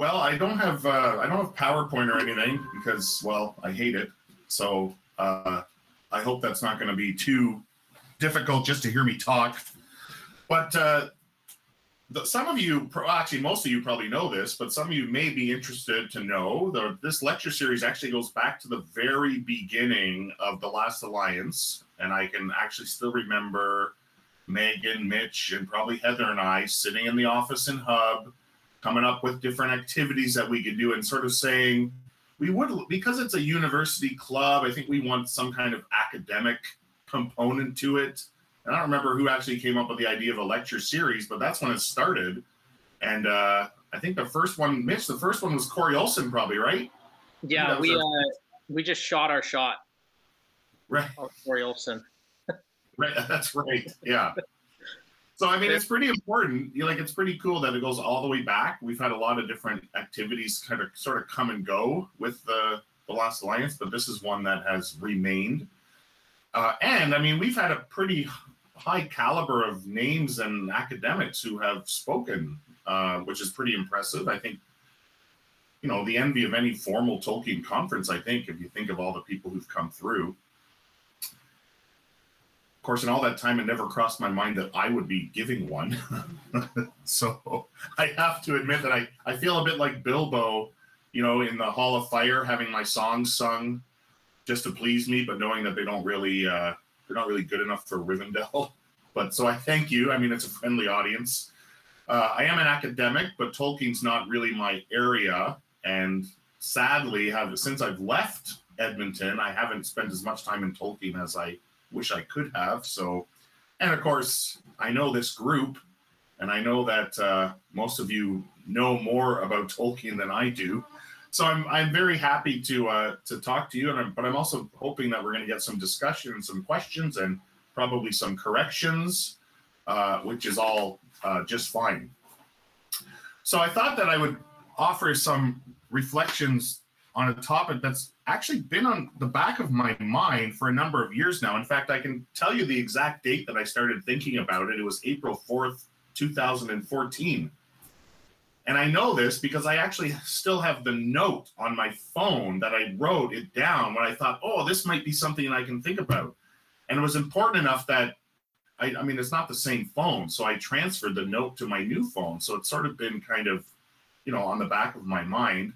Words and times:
Well, 0.00 0.16
I 0.16 0.38
don't 0.38 0.56
have 0.56 0.86
uh, 0.86 1.18
I 1.20 1.26
don't 1.26 1.36
have 1.36 1.54
PowerPoint 1.54 2.08
or 2.08 2.18
anything 2.18 2.66
because 2.72 3.20
well 3.22 3.54
I 3.62 3.70
hate 3.70 3.94
it. 3.94 4.08
So 4.48 4.94
uh, 5.18 5.60
I 6.10 6.22
hope 6.22 6.40
that's 6.40 6.62
not 6.62 6.78
going 6.78 6.90
to 6.90 6.96
be 6.96 7.12
too 7.12 7.60
difficult 8.18 8.64
just 8.64 8.82
to 8.84 8.90
hear 8.90 9.04
me 9.04 9.18
talk. 9.18 9.60
But 10.48 10.74
uh, 10.74 11.10
the, 12.08 12.24
some 12.24 12.48
of 12.48 12.58
you, 12.58 12.88
actually 13.06 13.42
most 13.42 13.66
of 13.66 13.72
you 13.72 13.82
probably 13.82 14.08
know 14.08 14.30
this, 14.30 14.56
but 14.56 14.72
some 14.72 14.88
of 14.88 14.94
you 14.94 15.04
may 15.04 15.28
be 15.28 15.52
interested 15.52 16.10
to 16.12 16.24
know 16.24 16.70
that 16.70 16.96
this 17.02 17.22
lecture 17.22 17.50
series 17.50 17.82
actually 17.82 18.10
goes 18.10 18.30
back 18.30 18.58
to 18.60 18.68
the 18.68 18.82
very 18.94 19.40
beginning 19.40 20.32
of 20.40 20.62
the 20.62 20.68
Last 20.68 21.02
Alliance, 21.02 21.84
and 21.98 22.10
I 22.10 22.26
can 22.26 22.50
actually 22.58 22.86
still 22.86 23.12
remember 23.12 23.96
Megan, 24.46 25.06
Mitch, 25.06 25.52
and 25.52 25.68
probably 25.68 25.98
Heather 25.98 26.30
and 26.30 26.40
I 26.40 26.64
sitting 26.64 27.04
in 27.04 27.16
the 27.16 27.26
office 27.26 27.68
in 27.68 27.76
Hub 27.76 28.32
coming 28.82 29.04
up 29.04 29.22
with 29.22 29.40
different 29.40 29.72
activities 29.72 30.34
that 30.34 30.48
we 30.48 30.62
could 30.62 30.78
do 30.78 30.94
and 30.94 31.04
sort 31.04 31.24
of 31.24 31.32
saying 31.32 31.92
we 32.38 32.50
would 32.50 32.70
because 32.88 33.18
it's 33.18 33.34
a 33.34 33.40
university 33.40 34.14
club 34.16 34.64
i 34.64 34.70
think 34.70 34.88
we 34.88 35.00
want 35.00 35.28
some 35.28 35.52
kind 35.52 35.74
of 35.74 35.82
academic 35.92 36.58
component 37.06 37.76
to 37.76 37.98
it. 37.98 38.22
And 38.64 38.74
i 38.74 38.78
don't 38.78 38.90
remember 38.90 39.16
who 39.16 39.28
actually 39.28 39.60
came 39.60 39.76
up 39.76 39.88
with 39.88 39.98
the 39.98 40.06
idea 40.06 40.32
of 40.32 40.38
a 40.38 40.42
lecture 40.42 40.80
series 40.80 41.28
but 41.28 41.38
that's 41.38 41.60
when 41.60 41.70
it 41.70 41.80
started. 41.80 42.42
And 43.02 43.26
uh, 43.26 43.68
i 43.92 43.98
think 43.98 44.16
the 44.16 44.26
first 44.26 44.58
one 44.58 44.84
mitch 44.84 45.06
the 45.06 45.18
first 45.18 45.42
one 45.42 45.54
was 45.54 45.66
corey 45.66 45.94
Olsen 45.94 46.30
probably 46.30 46.58
right? 46.58 46.90
Yeah 47.42 47.78
we 47.78 47.94
our... 47.94 48.00
uh, 48.00 48.24
we 48.68 48.82
just 48.82 49.02
shot 49.02 49.30
our 49.30 49.42
shot. 49.42 49.78
Right. 50.88 51.08
Corey 51.44 51.62
Olsen. 51.62 52.04
Right 52.96 53.12
that's 53.28 53.54
right 53.54 53.90
yeah 54.04 54.34
so 55.40 55.48
I 55.48 55.58
mean, 55.58 55.70
it's 55.70 55.86
pretty 55.86 56.10
important. 56.10 56.76
Like 56.76 56.98
it's 56.98 57.12
pretty 57.12 57.38
cool 57.38 57.60
that 57.62 57.74
it 57.74 57.80
goes 57.80 57.98
all 57.98 58.20
the 58.20 58.28
way 58.28 58.42
back. 58.42 58.78
We've 58.82 58.98
had 58.98 59.10
a 59.10 59.16
lot 59.16 59.38
of 59.38 59.48
different 59.48 59.82
activities 59.96 60.58
kind 60.58 60.82
of 60.82 60.88
sort 60.92 61.16
of 61.16 61.28
come 61.28 61.48
and 61.48 61.64
go 61.64 62.10
with 62.18 62.44
the 62.44 62.82
the 63.06 63.14
Last 63.14 63.40
Alliance, 63.40 63.74
but 63.78 63.90
this 63.90 64.06
is 64.06 64.22
one 64.22 64.42
that 64.42 64.66
has 64.66 64.98
remained. 65.00 65.66
Uh, 66.52 66.74
and 66.82 67.14
I 67.14 67.18
mean, 67.22 67.38
we've 67.38 67.54
had 67.56 67.70
a 67.70 67.76
pretty 67.88 68.28
high 68.76 69.00
caliber 69.04 69.66
of 69.66 69.86
names 69.86 70.40
and 70.40 70.70
academics 70.70 71.40
who 71.40 71.56
have 71.56 71.88
spoken, 71.88 72.58
uh, 72.86 73.20
which 73.20 73.40
is 73.40 73.48
pretty 73.48 73.74
impressive. 73.74 74.28
I 74.28 74.38
think, 74.38 74.58
you 75.80 75.88
know, 75.88 76.04
the 76.04 76.18
envy 76.18 76.44
of 76.44 76.52
any 76.52 76.74
formal 76.74 77.18
Tolkien 77.18 77.64
conference. 77.64 78.10
I 78.10 78.20
think 78.20 78.50
if 78.50 78.60
you 78.60 78.68
think 78.68 78.90
of 78.90 79.00
all 79.00 79.14
the 79.14 79.22
people 79.22 79.50
who've 79.50 79.68
come 79.68 79.90
through. 79.90 80.36
Of 82.80 82.84
course, 82.84 83.02
in 83.02 83.10
all 83.10 83.20
that 83.20 83.36
time, 83.36 83.60
it 83.60 83.66
never 83.66 83.86
crossed 83.86 84.20
my 84.20 84.30
mind 84.30 84.56
that 84.56 84.70
I 84.72 84.88
would 84.88 85.06
be 85.06 85.30
giving 85.34 85.68
one. 85.68 85.98
so 87.04 87.66
I 87.98 88.06
have 88.16 88.42
to 88.44 88.56
admit 88.56 88.80
that 88.80 88.90
I, 88.90 89.06
I 89.26 89.36
feel 89.36 89.58
a 89.58 89.64
bit 89.66 89.76
like 89.76 90.02
Bilbo, 90.02 90.70
you 91.12 91.22
know, 91.22 91.42
in 91.42 91.58
the 91.58 91.70
Hall 91.70 91.94
of 91.94 92.08
Fire, 92.08 92.42
having 92.42 92.70
my 92.70 92.82
songs 92.82 93.34
sung 93.34 93.82
just 94.46 94.64
to 94.64 94.72
please 94.72 95.10
me, 95.10 95.24
but 95.24 95.38
knowing 95.38 95.62
that 95.64 95.76
they 95.76 95.84
don't 95.84 96.02
really, 96.06 96.48
uh, 96.48 96.72
they're 97.06 97.14
not 97.14 97.26
really 97.28 97.42
good 97.42 97.60
enough 97.60 97.86
for 97.86 97.98
Rivendell. 97.98 98.72
But 99.12 99.34
so 99.34 99.48
I 99.48 99.56
thank 99.56 99.90
you. 99.90 100.12
I 100.12 100.18
mean, 100.18 100.30
it's 100.30 100.46
a 100.46 100.48
friendly 100.48 100.86
audience. 100.86 101.50
Uh, 102.08 102.32
I 102.32 102.44
am 102.44 102.60
an 102.60 102.68
academic, 102.68 103.26
but 103.38 103.52
Tolkien's 103.52 104.04
not 104.04 104.28
really 104.28 104.54
my 104.54 104.84
area. 104.92 105.56
And 105.82 106.26
sadly, 106.60 107.28
have 107.28 107.58
since 107.58 107.82
I've 107.82 107.98
left 107.98 108.58
Edmonton, 108.78 109.40
I 109.40 109.50
haven't 109.50 109.84
spent 109.84 110.12
as 110.12 110.22
much 110.22 110.44
time 110.44 110.62
in 110.62 110.72
Tolkien 110.72 111.20
as 111.20 111.36
I 111.36 111.58
wish 111.92 112.12
I 112.12 112.22
could 112.22 112.50
have. 112.54 112.86
So, 112.86 113.26
and 113.80 113.92
of 113.92 114.00
course, 114.00 114.58
I 114.78 114.90
know 114.90 115.12
this 115.12 115.32
group, 115.32 115.78
and 116.38 116.50
I 116.50 116.60
know 116.60 116.84
that 116.84 117.18
uh, 117.18 117.52
most 117.72 118.00
of 118.00 118.10
you 118.10 118.44
know 118.66 118.98
more 118.98 119.40
about 119.40 119.68
Tolkien 119.68 120.16
than 120.16 120.30
I 120.30 120.50
do. 120.50 120.84
So 121.30 121.44
I'm 121.44 121.66
I'm 121.68 121.92
very 121.92 122.18
happy 122.18 122.60
to 122.62 122.88
uh, 122.88 123.16
to 123.26 123.40
talk 123.40 123.70
to 123.70 123.78
you, 123.78 123.90
and 123.90 123.98
I'm, 123.98 124.12
but 124.12 124.24
I'm 124.24 124.36
also 124.36 124.68
hoping 124.74 125.10
that 125.10 125.22
we're 125.22 125.32
going 125.32 125.46
to 125.46 125.52
get 125.52 125.62
some 125.62 125.78
discussion 125.78 126.32
and 126.32 126.44
some 126.44 126.64
questions 126.64 127.18
and 127.18 127.38
probably 127.74 128.10
some 128.10 128.36
corrections, 128.36 129.36
uh, 129.86 130.20
which 130.20 130.44
is 130.44 130.58
all 130.58 130.98
uh, 131.22 131.44
just 131.44 131.70
fine. 131.70 132.10
So 133.42 133.58
I 133.58 133.68
thought 133.68 133.96
that 133.96 134.08
I 134.08 134.16
would 134.16 134.36
offer 134.76 135.14
some 135.14 135.62
reflections 135.90 136.80
on 137.20 137.28
a 137.28 137.34
topic 137.34 137.82
that's 137.82 138.12
actually 138.26 138.60
been 138.60 138.86
on 138.86 139.10
the 139.18 139.26
back 139.26 139.60
of 139.60 139.70
my 139.70 139.94
mind 140.00 140.54
for 140.54 140.68
a 140.68 140.72
number 140.72 141.04
of 141.04 141.14
years 141.14 141.42
now. 141.42 141.56
In 141.56 141.64
fact, 141.64 141.90
I 141.90 142.00
can 142.00 142.26
tell 142.34 142.54
you 142.54 142.64
the 142.64 142.78
exact 142.78 143.22
date 143.22 143.46
that 143.46 143.56
I 143.56 143.64
started 143.64 144.02
thinking 144.04 144.38
about 144.38 144.70
it. 144.70 144.80
It 144.80 144.82
was 144.82 145.00
April 145.04 145.40
4th, 145.48 145.84
2014. 146.14 147.50
And 148.66 148.78
I 148.78 148.90
know 148.90 149.14
this 149.14 149.38
because 149.38 149.66
I 149.66 149.76
actually 149.76 150.12
still 150.24 150.60
have 150.60 150.82
the 150.82 150.92
note 150.92 151.50
on 151.58 151.76
my 151.76 151.92
phone 152.14 152.58
that 152.60 152.74
I 152.74 152.94
wrote 152.96 153.34
it 153.34 153.52
down 153.52 153.94
when 153.94 154.04
I 154.04 154.14
thought, 154.14 154.40
oh, 154.42 154.66
this 154.66 154.86
might 154.86 155.04
be 155.04 155.12
something 155.12 155.48
I 155.48 155.64
can 155.64 155.82
think 155.82 156.00
about. 156.00 156.34
And 156.88 156.98
it 156.98 157.02
was 157.02 157.16
important 157.16 157.58
enough 157.58 157.86
that 157.88 158.16
I, 158.78 158.94
I 158.98 159.02
mean, 159.02 159.18
it's 159.18 159.32
not 159.32 159.46
the 159.46 159.54
same 159.54 159.90
phone. 159.94 160.28
So 160.28 160.44
I 160.44 160.54
transferred 160.54 161.14
the 161.14 161.26
note 161.26 161.56
to 161.58 161.66
my 161.66 161.84
new 161.84 162.08
phone. 162.10 162.40
So 162.40 162.56
it's 162.56 162.70
sort 162.70 162.86
of 162.86 162.96
been 162.96 163.20
kind 163.20 163.46
of, 163.46 163.64
you 164.24 164.32
know, 164.32 164.42
on 164.42 164.58
the 164.58 164.64
back 164.64 164.96
of 164.96 165.04
my 165.04 165.22
mind. 165.22 165.74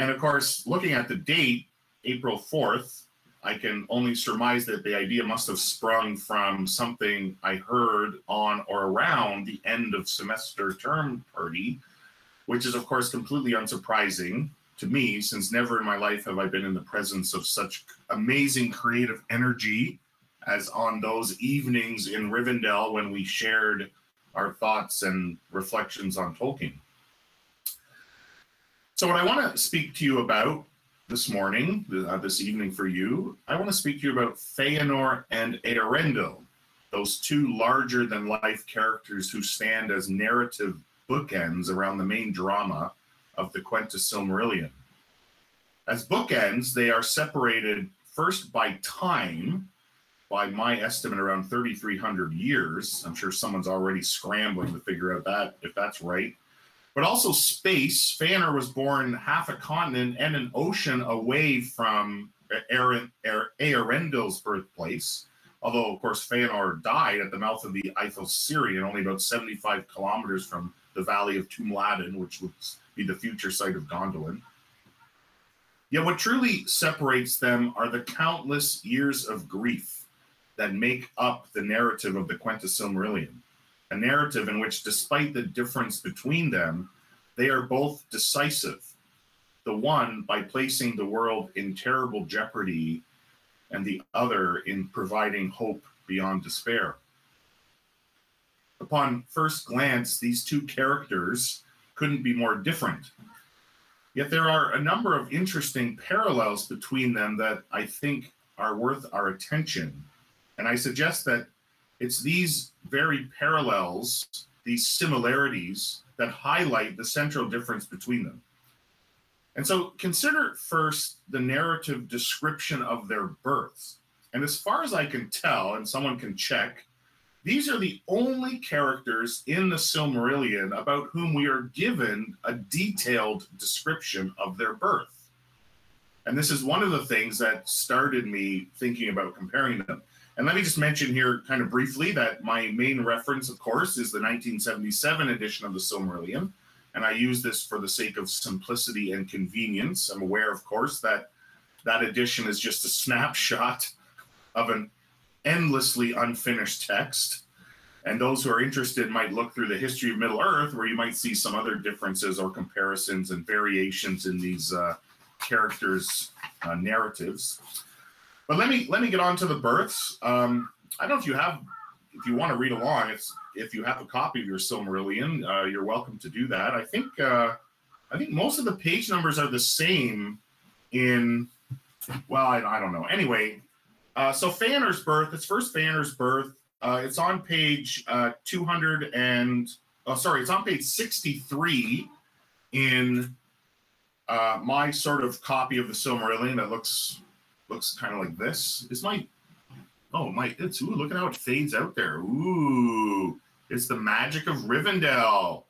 And 0.00 0.10
of 0.10 0.18
course, 0.18 0.66
looking 0.66 0.92
at 0.92 1.08
the 1.08 1.14
date, 1.14 1.66
April 2.04 2.38
4th, 2.38 3.02
I 3.42 3.58
can 3.58 3.86
only 3.90 4.14
surmise 4.14 4.64
that 4.64 4.82
the 4.82 4.96
idea 4.96 5.22
must 5.22 5.46
have 5.48 5.58
sprung 5.58 6.16
from 6.16 6.66
something 6.66 7.36
I 7.42 7.56
heard 7.56 8.14
on 8.26 8.64
or 8.66 8.86
around 8.86 9.46
the 9.46 9.60
end 9.66 9.94
of 9.94 10.08
semester 10.08 10.72
term 10.72 11.22
party, 11.34 11.80
which 12.46 12.64
is, 12.64 12.74
of 12.74 12.86
course, 12.86 13.10
completely 13.10 13.52
unsurprising 13.52 14.48
to 14.78 14.86
me, 14.86 15.20
since 15.20 15.52
never 15.52 15.78
in 15.78 15.84
my 15.84 15.98
life 15.98 16.24
have 16.24 16.38
I 16.38 16.46
been 16.46 16.64
in 16.64 16.72
the 16.72 16.80
presence 16.80 17.34
of 17.34 17.46
such 17.46 17.84
amazing 18.08 18.70
creative 18.70 19.22
energy 19.28 19.98
as 20.46 20.70
on 20.70 21.02
those 21.02 21.38
evenings 21.40 22.08
in 22.08 22.30
Rivendell 22.30 22.94
when 22.94 23.10
we 23.10 23.22
shared 23.22 23.90
our 24.34 24.54
thoughts 24.54 25.02
and 25.02 25.36
reflections 25.50 26.16
on 26.16 26.34
Tolkien. 26.36 26.72
So, 29.00 29.06
what 29.06 29.16
I 29.16 29.24
want 29.24 29.50
to 29.50 29.56
speak 29.56 29.94
to 29.94 30.04
you 30.04 30.18
about 30.18 30.62
this 31.08 31.30
morning, 31.30 31.86
uh, 32.06 32.18
this 32.18 32.42
evening 32.42 32.70
for 32.70 32.86
you, 32.86 33.38
I 33.48 33.56
want 33.56 33.68
to 33.68 33.72
speak 33.72 33.98
to 34.02 34.06
you 34.06 34.12
about 34.12 34.36
Feanor 34.36 35.24
and 35.30 35.54
Eärendil, 35.64 36.36
those 36.90 37.18
two 37.18 37.50
larger 37.56 38.04
than 38.04 38.26
life 38.26 38.66
characters 38.66 39.30
who 39.30 39.40
stand 39.40 39.90
as 39.90 40.10
narrative 40.10 40.76
bookends 41.08 41.70
around 41.70 41.96
the 41.96 42.04
main 42.04 42.30
drama 42.30 42.92
of 43.38 43.50
the 43.54 43.60
Quenta 43.60 43.96
Silmarillion. 43.96 44.68
As 45.88 46.06
bookends, 46.06 46.74
they 46.74 46.90
are 46.90 47.02
separated 47.02 47.88
first 48.04 48.52
by 48.52 48.78
time, 48.82 49.66
by 50.28 50.48
my 50.48 50.78
estimate, 50.78 51.20
around 51.20 51.44
3,300 51.44 52.34
years. 52.34 53.02
I'm 53.06 53.14
sure 53.14 53.32
someone's 53.32 53.66
already 53.66 54.02
scrambling 54.02 54.74
to 54.74 54.80
figure 54.80 55.16
out 55.16 55.24
that 55.24 55.56
if 55.62 55.74
that's 55.74 56.02
right 56.02 56.36
but 56.94 57.04
also 57.04 57.32
space. 57.32 58.16
Feanor 58.20 58.54
was 58.54 58.70
born 58.70 59.12
half 59.14 59.48
a 59.48 59.54
continent 59.54 60.16
and 60.18 60.34
an 60.34 60.50
ocean 60.54 61.02
away 61.02 61.60
from 61.60 62.30
Eärendil's 62.70 64.40
birthplace. 64.40 65.26
Although, 65.62 65.94
of 65.94 66.00
course, 66.00 66.26
Feanor 66.26 66.82
died 66.82 67.20
at 67.20 67.30
the 67.30 67.38
mouth 67.38 67.64
of 67.64 67.72
the 67.72 67.92
Eithel 67.96 68.26
Sirion, 68.26 68.82
only 68.82 69.02
about 69.02 69.22
75 69.22 69.86
kilometers 69.88 70.46
from 70.46 70.72
the 70.94 71.02
valley 71.02 71.36
of 71.36 71.48
Tumladen, 71.48 72.16
which 72.16 72.40
would 72.40 72.52
be 72.96 73.04
the 73.04 73.14
future 73.14 73.50
site 73.50 73.76
of 73.76 73.84
Gondolin. 73.84 74.40
Yet, 75.90 76.04
what 76.04 76.18
truly 76.18 76.64
separates 76.66 77.36
them 77.38 77.74
are 77.76 77.88
the 77.88 78.00
countless 78.00 78.84
years 78.84 79.26
of 79.26 79.48
grief 79.48 80.04
that 80.56 80.74
make 80.74 81.10
up 81.18 81.46
the 81.52 81.62
narrative 81.62 82.16
of 82.16 82.26
the 82.28 82.34
Quenta 82.34 82.66
Silmarillion 82.66 83.34
a 83.90 83.96
narrative 83.96 84.48
in 84.48 84.60
which, 84.60 84.82
despite 84.82 85.34
the 85.34 85.42
difference 85.42 86.00
between 86.00 86.50
them, 86.50 86.90
they 87.36 87.48
are 87.48 87.62
both 87.62 88.04
decisive. 88.10 88.84
The 89.64 89.76
one 89.76 90.22
by 90.22 90.42
placing 90.42 90.96
the 90.96 91.04
world 91.04 91.50
in 91.54 91.74
terrible 91.74 92.24
jeopardy, 92.24 93.02
and 93.70 93.84
the 93.84 94.02
other 94.14 94.58
in 94.66 94.88
providing 94.88 95.48
hope 95.50 95.84
beyond 96.06 96.42
despair. 96.42 96.96
Upon 98.80 99.24
first 99.28 99.66
glance, 99.66 100.18
these 100.18 100.44
two 100.44 100.62
characters 100.62 101.62
couldn't 101.94 102.22
be 102.22 102.32
more 102.32 102.56
different. 102.56 103.10
Yet 104.14 104.30
there 104.30 104.48
are 104.50 104.72
a 104.72 104.80
number 104.80 105.16
of 105.16 105.32
interesting 105.32 105.96
parallels 105.96 106.66
between 106.66 107.12
them 107.12 107.36
that 107.36 107.62
I 107.70 107.86
think 107.86 108.32
are 108.58 108.76
worth 108.76 109.06
our 109.12 109.28
attention. 109.28 110.02
And 110.58 110.66
I 110.66 110.74
suggest 110.74 111.24
that 111.26 111.46
it's 112.00 112.22
these 112.22 112.72
very 112.88 113.28
parallels, 113.38 114.46
these 114.64 114.88
similarities, 114.88 116.02
that 116.16 116.30
highlight 116.30 116.96
the 116.96 117.04
central 117.04 117.48
difference 117.48 117.86
between 117.86 118.24
them. 118.24 118.42
And 119.56 119.66
so 119.66 119.92
consider 119.98 120.54
first 120.54 121.18
the 121.28 121.40
narrative 121.40 122.08
description 122.08 122.82
of 122.82 123.08
their 123.08 123.26
births. 123.42 123.98
And 124.32 124.42
as 124.42 124.58
far 124.58 124.82
as 124.82 124.94
I 124.94 125.06
can 125.06 125.28
tell, 125.28 125.74
and 125.74 125.88
someone 125.88 126.18
can 126.18 126.36
check, 126.36 126.84
These 127.42 127.70
are 127.70 127.78
the 127.78 128.00
only 128.06 128.58
characters 128.58 129.42
in 129.46 129.70
the 129.70 129.76
Silmarillion 129.76 130.78
about 130.78 131.08
whom 131.10 131.32
we 131.32 131.46
are 131.46 131.62
given 131.74 132.36
a 132.44 132.52
detailed 132.52 133.48
description 133.56 134.34
of 134.36 134.58
their 134.58 134.74
birth. 134.74 135.30
And 136.26 136.36
this 136.36 136.50
is 136.50 136.62
one 136.62 136.82
of 136.82 136.90
the 136.90 137.06
things 137.06 137.38
that 137.38 137.66
started 137.66 138.26
me 138.26 138.68
thinking 138.76 139.08
about 139.08 139.34
comparing 139.34 139.78
them. 139.84 140.02
And 140.40 140.46
let 140.46 140.56
me 140.56 140.62
just 140.62 140.78
mention 140.78 141.12
here, 141.12 141.42
kind 141.46 141.60
of 141.60 141.68
briefly, 141.68 142.12
that 142.12 142.42
my 142.42 142.68
main 142.68 143.04
reference, 143.04 143.50
of 143.50 143.58
course, 143.58 143.98
is 143.98 144.10
the 144.10 144.20
1977 144.20 145.28
edition 145.28 145.66
of 145.66 145.74
the 145.74 145.78
Silmarillion. 145.78 146.50
And 146.94 147.04
I 147.04 147.10
use 147.10 147.42
this 147.42 147.62
for 147.62 147.78
the 147.78 147.86
sake 147.86 148.16
of 148.16 148.30
simplicity 148.30 149.12
and 149.12 149.30
convenience. 149.30 150.08
I'm 150.08 150.22
aware, 150.22 150.50
of 150.50 150.64
course, 150.64 150.98
that 151.00 151.32
that 151.84 152.02
edition 152.02 152.48
is 152.48 152.58
just 152.58 152.86
a 152.86 152.88
snapshot 153.04 153.86
of 154.54 154.70
an 154.70 154.90
endlessly 155.44 156.14
unfinished 156.14 156.86
text. 156.86 157.42
And 158.06 158.18
those 158.18 158.42
who 158.42 158.50
are 158.50 158.62
interested 158.62 159.10
might 159.10 159.34
look 159.34 159.54
through 159.54 159.68
the 159.68 159.76
history 159.76 160.10
of 160.10 160.16
Middle 160.16 160.40
Earth, 160.40 160.72
where 160.72 160.86
you 160.86 160.96
might 160.96 161.16
see 161.16 161.34
some 161.34 161.54
other 161.54 161.74
differences 161.74 162.38
or 162.38 162.48
comparisons 162.48 163.30
and 163.30 163.46
variations 163.46 164.24
in 164.24 164.38
these 164.38 164.72
uh, 164.72 164.94
characters' 165.38 166.30
uh, 166.62 166.76
narratives. 166.76 167.60
But 168.50 168.58
let 168.58 168.68
me 168.68 168.84
let 168.88 169.00
me 169.00 169.10
get 169.10 169.20
on 169.20 169.36
to 169.36 169.46
the 169.46 169.54
births. 169.54 170.18
Um, 170.22 170.70
I 170.98 171.06
don't 171.06 171.14
know 171.14 171.20
if 171.20 171.26
you 171.28 171.34
have, 171.34 171.60
if 172.12 172.26
you 172.26 172.34
want 172.34 172.50
to 172.50 172.58
read 172.58 172.72
along. 172.72 173.10
It's 173.10 173.32
if 173.54 173.72
you 173.72 173.84
have 173.84 174.00
a 174.00 174.04
copy 174.04 174.40
of 174.40 174.46
your 174.46 174.58
Silmarillion, 174.58 175.48
uh, 175.48 175.66
you're 175.66 175.84
welcome 175.84 176.18
to 176.18 176.28
do 176.28 176.48
that. 176.48 176.74
I 176.74 176.84
think 176.84 177.06
uh, 177.20 177.54
I 178.10 178.18
think 178.18 178.30
most 178.30 178.58
of 178.58 178.64
the 178.64 178.72
page 178.72 179.08
numbers 179.08 179.38
are 179.38 179.46
the 179.46 179.60
same 179.60 180.40
in. 180.90 181.46
Well, 182.26 182.44
I, 182.44 182.60
I 182.60 182.80
don't 182.80 182.92
know. 182.92 183.04
Anyway, 183.04 183.60
uh, 184.16 184.32
so 184.32 184.50
Feanor's 184.50 185.04
birth, 185.04 185.32
it's 185.32 185.44
first 185.44 185.72
Feanor's 185.72 186.16
birth. 186.16 186.52
Uh, 186.82 187.02
it's 187.04 187.18
on 187.18 187.42
page 187.42 188.02
uh, 188.08 188.32
200 188.46 189.14
and, 189.14 189.68
oh, 190.06 190.16
sorry, 190.16 190.40
it's 190.40 190.50
on 190.50 190.64
page 190.64 190.82
63 190.82 192.08
in 192.72 193.36
uh, 194.28 194.58
my 194.60 194.90
sort 194.90 195.22
of 195.22 195.40
copy 195.40 195.78
of 195.78 195.86
the 195.86 195.94
Silmarillion 195.94 196.56
that 196.56 196.68
looks 196.68 197.20
looks 197.70 197.96
kind 197.96 198.14
of 198.14 198.20
like 198.20 198.36
this. 198.36 198.86
Is 198.90 199.02
my, 199.02 199.26
oh, 200.12 200.30
my, 200.30 200.54
it's, 200.58 200.82
ooh, 200.82 200.94
look 200.94 201.10
at 201.10 201.16
how 201.16 201.28
it 201.28 201.36
fades 201.36 201.74
out 201.74 201.94
there. 201.94 202.16
Ooh, 202.16 203.40
it's 203.70 203.88
the 203.88 203.96
magic 203.96 204.48
of 204.48 204.56
Rivendell. 204.56 205.64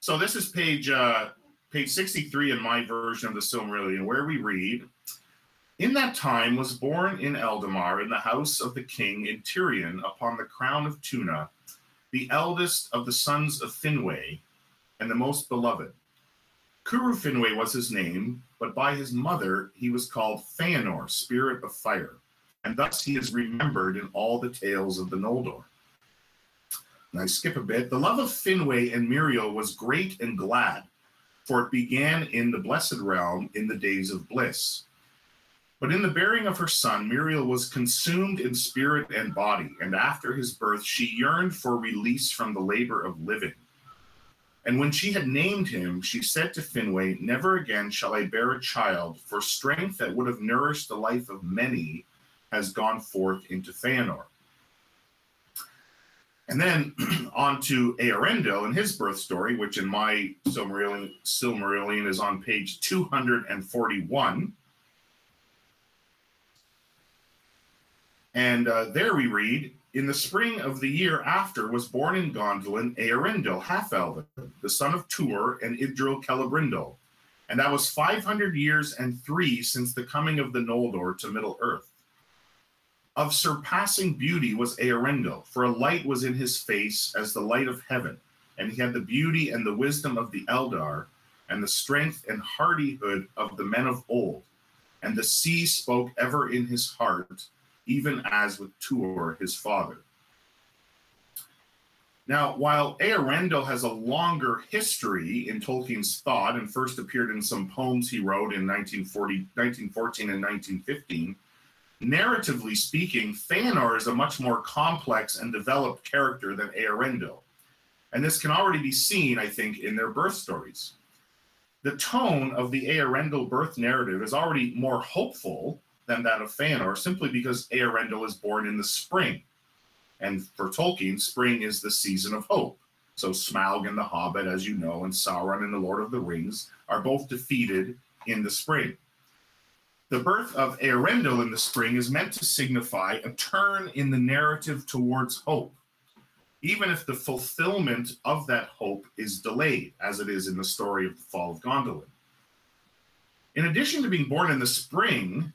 So 0.00 0.18
this 0.18 0.34
is 0.34 0.48
page 0.48 0.90
uh, 0.90 1.28
page 1.70 1.88
63 1.88 2.52
in 2.52 2.60
my 2.60 2.84
version 2.84 3.28
of 3.28 3.34
the 3.34 3.40
Silmarillion, 3.40 4.04
where 4.04 4.26
we 4.26 4.36
read, 4.36 4.82
in 5.78 5.94
that 5.94 6.14
time 6.14 6.56
was 6.56 6.74
born 6.74 7.18
in 7.20 7.34
Eldamar, 7.34 8.02
in 8.02 8.10
the 8.10 8.18
house 8.18 8.60
of 8.60 8.74
the 8.74 8.82
king 8.82 9.26
in 9.26 9.40
Tirion, 9.40 10.00
upon 10.00 10.36
the 10.36 10.44
crown 10.44 10.86
of 10.86 11.00
Tuna, 11.00 11.48
the 12.10 12.28
eldest 12.30 12.88
of 12.92 13.06
the 13.06 13.12
sons 13.12 13.62
of 13.62 13.70
Finwë, 13.70 14.40
and 15.00 15.10
the 15.10 15.14
most 15.14 15.48
beloved. 15.48 15.92
Curufinwë 16.84 17.56
was 17.56 17.72
his 17.72 17.90
name, 17.90 18.42
but 18.62 18.76
by 18.76 18.94
his 18.94 19.12
mother 19.12 19.72
he 19.74 19.90
was 19.90 20.06
called 20.06 20.44
Feanor, 20.56 21.10
spirit 21.10 21.64
of 21.64 21.74
fire, 21.74 22.18
and 22.64 22.76
thus 22.76 23.02
he 23.02 23.16
is 23.16 23.34
remembered 23.34 23.96
in 23.96 24.08
all 24.12 24.38
the 24.38 24.50
tales 24.50 25.00
of 25.00 25.10
the 25.10 25.16
Noldor. 25.16 25.64
And 27.10 27.20
I 27.20 27.26
skip 27.26 27.56
a 27.56 27.60
bit. 27.60 27.90
The 27.90 27.98
love 27.98 28.20
of 28.20 28.28
Finwë 28.28 28.94
and 28.94 29.10
Miriel 29.10 29.52
was 29.52 29.74
great 29.74 30.20
and 30.20 30.38
glad, 30.38 30.84
for 31.44 31.62
it 31.62 31.72
began 31.72 32.28
in 32.28 32.52
the 32.52 32.60
blessed 32.60 33.00
realm 33.00 33.50
in 33.54 33.66
the 33.66 33.74
days 33.74 34.12
of 34.12 34.28
bliss. 34.28 34.84
But 35.80 35.90
in 35.90 36.00
the 36.00 36.06
bearing 36.06 36.46
of 36.46 36.56
her 36.58 36.68
son, 36.68 37.10
Miriel 37.10 37.48
was 37.48 37.68
consumed 37.68 38.38
in 38.38 38.54
spirit 38.54 39.08
and 39.12 39.34
body, 39.34 39.70
and 39.80 39.92
after 39.92 40.34
his 40.34 40.52
birth, 40.52 40.84
she 40.84 41.16
yearned 41.16 41.56
for 41.56 41.76
release 41.78 42.30
from 42.30 42.54
the 42.54 42.60
labor 42.60 43.02
of 43.02 43.20
living. 43.20 43.54
And 44.64 44.78
when 44.78 44.92
she 44.92 45.12
had 45.12 45.26
named 45.26 45.68
him, 45.68 46.00
she 46.00 46.22
said 46.22 46.54
to 46.54 46.60
Finwë, 46.60 47.20
Never 47.20 47.56
again 47.56 47.90
shall 47.90 48.14
I 48.14 48.26
bear 48.26 48.52
a 48.52 48.60
child, 48.60 49.18
for 49.20 49.40
strength 49.40 49.98
that 49.98 50.14
would 50.14 50.28
have 50.28 50.40
nourished 50.40 50.88
the 50.88 50.96
life 50.96 51.28
of 51.28 51.42
many 51.42 52.04
has 52.52 52.72
gone 52.72 53.00
forth 53.00 53.44
into 53.50 53.72
Feanor. 53.72 54.24
And 56.48 56.60
then 56.60 56.94
on 57.34 57.60
to 57.62 57.94
Eärendil 57.94 58.66
and 58.66 58.74
his 58.74 58.92
birth 58.92 59.18
story, 59.18 59.56
which 59.56 59.78
in 59.78 59.88
my 59.88 60.34
Silmarillion, 60.46 61.12
Silmarillion 61.24 62.06
is 62.06 62.20
on 62.20 62.42
page 62.42 62.80
241. 62.80 64.52
And 68.34 68.68
uh, 68.68 68.84
there 68.86 69.14
we 69.14 69.26
read, 69.26 69.72
in 69.94 70.06
the 70.06 70.14
spring 70.14 70.60
of 70.60 70.80
the 70.80 70.88
year 70.88 71.20
after 71.22 71.70
was 71.70 71.88
born 71.88 72.16
in 72.16 72.32
Gondolin 72.32 72.96
Eärendil, 72.96 73.62
half-elven, 73.62 74.24
the 74.62 74.70
son 74.70 74.94
of 74.94 75.06
Tuor 75.08 75.58
and 75.62 75.78
Idril 75.78 76.24
Celebrindal. 76.24 76.96
And 77.48 77.60
that 77.60 77.70
was 77.70 77.90
500 77.90 78.56
years 78.56 78.94
and 78.94 79.22
three 79.22 79.62
since 79.62 79.92
the 79.92 80.04
coming 80.04 80.38
of 80.38 80.54
the 80.54 80.60
Noldor 80.60 81.18
to 81.18 81.30
Middle-earth. 81.30 81.90
Of 83.16 83.34
surpassing 83.34 84.14
beauty 84.14 84.54
was 84.54 84.76
Eärendil, 84.76 85.46
for 85.46 85.64
a 85.64 85.70
light 85.70 86.06
was 86.06 86.24
in 86.24 86.32
his 86.32 86.58
face 86.58 87.14
as 87.14 87.34
the 87.34 87.42
light 87.42 87.68
of 87.68 87.82
heaven, 87.86 88.18
and 88.56 88.72
he 88.72 88.80
had 88.80 88.94
the 88.94 89.00
beauty 89.00 89.50
and 89.50 89.66
the 89.66 89.74
wisdom 89.74 90.16
of 90.16 90.30
the 90.30 90.46
Eldar, 90.46 91.06
and 91.50 91.62
the 91.62 91.68
strength 91.68 92.24
and 92.30 92.40
hardihood 92.40 93.28
of 93.36 93.58
the 93.58 93.64
men 93.64 93.86
of 93.86 94.02
old. 94.08 94.44
And 95.02 95.14
the 95.14 95.24
sea 95.24 95.66
spoke 95.66 96.10
ever 96.16 96.50
in 96.50 96.66
his 96.66 96.92
heart, 96.92 97.48
even 97.86 98.22
as 98.30 98.58
with 98.58 98.70
Tuor 98.80 99.38
his 99.40 99.54
father. 99.54 99.98
Now, 102.28 102.56
while 102.56 102.96
Eärendil 102.98 103.66
has 103.66 103.82
a 103.82 103.88
longer 103.88 104.62
history 104.70 105.48
in 105.48 105.60
Tolkien's 105.60 106.20
thought 106.20 106.54
and 106.54 106.72
first 106.72 106.98
appeared 106.98 107.30
in 107.30 107.42
some 107.42 107.68
poems 107.68 108.08
he 108.08 108.20
wrote 108.20 108.54
in 108.54 108.66
1940, 108.66 109.48
1914 109.54 110.30
and 110.30 110.42
1915, 110.42 111.36
narratively 112.00 112.76
speaking, 112.76 113.34
Feanor 113.34 113.96
is 113.96 114.06
a 114.06 114.14
much 114.14 114.38
more 114.38 114.62
complex 114.62 115.38
and 115.38 115.52
developed 115.52 116.10
character 116.10 116.54
than 116.54 116.68
Eärendil. 116.68 117.40
And 118.12 118.24
this 118.24 118.40
can 118.40 118.50
already 118.50 118.80
be 118.80 118.92
seen, 118.92 119.38
I 119.38 119.48
think, 119.48 119.80
in 119.80 119.96
their 119.96 120.10
birth 120.10 120.34
stories. 120.34 120.92
The 121.82 121.96
tone 121.96 122.52
of 122.52 122.70
the 122.70 122.86
Eärendil 122.86 123.48
birth 123.48 123.78
narrative 123.78 124.22
is 124.22 124.32
already 124.32 124.74
more 124.76 125.00
hopeful 125.00 125.80
than 126.06 126.22
that 126.22 126.42
of 126.42 126.50
Feanor, 126.50 126.96
simply 126.96 127.28
because 127.28 127.68
Eärendil 127.68 128.26
is 128.26 128.34
born 128.34 128.66
in 128.66 128.76
the 128.76 128.84
spring. 128.84 129.42
And 130.20 130.46
for 130.56 130.68
Tolkien, 130.68 131.20
spring 131.20 131.62
is 131.62 131.80
the 131.80 131.90
season 131.90 132.34
of 132.34 132.46
hope. 132.46 132.78
So 133.14 133.30
Smaug 133.30 133.88
and 133.88 133.96
the 133.96 134.02
Hobbit, 134.02 134.46
as 134.46 134.66
you 134.66 134.76
know, 134.76 135.04
and 135.04 135.12
Sauron 135.12 135.64
and 135.64 135.74
the 135.74 135.78
Lord 135.78 136.02
of 136.02 136.10
the 136.10 136.20
Rings 136.20 136.70
are 136.88 137.02
both 137.02 137.28
defeated 137.28 137.98
in 138.26 138.42
the 138.42 138.50
spring. 138.50 138.96
The 140.08 140.20
birth 140.20 140.54
of 140.56 140.78
Eärendil 140.80 141.42
in 141.42 141.50
the 141.50 141.58
spring 141.58 141.96
is 141.96 142.10
meant 142.10 142.32
to 142.34 142.44
signify 142.44 143.20
a 143.24 143.30
turn 143.30 143.90
in 143.94 144.10
the 144.10 144.18
narrative 144.18 144.86
towards 144.86 145.40
hope, 145.40 145.74
even 146.60 146.90
if 146.90 147.06
the 147.06 147.14
fulfillment 147.14 148.16
of 148.24 148.46
that 148.46 148.68
hope 148.76 149.06
is 149.16 149.40
delayed, 149.40 149.94
as 150.00 150.20
it 150.20 150.28
is 150.28 150.48
in 150.48 150.56
the 150.56 150.64
story 150.64 151.06
of 151.06 151.16
the 151.16 151.22
fall 151.22 151.50
of 151.50 151.60
Gondolin. 151.60 152.04
In 153.54 153.66
addition 153.66 154.02
to 154.02 154.08
being 154.08 154.28
born 154.28 154.50
in 154.50 154.58
the 154.58 154.66
spring, 154.66 155.52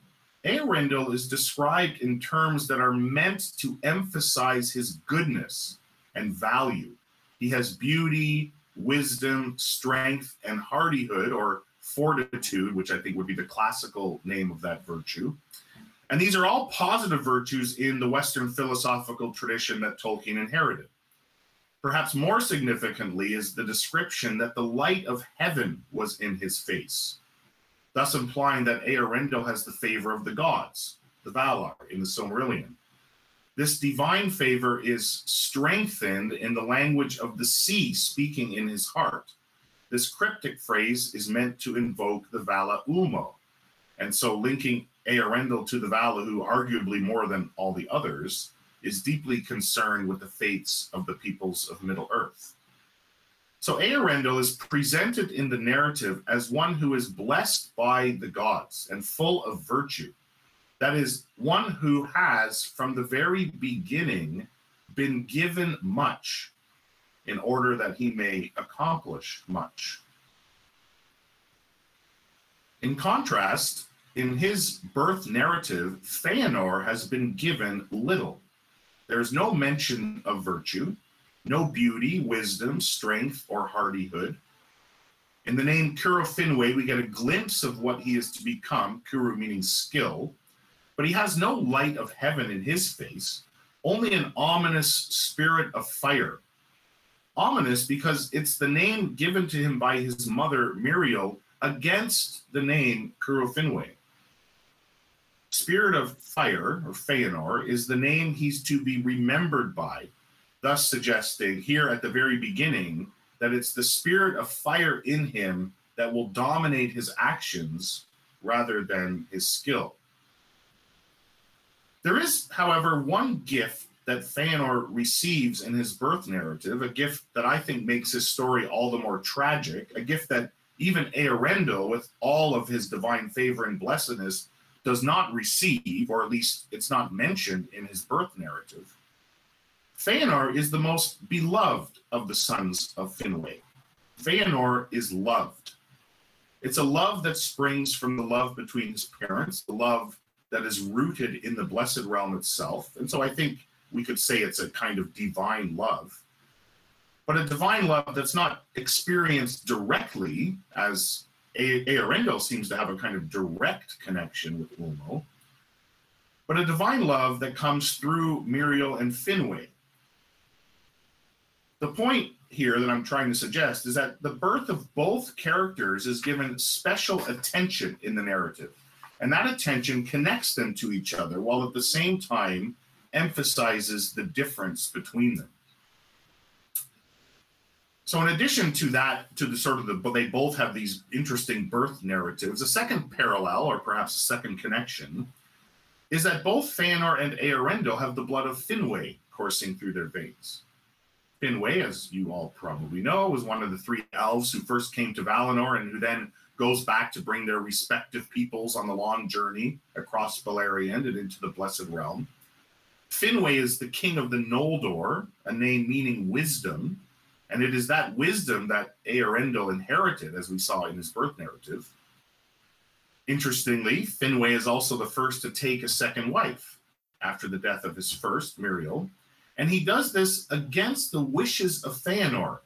Eärendil 0.48 1.12
is 1.12 1.28
described 1.28 2.00
in 2.00 2.18
terms 2.18 2.66
that 2.68 2.80
are 2.80 2.92
meant 2.92 3.56
to 3.58 3.78
emphasize 3.82 4.72
his 4.72 4.92
goodness 5.04 5.78
and 6.14 6.32
value. 6.32 6.92
He 7.38 7.50
has 7.50 7.76
beauty, 7.76 8.52
wisdom, 8.74 9.54
strength, 9.58 10.36
and 10.44 10.58
hardihood, 10.58 11.32
or 11.32 11.64
fortitude, 11.80 12.74
which 12.74 12.90
I 12.90 12.98
think 12.98 13.16
would 13.16 13.26
be 13.26 13.34
the 13.34 13.44
classical 13.44 14.20
name 14.24 14.50
of 14.50 14.62
that 14.62 14.86
virtue. 14.86 15.36
And 16.08 16.18
these 16.18 16.34
are 16.34 16.46
all 16.46 16.68
positive 16.68 17.22
virtues 17.22 17.78
in 17.78 18.00
the 18.00 18.08
Western 18.08 18.50
philosophical 18.50 19.32
tradition 19.32 19.80
that 19.82 20.00
Tolkien 20.00 20.38
inherited. 20.38 20.88
Perhaps 21.82 22.14
more 22.14 22.40
significantly 22.40 23.34
is 23.34 23.54
the 23.54 23.64
description 23.64 24.38
that 24.38 24.54
the 24.54 24.62
light 24.62 25.04
of 25.04 25.22
heaven 25.36 25.84
was 25.92 26.20
in 26.20 26.36
his 26.36 26.58
face 26.58 27.18
thus 27.94 28.14
implying 28.14 28.64
that 28.64 28.84
Eärendil 28.84 29.46
has 29.46 29.64
the 29.64 29.72
favor 29.72 30.12
of 30.12 30.24
the 30.24 30.34
gods, 30.34 30.96
the 31.24 31.30
Valar, 31.30 31.74
in 31.90 32.00
the 32.00 32.06
Silmarillion. 32.06 32.74
This 33.56 33.80
divine 33.80 34.30
favor 34.30 34.80
is 34.80 35.22
strengthened 35.26 36.32
in 36.32 36.54
the 36.54 36.62
language 36.62 37.18
of 37.18 37.38
the 37.38 37.44
sea 37.44 37.92
speaking 37.92 38.52
in 38.52 38.68
his 38.68 38.86
heart. 38.86 39.32
This 39.90 40.08
cryptic 40.08 40.60
phrase 40.60 41.14
is 41.14 41.28
meant 41.28 41.58
to 41.60 41.76
invoke 41.76 42.30
the 42.30 42.38
Vala 42.40 42.82
Ulmo. 42.88 43.34
And 43.98 44.14
so 44.14 44.36
linking 44.36 44.86
Eärendil 45.08 45.66
to 45.68 45.80
the 45.80 45.88
Vala, 45.88 46.24
who 46.24 46.44
arguably 46.44 47.00
more 47.00 47.26
than 47.26 47.50
all 47.56 47.72
the 47.72 47.88
others, 47.90 48.52
is 48.82 49.02
deeply 49.02 49.40
concerned 49.40 50.08
with 50.08 50.20
the 50.20 50.26
fates 50.26 50.88
of 50.92 51.06
the 51.06 51.14
peoples 51.14 51.68
of 51.68 51.82
Middle 51.82 52.08
Earth. 52.12 52.17
So 53.60 53.76
Eärendil 53.76 54.38
is 54.38 54.52
presented 54.52 55.32
in 55.32 55.48
the 55.48 55.58
narrative 55.58 56.22
as 56.28 56.50
one 56.50 56.74
who 56.74 56.94
is 56.94 57.08
blessed 57.08 57.74
by 57.76 58.16
the 58.20 58.28
gods 58.28 58.88
and 58.90 59.04
full 59.04 59.44
of 59.44 59.62
virtue. 59.62 60.12
That 60.80 60.94
is, 60.94 61.26
one 61.36 61.72
who 61.72 62.04
has 62.04 62.62
from 62.62 62.94
the 62.94 63.02
very 63.02 63.46
beginning 63.46 64.46
been 64.94 65.24
given 65.24 65.76
much 65.82 66.52
in 67.26 67.38
order 67.40 67.76
that 67.76 67.96
he 67.96 68.12
may 68.12 68.52
accomplish 68.56 69.42
much. 69.48 70.00
In 72.80 72.94
contrast, 72.94 73.86
in 74.14 74.38
his 74.38 74.78
birth 74.94 75.28
narrative, 75.28 75.98
Feanor 76.02 76.84
has 76.84 77.06
been 77.06 77.34
given 77.34 77.86
little. 77.90 78.40
There's 79.08 79.32
no 79.32 79.52
mention 79.52 80.22
of 80.24 80.44
virtue, 80.44 80.94
no 81.44 81.64
beauty, 81.64 82.20
wisdom, 82.20 82.80
strength, 82.80 83.44
or 83.48 83.66
hardihood. 83.66 84.36
In 85.46 85.56
the 85.56 85.64
name 85.64 85.96
Curufinwë, 85.96 86.76
we 86.76 86.84
get 86.84 86.98
a 86.98 87.04
glimpse 87.04 87.62
of 87.62 87.80
what 87.80 88.00
he 88.00 88.16
is 88.16 88.30
to 88.32 88.44
become, 88.44 89.02
Kuru 89.08 89.36
meaning 89.36 89.62
skill, 89.62 90.34
but 90.96 91.06
he 91.06 91.12
has 91.12 91.38
no 91.38 91.54
light 91.54 91.96
of 91.96 92.12
heaven 92.12 92.50
in 92.50 92.62
his 92.62 92.92
face, 92.92 93.42
only 93.84 94.12
an 94.14 94.32
ominous 94.36 94.92
spirit 94.92 95.74
of 95.74 95.88
fire. 95.88 96.40
Ominous 97.36 97.86
because 97.86 98.28
it's 98.32 98.58
the 98.58 98.68
name 98.68 99.14
given 99.14 99.46
to 99.48 99.56
him 99.56 99.78
by 99.78 99.98
his 99.98 100.28
mother, 100.28 100.74
Miriel, 100.74 101.38
against 101.62 102.52
the 102.52 102.62
name 102.62 103.14
Curufinwë. 103.24 103.90
Spirit 105.50 105.94
of 105.94 106.18
Fire, 106.18 106.82
or 106.86 106.92
Feanor, 106.92 107.66
is 107.66 107.86
the 107.86 107.96
name 107.96 108.34
he's 108.34 108.62
to 108.64 108.84
be 108.84 109.00
remembered 109.00 109.74
by, 109.74 110.08
thus 110.60 110.88
suggesting 110.88 111.60
here 111.60 111.88
at 111.88 112.02
the 112.02 112.08
very 112.08 112.36
beginning 112.36 113.10
that 113.38 113.52
it's 113.52 113.72
the 113.72 113.82
spirit 113.82 114.36
of 114.36 114.50
fire 114.50 115.00
in 115.00 115.26
him 115.26 115.72
that 115.96 116.12
will 116.12 116.28
dominate 116.28 116.92
his 116.92 117.12
actions 117.18 118.04
rather 118.42 118.84
than 118.84 119.26
his 119.30 119.46
skill. 119.46 119.94
There 122.02 122.18
is, 122.18 122.48
however, 122.50 123.02
one 123.02 123.42
gift 123.44 123.86
that 124.06 124.20
Feanor 124.20 124.86
receives 124.88 125.62
in 125.62 125.74
his 125.74 125.92
birth 125.92 126.28
narrative, 126.28 126.80
a 126.82 126.88
gift 126.88 127.24
that 127.34 127.44
I 127.44 127.58
think 127.58 127.84
makes 127.84 128.12
his 128.12 128.28
story 128.28 128.66
all 128.66 128.90
the 128.90 128.98
more 128.98 129.18
tragic, 129.18 129.92
a 129.94 130.00
gift 130.00 130.28
that 130.30 130.50
even 130.78 131.06
Eärendil, 131.06 131.88
with 131.88 132.08
all 132.20 132.54
of 132.54 132.68
his 132.68 132.88
divine 132.88 133.28
favor 133.28 133.64
and 133.64 133.78
blessedness, 133.78 134.48
does 134.84 135.02
not 135.02 135.34
receive, 135.34 136.08
or 136.08 136.24
at 136.24 136.30
least 136.30 136.66
it's 136.70 136.90
not 136.90 137.12
mentioned 137.12 137.68
in 137.72 137.86
his 137.86 138.02
birth 138.02 138.30
narrative. 138.38 138.96
Feanor 139.98 140.54
is 140.54 140.70
the 140.70 140.78
most 140.78 141.28
beloved 141.28 141.98
of 142.12 142.28
the 142.28 142.34
sons 142.34 142.94
of 142.96 143.16
Finwë. 143.16 143.60
Feanor 144.22 144.86
is 144.92 145.12
loved. 145.12 145.72
It's 146.62 146.78
a 146.78 146.82
love 146.82 147.24
that 147.24 147.36
springs 147.36 147.94
from 147.94 148.16
the 148.16 148.22
love 148.22 148.54
between 148.54 148.92
his 148.92 149.06
parents, 149.06 149.62
the 149.62 149.72
love 149.72 150.16
that 150.50 150.62
is 150.62 150.80
rooted 150.80 151.44
in 151.44 151.56
the 151.56 151.64
blessed 151.64 152.04
realm 152.04 152.36
itself. 152.36 152.90
And 152.96 153.10
so 153.10 153.22
I 153.22 153.28
think 153.28 153.58
we 153.90 154.04
could 154.04 154.20
say 154.20 154.38
it's 154.38 154.60
a 154.60 154.70
kind 154.70 155.00
of 155.00 155.12
divine 155.14 155.76
love. 155.76 156.22
But 157.26 157.36
a 157.36 157.44
divine 157.44 157.88
love 157.88 158.14
that's 158.14 158.34
not 158.36 158.64
experienced 158.76 159.66
directly, 159.66 160.56
as 160.76 161.24
Eärendil 161.58 162.40
seems 162.40 162.68
to 162.68 162.76
have 162.76 162.88
a 162.88 162.96
kind 162.96 163.16
of 163.16 163.28
direct 163.28 163.98
connection 164.00 164.60
with 164.60 164.78
Ulmo, 164.80 165.24
but 166.46 166.56
a 166.56 166.64
divine 166.64 167.04
love 167.04 167.40
that 167.40 167.56
comes 167.56 167.94
through 167.94 168.44
Miriel 168.46 169.00
and 169.00 169.12
Finwë. 169.12 169.66
The 171.80 171.88
point 171.88 172.32
here 172.48 172.80
that 172.80 172.90
I'm 172.90 173.04
trying 173.04 173.28
to 173.28 173.38
suggest 173.38 173.86
is 173.86 173.94
that 173.94 174.20
the 174.22 174.30
birth 174.30 174.68
of 174.68 174.92
both 174.94 175.36
characters 175.36 176.06
is 176.06 176.20
given 176.20 176.58
special 176.58 177.24
attention 177.26 177.96
in 178.02 178.14
the 178.14 178.22
narrative. 178.22 178.72
And 179.20 179.32
that 179.32 179.52
attention 179.52 180.04
connects 180.04 180.54
them 180.54 180.74
to 180.74 180.92
each 180.92 181.14
other 181.14 181.40
while 181.40 181.64
at 181.64 181.74
the 181.74 181.82
same 181.82 182.18
time 182.18 182.76
emphasizes 183.12 184.12
the 184.12 184.24
difference 184.24 184.90
between 184.90 185.36
them. 185.36 185.50
So, 188.04 188.22
in 188.22 188.28
addition 188.28 188.72
to 188.72 188.86
that, 188.90 189.36
to 189.36 189.44
the 189.44 189.56
sort 189.56 189.80
of 189.80 189.86
the, 189.86 189.94
but 189.94 190.14
they 190.14 190.28
both 190.28 190.56
have 190.56 190.72
these 190.72 191.04
interesting 191.12 191.68
birth 191.68 192.02
narratives. 192.02 192.62
A 192.62 192.66
second 192.66 193.10
parallel, 193.10 193.64
or 193.64 193.80
perhaps 193.80 194.16
a 194.16 194.20
second 194.20 194.58
connection, 194.58 195.30
is 196.10 196.22
that 196.22 196.42
both 196.42 196.74
Feanor 196.74 197.20
and 197.20 197.34
Eärendil 197.34 197.98
have 197.98 198.14
the 198.14 198.22
blood 198.22 198.46
of 198.46 198.56
Finwë 198.56 199.18
coursing 199.30 199.74
through 199.74 199.92
their 199.92 200.06
veins. 200.06 200.62
Finwë, 201.42 201.84
as 201.84 202.12
you 202.12 202.32
all 202.32 202.52
probably 202.56 203.00
know, 203.00 203.28
was 203.28 203.44
one 203.44 203.62
of 203.62 203.70
the 203.70 203.78
three 203.78 204.04
elves 204.12 204.50
who 204.50 204.60
first 204.60 204.94
came 204.94 205.14
to 205.14 205.22
Valinor 205.22 205.80
and 205.80 205.92
who 205.92 206.00
then 206.00 206.32
goes 206.56 206.84
back 206.84 207.12
to 207.12 207.22
bring 207.22 207.46
their 207.46 207.60
respective 207.60 208.28
peoples 208.30 208.74
on 208.74 208.88
the 208.88 208.94
long 208.94 209.28
journey 209.28 209.78
across 209.94 210.42
Beleriand 210.42 211.06
and 211.06 211.16
into 211.16 211.40
the 211.40 211.48
Blessed 211.48 211.86
Realm. 211.88 212.26
Finwë 213.10 213.56
is 213.56 213.78
the 213.78 213.88
king 213.88 214.18
of 214.18 214.30
the 214.30 214.38
Noldor, 214.38 215.28
a 215.46 215.52
name 215.52 215.88
meaning 215.88 216.28
wisdom, 216.28 217.00
and 217.50 217.62
it 217.62 217.74
is 217.74 217.86
that 217.86 218.16
wisdom 218.16 218.66
that 218.68 218.96
Eärendil 219.06 219.72
inherited, 219.72 220.34
as 220.34 220.50
we 220.50 220.58
saw 220.58 220.84
in 220.84 220.96
his 220.96 221.10
birth 221.10 221.38
narrative. 221.38 221.88
Interestingly, 223.28 224.02
Finwë 224.04 224.50
is 224.50 224.66
also 224.66 224.96
the 224.96 225.06
first 225.06 225.40
to 225.42 225.50
take 225.50 225.82
a 225.82 225.88
second 225.88 226.30
wife 226.30 226.78
after 227.22 227.46
the 227.46 227.58
death 227.58 227.84
of 227.84 227.94
his 227.94 228.12
first, 228.12 228.60
Miriel, 228.60 229.08
and 229.58 229.68
he 229.68 229.80
does 229.80 230.12
this 230.12 230.46
against 230.50 231.10
the 231.10 231.20
wishes 231.20 231.84
of 231.84 231.96
Feanor. 231.96 232.60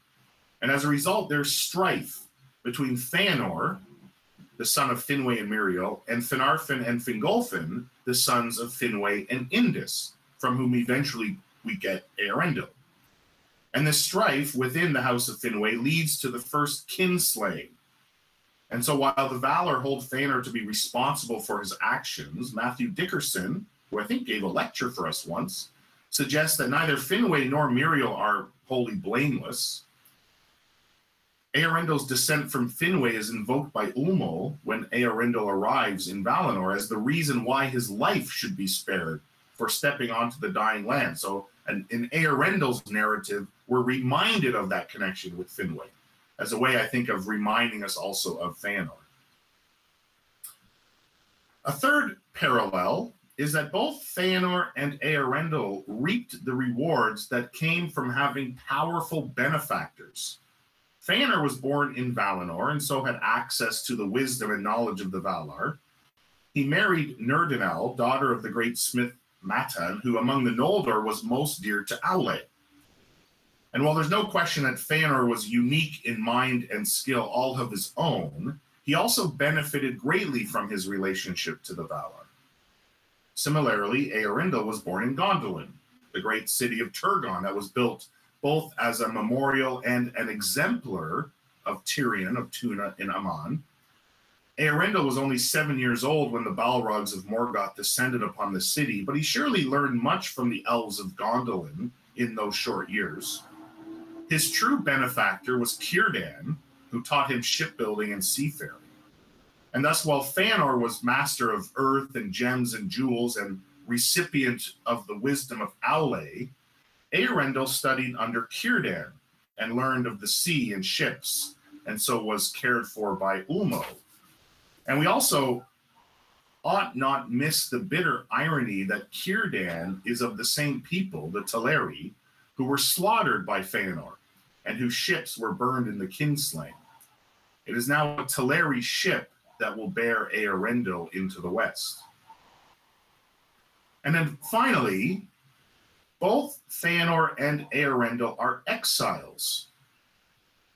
And 0.61 0.71
as 0.71 0.85
a 0.85 0.89
result, 0.89 1.31
there's 1.31 1.53
strife 1.53 2.21
between 2.63 2.97
Feanor, 2.97 3.79
the 4.59 4.67
son 4.67 4.91
of 4.91 5.05
Finwë 5.05 5.41
and 5.41 5.51
Miriel, 5.51 6.01
and 6.07 6.23
Finarfin 6.23 6.87
and 6.87 7.01
Fingolfin, 7.01 7.87
the 8.05 8.15
sons 8.15 8.61
of 8.61 8.69
Finwë 8.69 9.27
and 9.31 9.51
Indis, 9.51 10.13
from 10.39 10.57
whom 10.57 10.75
eventually 10.75 11.39
we 11.65 11.77
get 11.77 12.07
Eärendil. 12.19 12.69
And 13.75 13.87
the 13.87 13.93
strife 13.93 14.55
within 14.55 14.93
the 14.93 15.03
house 15.03 15.29
of 15.29 15.39
Finwë 15.39 15.83
leads 15.83 16.21
to 16.21 16.29
the 16.29 16.39
first 16.39 16.89
kinslaying. 16.89 17.71
And 18.71 18.85
so 18.85 18.97
while 18.97 19.15
the 19.17 19.39
Valar 19.39 19.81
hold 19.81 20.05
Feanor 20.05 20.45
to 20.45 20.51
be 20.51 20.67
responsible 20.67 21.41
for 21.41 21.61
his 21.61 21.75
actions, 21.83 22.55
Matthew 22.55 22.89
Dickerson, 22.89 23.67
who 23.91 23.99
I 23.99 24.05
think 24.05 24.27
gave 24.27 24.43
a 24.43 24.47
lecture 24.47 24.91
for 24.91 25.07
us 25.07 25.27
once, 25.27 25.71
suggests 26.12 26.57
that 26.59 26.71
neither 26.71 26.97
Finwë 26.97 27.50
nor 27.50 27.69
Miriel 27.69 28.16
are 28.16 28.49
wholly 28.66 28.95
blameless. 28.95 29.83
Eärendil's 31.54 32.07
descent 32.07 32.50
from 32.50 32.71
Finwë 32.71 33.12
is 33.14 33.31
invoked 33.31 33.73
by 33.73 33.87
Ulmo 33.92 34.57
when 34.62 34.85
Eärendil 34.87 35.47
arrives 35.47 36.09
in 36.09 36.25
Valinor 36.25 36.76
as 36.76 36.88
the 36.88 36.97
reason 36.97 37.45
why 37.45 37.66
his 37.66 37.90
life 37.90 38.31
should 38.31 38.57
be 38.57 38.66
spared 38.66 39.21
for 39.54 39.69
stepping 39.69 40.11
onto 40.11 40.38
the 40.38 40.49
dying 40.49 40.87
land. 40.87 41.19
So 41.19 41.49
in 41.69 42.09
Eärendil's 42.12 42.90
narrative, 42.90 43.47
we're 43.66 43.83
reminded 43.83 44.54
of 44.54 44.69
that 44.69 44.88
connection 44.88 45.37
with 45.37 45.49
Finwë 45.49 45.88
as 46.38 46.52
a 46.52 46.59
way, 46.59 46.78
I 46.81 46.87
think, 46.87 47.09
of 47.09 47.28
reminding 47.28 47.85
us 47.85 47.97
also 47.97 48.37
of 48.37 48.59
Feanor. 48.59 48.90
A 51.64 51.73
third 51.73 52.16
parallel 52.35 53.12
is 53.43 53.51
that 53.51 53.73
both 53.73 54.05
Feanor 54.05 54.69
and 54.77 55.01
Eärendil 55.01 55.83
reaped 55.89 56.45
the 56.45 56.55
rewards 56.55 57.29
that 57.29 57.53
came 57.53 57.91
from 57.91 58.09
having 58.09 58.57
powerful 58.69 59.23
benefactors. 59.23 60.39
Feanor 61.05 61.43
was 61.43 61.57
born 61.57 61.97
in 61.97 62.15
Valinor 62.15 62.71
and 62.71 62.81
so 62.81 63.03
had 63.03 63.19
access 63.21 63.85
to 63.87 63.97
the 63.97 64.07
wisdom 64.07 64.53
and 64.53 64.63
knowledge 64.63 65.01
of 65.01 65.11
the 65.11 65.21
Valar. 65.21 65.79
He 66.55 66.63
married 66.63 67.19
Nerdanel, 67.19 67.97
daughter 67.97 68.33
of 68.33 68.45
the 68.45 68.49
great 68.49 68.79
smith 68.79 69.13
Mahtan, 69.45 70.01
who 70.05 70.19
among 70.19 70.45
the 70.45 70.53
Noldor 70.53 71.03
was 71.05 71.25
most 71.25 71.63
dear 71.63 71.83
to 71.83 71.99
Aule. 72.05 72.43
And 73.75 73.85
while 73.85 73.97
there's 73.97 74.09
no 74.09 74.25
question 74.25 74.63
that 74.63 74.75
Feanor 74.75 75.29
was 75.29 75.49
unique 75.49 76.05
in 76.05 76.23
mind 76.23 76.69
and 76.73 76.87
skill 76.87 77.23
all 77.23 77.61
of 77.61 77.73
his 77.73 77.93
own, 77.97 78.61
he 78.85 78.95
also 78.95 79.27
benefited 79.27 79.99
greatly 79.99 80.45
from 80.45 80.71
his 80.71 80.87
relationship 80.87 81.61
to 81.65 81.75
the 81.75 81.89
Valar. 81.89 82.22
Similarly, 83.35 84.11
Eärendil 84.11 84.65
was 84.65 84.81
born 84.81 85.05
in 85.05 85.17
Gondolin, 85.17 85.73
the 86.12 86.21
great 86.21 86.49
city 86.49 86.81
of 86.81 86.93
Turgon 86.93 87.43
that 87.43 87.55
was 87.55 87.69
built 87.69 88.09
both 88.43 88.73
as 88.79 89.01
a 89.01 89.12
memorial 89.12 89.83
and 89.85 90.12
an 90.17 90.29
exemplar 90.29 91.31
of 91.65 91.85
Tirion 91.85 92.37
of 92.37 92.51
Tuna 92.51 92.95
in 92.99 93.09
Aman, 93.11 93.62
Eärendil 94.59 95.05
was 95.05 95.17
only 95.17 95.39
seven 95.39 95.79
years 95.79 96.05
old 96.05 96.31
when 96.31 96.45
the 96.45 96.51
Balrogs 96.51 97.17
of 97.17 97.25
Morgoth 97.25 97.75
descended 97.75 98.23
upon 98.23 98.53
the 98.53 98.61
city, 98.61 99.03
but 99.03 99.17
he 99.17 99.23
surely 99.23 99.65
learned 99.65 100.01
much 100.01 100.29
from 100.29 100.51
the 100.51 100.65
elves 100.69 101.01
of 101.01 101.17
Gondolin 101.17 101.91
in 102.17 102.35
those 102.35 102.55
short 102.55 102.91
years. 102.91 103.43
His 104.29 104.51
true 104.51 104.79
benefactor 104.79 105.59
was 105.59 105.79
Círdan, 105.79 106.57
who 106.91 107.03
taught 107.03 107.31
him 107.31 107.41
shipbuilding 107.41 108.12
and 108.12 108.23
seafaring. 108.23 108.82
And 109.75 109.85
thus, 109.85 110.05
while 110.05 110.23
Feanor 110.23 110.79
was 110.79 111.02
master 111.02 111.50
of 111.50 111.71
earth 111.76 112.14
and 112.14 112.33
gems 112.33 112.75
and 112.75 112.91
jewels 112.91 113.37
and 113.37 113.61
recipient 113.87 114.62
of 114.87 115.07
the 115.07 115.17
wisdom 115.17 115.61
of 115.61 115.73
Aule, 115.81 116.50
Eärendil 117.12 117.69
studied 117.69 118.14
under 118.17 118.43
Círdan 118.43 119.12
and 119.59 119.76
learned 119.76 120.07
of 120.07 120.21
the 120.21 120.29
sea 120.29 120.73
and 120.73 120.85
ships, 120.85 121.55
and 121.87 122.00
so 122.00 122.23
was 122.23 122.52
cared 122.52 122.87
for 122.87 123.14
by 123.14 123.43
Ulmo, 123.43 123.85
and 124.87 124.99
we 124.99 125.07
also 125.07 125.64
ought 126.64 126.95
not 126.95 127.31
miss 127.31 127.69
the 127.69 127.79
bitter 127.79 128.25
irony 128.31 128.85
that 128.85 129.11
Círdan 129.11 130.00
is 130.07 130.21
of 130.21 130.37
the 130.37 130.45
same 130.45 130.81
people, 130.81 131.29
the 131.29 131.41
Teleri, 131.41 132.12
who 132.55 132.64
were 132.64 132.79
slaughtered 132.79 133.45
by 133.45 133.61
Feanor, 133.61 134.12
and 134.64 134.79
whose 134.79 134.95
ships 134.95 135.37
were 135.37 135.52
burned 135.52 135.88
in 135.88 135.99
the 135.99 136.07
kinslaying. 136.07 136.73
It 137.67 137.76
is 137.76 137.88
now 137.88 138.14
a 138.14 138.25
Teleri 138.25 138.83
ship 138.83 139.32
that 139.62 139.76
will 139.76 139.88
bear 139.88 140.28
Earendil 140.35 141.14
into 141.14 141.40
the 141.40 141.49
west. 141.49 142.00
And 144.04 144.12
then 144.12 144.37
finally, 144.50 145.28
both 146.19 146.61
Feanor 146.69 147.35
and 147.38 147.66
Earendil 147.73 148.35
are 148.40 148.62
exiles. 148.66 149.69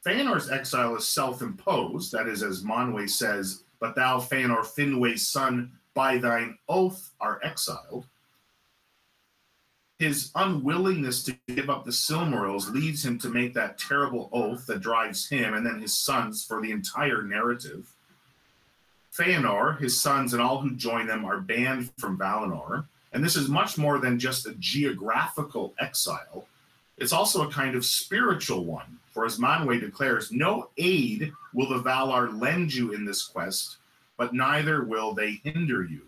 Feanor's 0.06 0.50
exile 0.50 0.94
is 0.94 1.08
self-imposed, 1.08 2.12
that 2.12 2.28
is, 2.28 2.44
as 2.44 2.62
Manwe 2.62 3.10
says, 3.10 3.64
but 3.80 3.96
thou, 3.96 4.20
Feanor, 4.20 4.60
Finwë's 4.60 5.26
son, 5.26 5.72
by 5.94 6.16
thine 6.18 6.56
oath 6.68 7.10
are 7.20 7.40
exiled. 7.42 8.06
His 9.98 10.30
unwillingness 10.36 11.24
to 11.24 11.36
give 11.48 11.70
up 11.70 11.84
the 11.84 11.90
Silmarils 11.90 12.72
leads 12.72 13.04
him 13.04 13.18
to 13.18 13.28
make 13.30 13.52
that 13.54 13.78
terrible 13.78 14.28
oath 14.32 14.66
that 14.66 14.80
drives 14.80 15.28
him 15.28 15.54
and 15.54 15.66
then 15.66 15.80
his 15.80 15.96
sons 15.96 16.44
for 16.44 16.60
the 16.60 16.70
entire 16.70 17.22
narrative. 17.22 17.95
Feanor, 19.16 19.78
his 19.78 20.00
sons, 20.00 20.32
and 20.32 20.42
all 20.42 20.60
who 20.60 20.74
join 20.74 21.06
them 21.06 21.24
are 21.24 21.40
banned 21.40 21.90
from 21.98 22.18
Valinor. 22.18 22.86
And 23.12 23.24
this 23.24 23.36
is 23.36 23.48
much 23.48 23.78
more 23.78 23.98
than 23.98 24.18
just 24.18 24.46
a 24.46 24.54
geographical 24.54 25.74
exile. 25.78 26.46
It's 26.98 27.12
also 27.12 27.48
a 27.48 27.52
kind 27.52 27.74
of 27.74 27.84
spiritual 27.84 28.64
one. 28.64 28.98
For 29.12 29.24
as 29.24 29.38
Manwe 29.38 29.80
declares, 29.80 30.30
no 30.30 30.68
aid 30.76 31.32
will 31.54 31.68
the 31.68 31.82
Valar 31.82 32.38
lend 32.38 32.74
you 32.74 32.92
in 32.92 33.06
this 33.06 33.26
quest, 33.26 33.76
but 34.18 34.34
neither 34.34 34.84
will 34.84 35.14
they 35.14 35.40
hinder 35.42 35.82
you. 35.82 36.02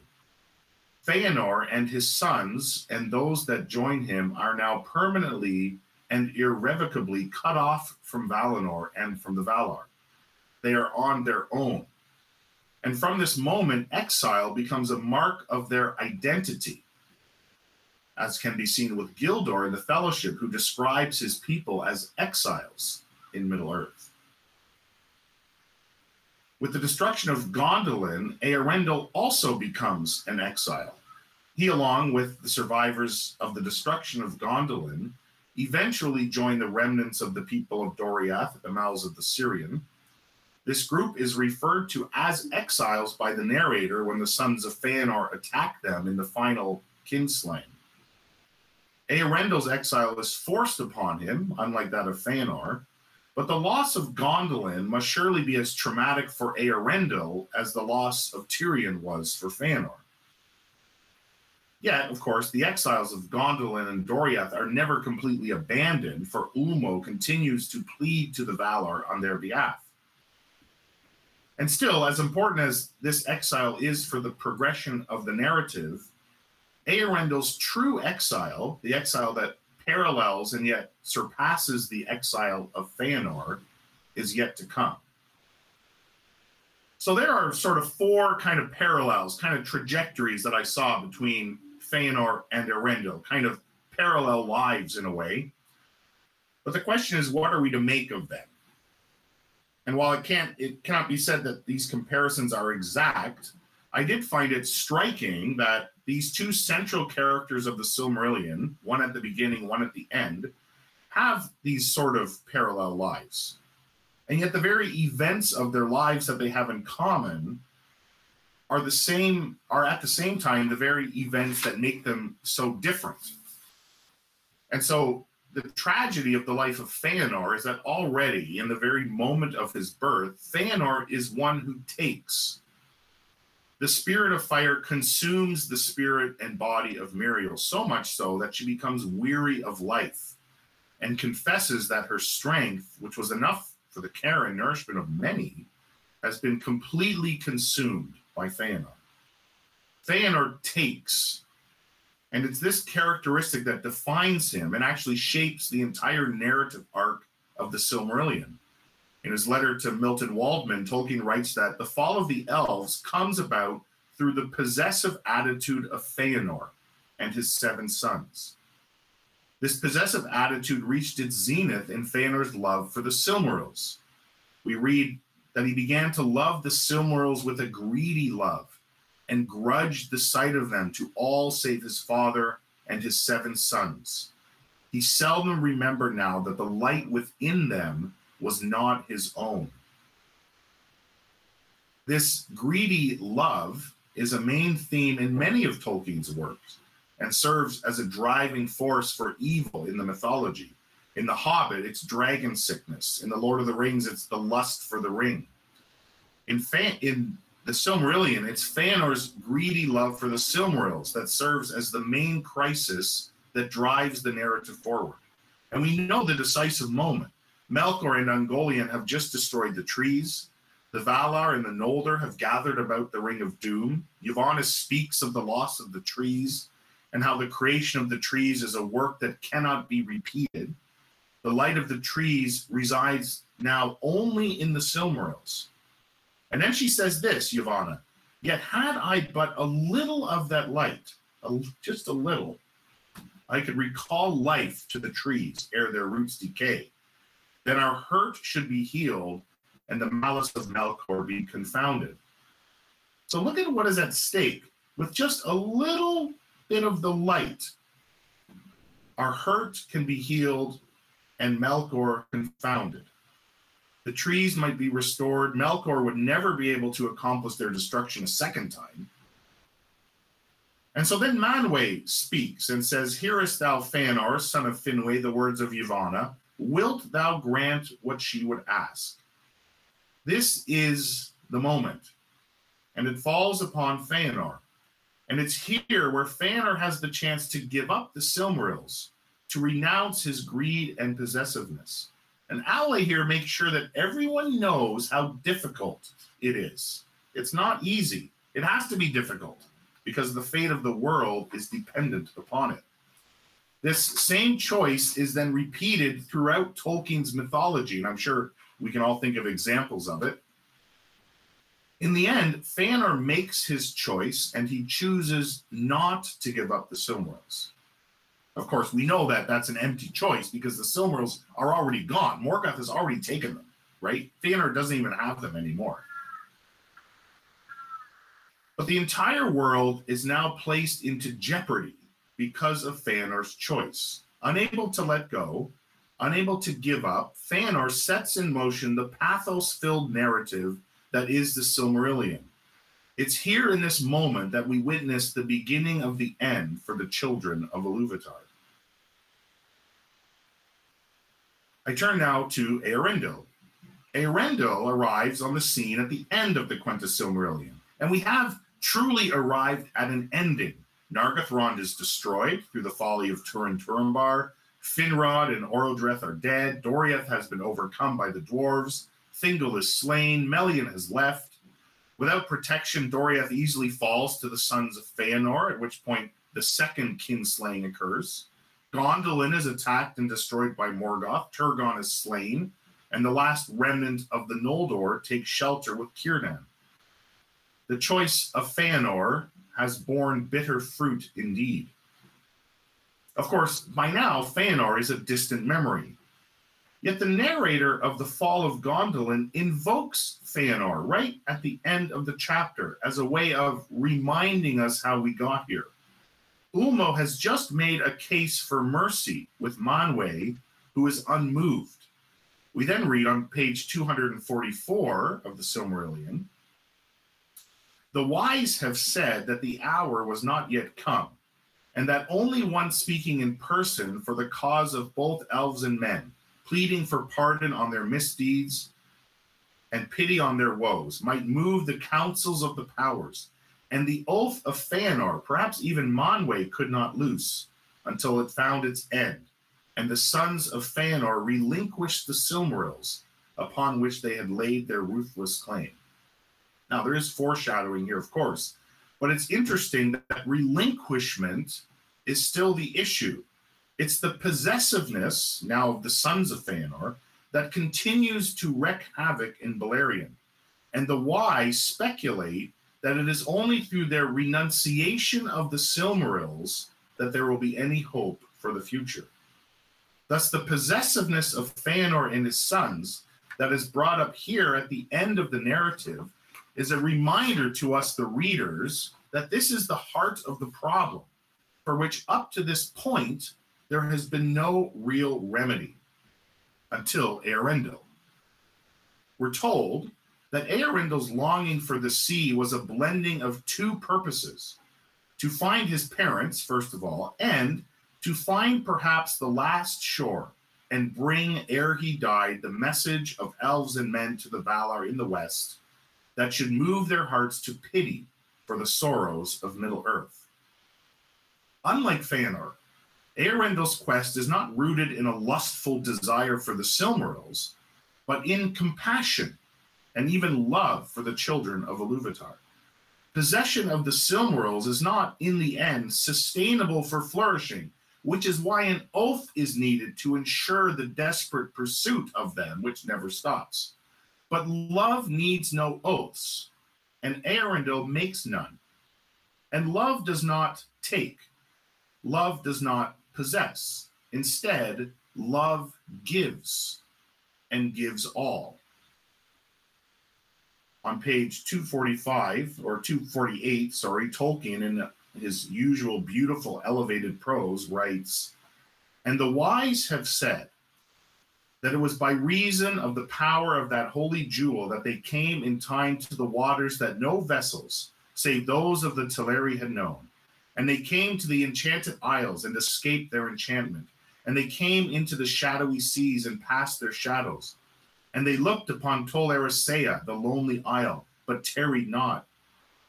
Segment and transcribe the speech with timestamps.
[1.06, 5.78] Feanor and his sons and those that join him are now permanently
[6.10, 9.84] and irrevocably cut off from Valinor and from the Valar.
[10.60, 11.86] They are on their own.
[12.84, 16.84] And from this moment, exile becomes a mark of their identity,
[18.16, 23.02] as can be seen with Gildor in the Fellowship, who describes his people as exiles
[23.34, 24.10] in Middle Earth.
[26.60, 30.94] With the destruction of Gondolin, Earendil also becomes an exile.
[31.56, 35.12] He, along with the survivors of the destruction of Gondolin,
[35.56, 39.80] eventually joined the remnants of the people of Doriath at the mouths of the Sirion.
[40.68, 45.32] This group is referred to as exiles by the narrator when the sons of Feanor
[45.32, 47.72] attack them in the final kinslaying.
[49.08, 52.82] Earendil's exile is forced upon him, unlike that of Feanor,
[53.34, 58.34] but the loss of Gondolin must surely be as traumatic for Earendil as the loss
[58.34, 59.96] of Tirion was for Feanor.
[61.80, 67.02] Yet, of course, the exiles of Gondolin and Doriath are never completely abandoned, for Ulmo
[67.02, 69.87] continues to plead to the Valar on their behalf.
[71.58, 76.08] And still, as important as this exile is for the progression of the narrative,
[76.86, 83.60] Earendil's true exile, the exile that parallels and yet surpasses the exile of Feanor
[84.14, 84.96] is yet to come.
[86.98, 91.04] So there are sort of four kind of parallels, kind of trajectories that I saw
[91.04, 93.60] between Feanor and Earendil, kind of
[93.96, 95.52] parallel lives in a way.
[96.64, 98.46] But the question is, what are we to make of them?
[99.88, 103.52] And while it can't, it cannot be said that these comparisons are exact,
[103.90, 109.14] I did find it striking that these two central characters of the Silmarillion, one at
[109.14, 110.52] the beginning, one at the end,
[111.08, 113.60] have these sort of parallel lives.
[114.28, 117.60] And yet, the very events of their lives that they have in common
[118.68, 122.74] are the same, are at the same time the very events that make them so
[122.74, 123.20] different.
[124.70, 125.27] And so,
[125.62, 129.72] the tragedy of the life of Feanor is that already in the very moment of
[129.72, 132.60] his birth, Feanor is one who takes
[133.78, 138.54] the spirit of fire consumes the spirit and body of Miriel, so much so that
[138.54, 140.34] she becomes weary of life
[141.00, 145.66] and confesses that her strength, which was enough for the care and nourishment of many,
[146.24, 148.86] has been completely consumed by Feanor.
[150.04, 151.44] Feanor takes,
[152.32, 157.22] and it's this characteristic that defines him and actually shapes the entire narrative arc
[157.56, 158.54] of the Silmarillion.
[159.24, 163.38] In his letter to Milton Waldman, Tolkien writes that the fall of the elves comes
[163.38, 163.82] about
[164.16, 166.68] through the possessive attitude of Feanor
[167.18, 168.56] and his seven sons.
[169.60, 173.96] This possessive attitude reached its zenith in Feanor's love for the Silmarils.
[174.64, 175.18] We read
[175.54, 178.67] that he began to love the Silmarils with a greedy love
[179.28, 184.30] and grudged the sight of them to all save his father and his seven sons.
[184.90, 189.70] He seldom remembered now that the light within them was not his own.
[192.06, 196.78] This greedy love is a main theme in many of Tolkien's works
[197.20, 200.72] and serves as a driving force for evil in the mythology.
[201.16, 203.22] In The Hobbit, it's dragon sickness.
[203.22, 205.46] In The Lord of the Rings, it's the lust for the ring.
[206.46, 207.36] In, Fa- in
[207.68, 213.30] the Silmarillion, it's Feanor's greedy love for the Silmarils that serves as the main crisis
[213.52, 215.18] that drives the narrative forward.
[215.70, 217.30] And we know the decisive moment.
[217.70, 220.48] Melkor and Ungoliant have just destroyed the trees.
[220.92, 224.08] The Valar and the Noldor have gathered about the Ring of Doom.
[224.24, 226.70] Yavanna speaks of the loss of the trees
[227.12, 230.74] and how the creation of the trees is a work that cannot be repeated.
[231.42, 235.66] The light of the trees resides now only in the Silmarils.
[236.50, 238.00] And then she says this, Yavanna,
[238.40, 242.56] Yet had I but a little of that light, a, just a little,
[243.48, 246.90] I could recall life to the trees ere their roots decay.
[247.64, 249.42] Then our hurt should be healed,
[249.88, 252.16] and the malice of Melkor be confounded.
[253.26, 254.62] So look at what is at stake.
[254.96, 256.32] With just a little
[256.68, 257.70] bit of the light,
[259.16, 260.80] our hurt can be healed
[261.40, 263.04] and Melkor confounded.
[264.08, 265.52] The trees might be restored.
[265.52, 269.10] Melkor would never be able to accomplish their destruction a second time.
[270.94, 275.60] And so then Manwë speaks and says, Hearest thou, Fëanor, son of Finwë, the words
[275.60, 276.32] of Yavanna?
[276.56, 279.18] Wilt thou grant what she would ask?
[280.24, 282.12] This is the moment.
[282.96, 284.56] And it falls upon Fëanor.
[285.28, 289.08] And it's here where Fëanor has the chance to give up the Silmarils,
[289.50, 292.08] to renounce his greed and possessiveness.
[292.50, 297.04] And Aule here makes sure that everyone knows how difficult it is.
[297.34, 298.30] It's not easy.
[298.54, 299.62] It has to be difficult
[300.04, 302.82] because the fate of the world is dependent upon it.
[303.82, 309.20] This same choice is then repeated throughout Tolkien's mythology, and I'm sure we can all
[309.20, 310.42] think of examples of it.
[312.00, 316.96] In the end, Fëanor makes his choice and he chooses not to give up the
[316.96, 317.70] Silmarils.
[318.58, 322.42] Of course, we know that that's an empty choice because the Silmarils are already gone.
[322.42, 323.66] Morgoth has already taken them,
[324.00, 324.32] right?
[324.42, 326.04] Fëanor doesn't even have them anymore.
[328.76, 331.94] But the entire world is now placed into jeopardy
[332.36, 334.22] because of Fëanor's choice.
[334.42, 335.70] Unable to let go,
[336.18, 340.78] unable to give up, Fëanor sets in motion the pathos filled narrative
[341.12, 342.40] that is the Silmarillion.
[343.16, 347.06] It's here in this moment that we witness the beginning of the end for the
[347.06, 348.47] children of Iluvatar.
[351.88, 353.46] I turn now to Eärendil.
[354.14, 358.60] Eärendil arrives on the scene at the end of the Quenta Silmarillion, and we have
[358.82, 360.74] truly arrived at an ending.
[361.10, 364.50] Nargothrond is destroyed through the folly of Turin Turambar.
[364.82, 366.82] Finrod and Orodreth are dead.
[366.82, 369.06] Doriath has been overcome by the dwarves.
[369.34, 370.46] Thingol is slain.
[370.46, 371.54] Melian has left.
[372.18, 377.18] Without protection, Doriath easily falls to the sons of Feanor, at which point the second
[377.18, 378.48] kinslaying occurs.
[378.92, 381.52] Gondolin is attacked and destroyed by Morgoth.
[381.52, 382.72] Turgon is slain.
[383.10, 386.60] And the last remnant of the Noldor takes shelter with Círdan.
[387.86, 391.88] The choice of Feanor has borne bitter fruit indeed.
[393.36, 396.16] Of course, by now, Feanor is a distant memory.
[397.00, 402.26] Yet the narrator of the fall of Gondolin invokes Feanor right at the end of
[402.26, 405.86] the chapter as a way of reminding us how we got here.
[406.74, 410.58] Ulmo has just made a case for mercy with Manwë,
[410.94, 412.06] who is unmoved.
[412.74, 416.44] We then read on page 244 of the Silmarillion
[418.12, 421.28] the wise have said that the hour was not yet come,
[421.94, 426.32] and that only one speaking in person for the cause of both elves and men,
[426.66, 428.90] pleading for pardon on their misdeeds
[429.92, 433.50] and pity on their woes, might move the councils of the powers.
[433.90, 437.68] And the oath of Feanor, perhaps even Manwë, could not loose
[438.04, 439.46] until it found its end.
[439.96, 443.22] And the sons of Feanor relinquished the Silmarils
[443.56, 445.90] upon which they had laid their ruthless claim.
[446.90, 448.76] Now, there is foreshadowing here, of course,
[449.20, 451.82] but it's interesting that relinquishment
[452.26, 453.42] is still the issue.
[453.98, 457.16] It's the possessiveness now of the sons of Feanor
[457.52, 460.36] that continues to wreak havoc in Beleriand.
[460.94, 467.32] And the wise speculate that it is only through their renunciation of the Silmarils that
[467.32, 469.28] there will be any hope for the future.
[470.28, 473.22] Thus, the possessiveness of Feanor and his sons
[473.58, 476.28] that is brought up here at the end of the narrative
[476.76, 481.22] is a reminder to us, the readers, that this is the heart of the problem,
[481.84, 483.52] for which up to this point
[483.88, 485.96] there has been no real remedy
[486.92, 488.00] until Eärendil.
[489.38, 490.10] We're told
[490.50, 494.78] that Eärendil's longing for the sea was a blending of two purposes
[495.38, 497.84] to find his parents, first of all, and
[498.22, 500.52] to find perhaps the last shore
[500.90, 505.16] and bring, ere he died, the message of elves and men to the Valar in
[505.16, 505.76] the west
[506.36, 508.26] that should move their hearts to pity
[508.66, 510.46] for the sorrows of Middle Earth.
[511.84, 512.72] Unlike Feanor,
[513.38, 517.74] Eärendil's quest is not rooted in a lustful desire for the Silmarils,
[518.26, 519.56] but in compassion
[520.18, 522.56] and even love for the children of Iluvatar.
[523.34, 528.82] Possession of the Silmarils is not, in the end, sustainable for flourishing, which is why
[528.82, 533.92] an oath is needed to ensure the desperate pursuit of them, which never stops.
[534.50, 536.70] But love needs no oaths.
[537.22, 538.78] and Eärendil makes none.
[539.72, 541.38] And love does not take,
[542.24, 544.08] love does not possess.
[544.32, 545.92] Instead, love
[546.24, 547.02] gives
[547.70, 548.77] and gives all.
[551.08, 555.08] On page 245 or 248, sorry, Tolkien in
[555.40, 558.52] his usual beautiful elevated prose writes,
[559.24, 560.68] And the wise have said
[561.80, 565.64] that it was by reason of the power of that holy jewel that they came
[565.64, 570.28] in time to the waters that no vessels, save those of the Teleri, had known.
[570.76, 574.08] And they came to the enchanted isles and escaped their enchantment.
[574.44, 577.76] And they came into the shadowy seas and passed their shadows.
[578.38, 582.46] And they looked upon Tol Eressëa, the lonely isle, but tarried not.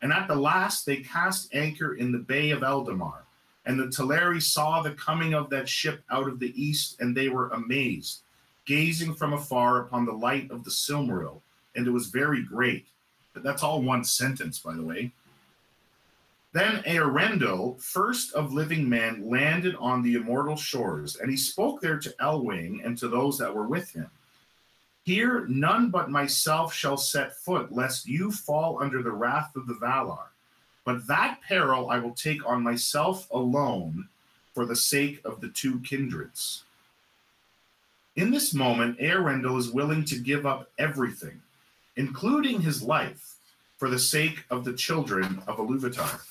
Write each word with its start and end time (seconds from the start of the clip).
And 0.02 0.12
at 0.12 0.28
the 0.28 0.34
last 0.34 0.88
they 0.88 1.04
cast 1.04 1.54
anchor 1.54 1.94
in 1.94 2.12
the 2.12 2.18
bay 2.18 2.50
of 2.50 2.62
Eldamar. 2.62 3.20
And 3.68 3.80
the 3.80 3.86
Teleri 3.96 4.42
saw 4.42 4.82
the 4.82 4.94
coming 4.94 5.36
of 5.36 5.52
that 5.52 5.70
ship 5.70 6.02
out 6.10 6.28
of 6.28 6.40
the 6.40 6.52
east, 6.60 7.00
and 7.00 7.16
they 7.16 7.30
were 7.30 7.50
amazed, 7.50 8.22
gazing 8.66 9.14
from 9.14 9.34
afar 9.34 9.82
upon 9.82 10.08
the 10.08 10.14
light 10.14 10.50
of 10.50 10.64
the 10.64 10.72
Silmaril. 10.72 11.42
And 11.76 11.86
it 11.86 11.92
was 11.92 12.08
very 12.08 12.42
great. 12.44 12.88
But 13.36 13.44
that's 13.44 13.62
all 13.62 13.84
one 13.84 14.04
sentence, 14.04 14.58
by 14.58 14.74
the 14.74 14.84
way. 14.84 15.12
Then 16.54 16.82
Eärendil, 16.88 17.80
first 17.80 18.34
of 18.34 18.52
living 18.52 18.90
men, 18.90 19.30
landed 19.30 19.76
on 19.76 20.02
the 20.02 20.16
immortal 20.16 20.56
shores, 20.56 21.18
and 21.18 21.30
he 21.30 21.38
spoke 21.38 21.82
there 21.82 22.00
to 22.00 22.16
Elwing 22.20 22.84
and 22.84 22.98
to 22.98 23.08
those 23.08 23.38
that 23.38 23.54
were 23.54 23.68
with 23.68 23.92
him. 23.92 24.10
Here 25.10 25.48
none 25.50 25.90
but 25.90 26.12
myself 26.12 26.72
shall 26.72 26.96
set 26.96 27.36
foot, 27.36 27.72
lest 27.72 28.06
you 28.06 28.32
fall 28.32 28.78
under 28.80 29.02
the 29.02 29.10
wrath 29.12 29.56
of 29.56 29.66
the 29.66 29.74
Valar. 29.74 30.28
But 30.86 31.08
that 31.08 31.40
peril 31.42 31.90
I 31.90 31.98
will 31.98 32.14
take 32.14 32.48
on 32.48 32.62
myself 32.62 33.28
alone 33.32 34.08
for 34.54 34.68
the 34.68 34.76
sake 34.76 35.20
of 35.26 35.42
the 35.42 35.50
two 35.50 35.80
kindreds. 35.80 36.64
In 38.16 38.30
this 38.30 38.54
moment, 38.54 39.00
Eärendil 39.00 39.58
is 39.58 39.72
willing 39.72 40.06
to 40.06 40.20
give 40.20 40.46
up 40.46 40.70
everything, 40.78 41.42
including 41.96 42.62
his 42.62 42.84
life, 42.84 43.38
for 43.78 43.90
the 43.90 43.98
sake 43.98 44.46
of 44.52 44.64
the 44.64 44.74
children 44.74 45.42
of 45.48 45.58
Iluvatar. 45.58 46.22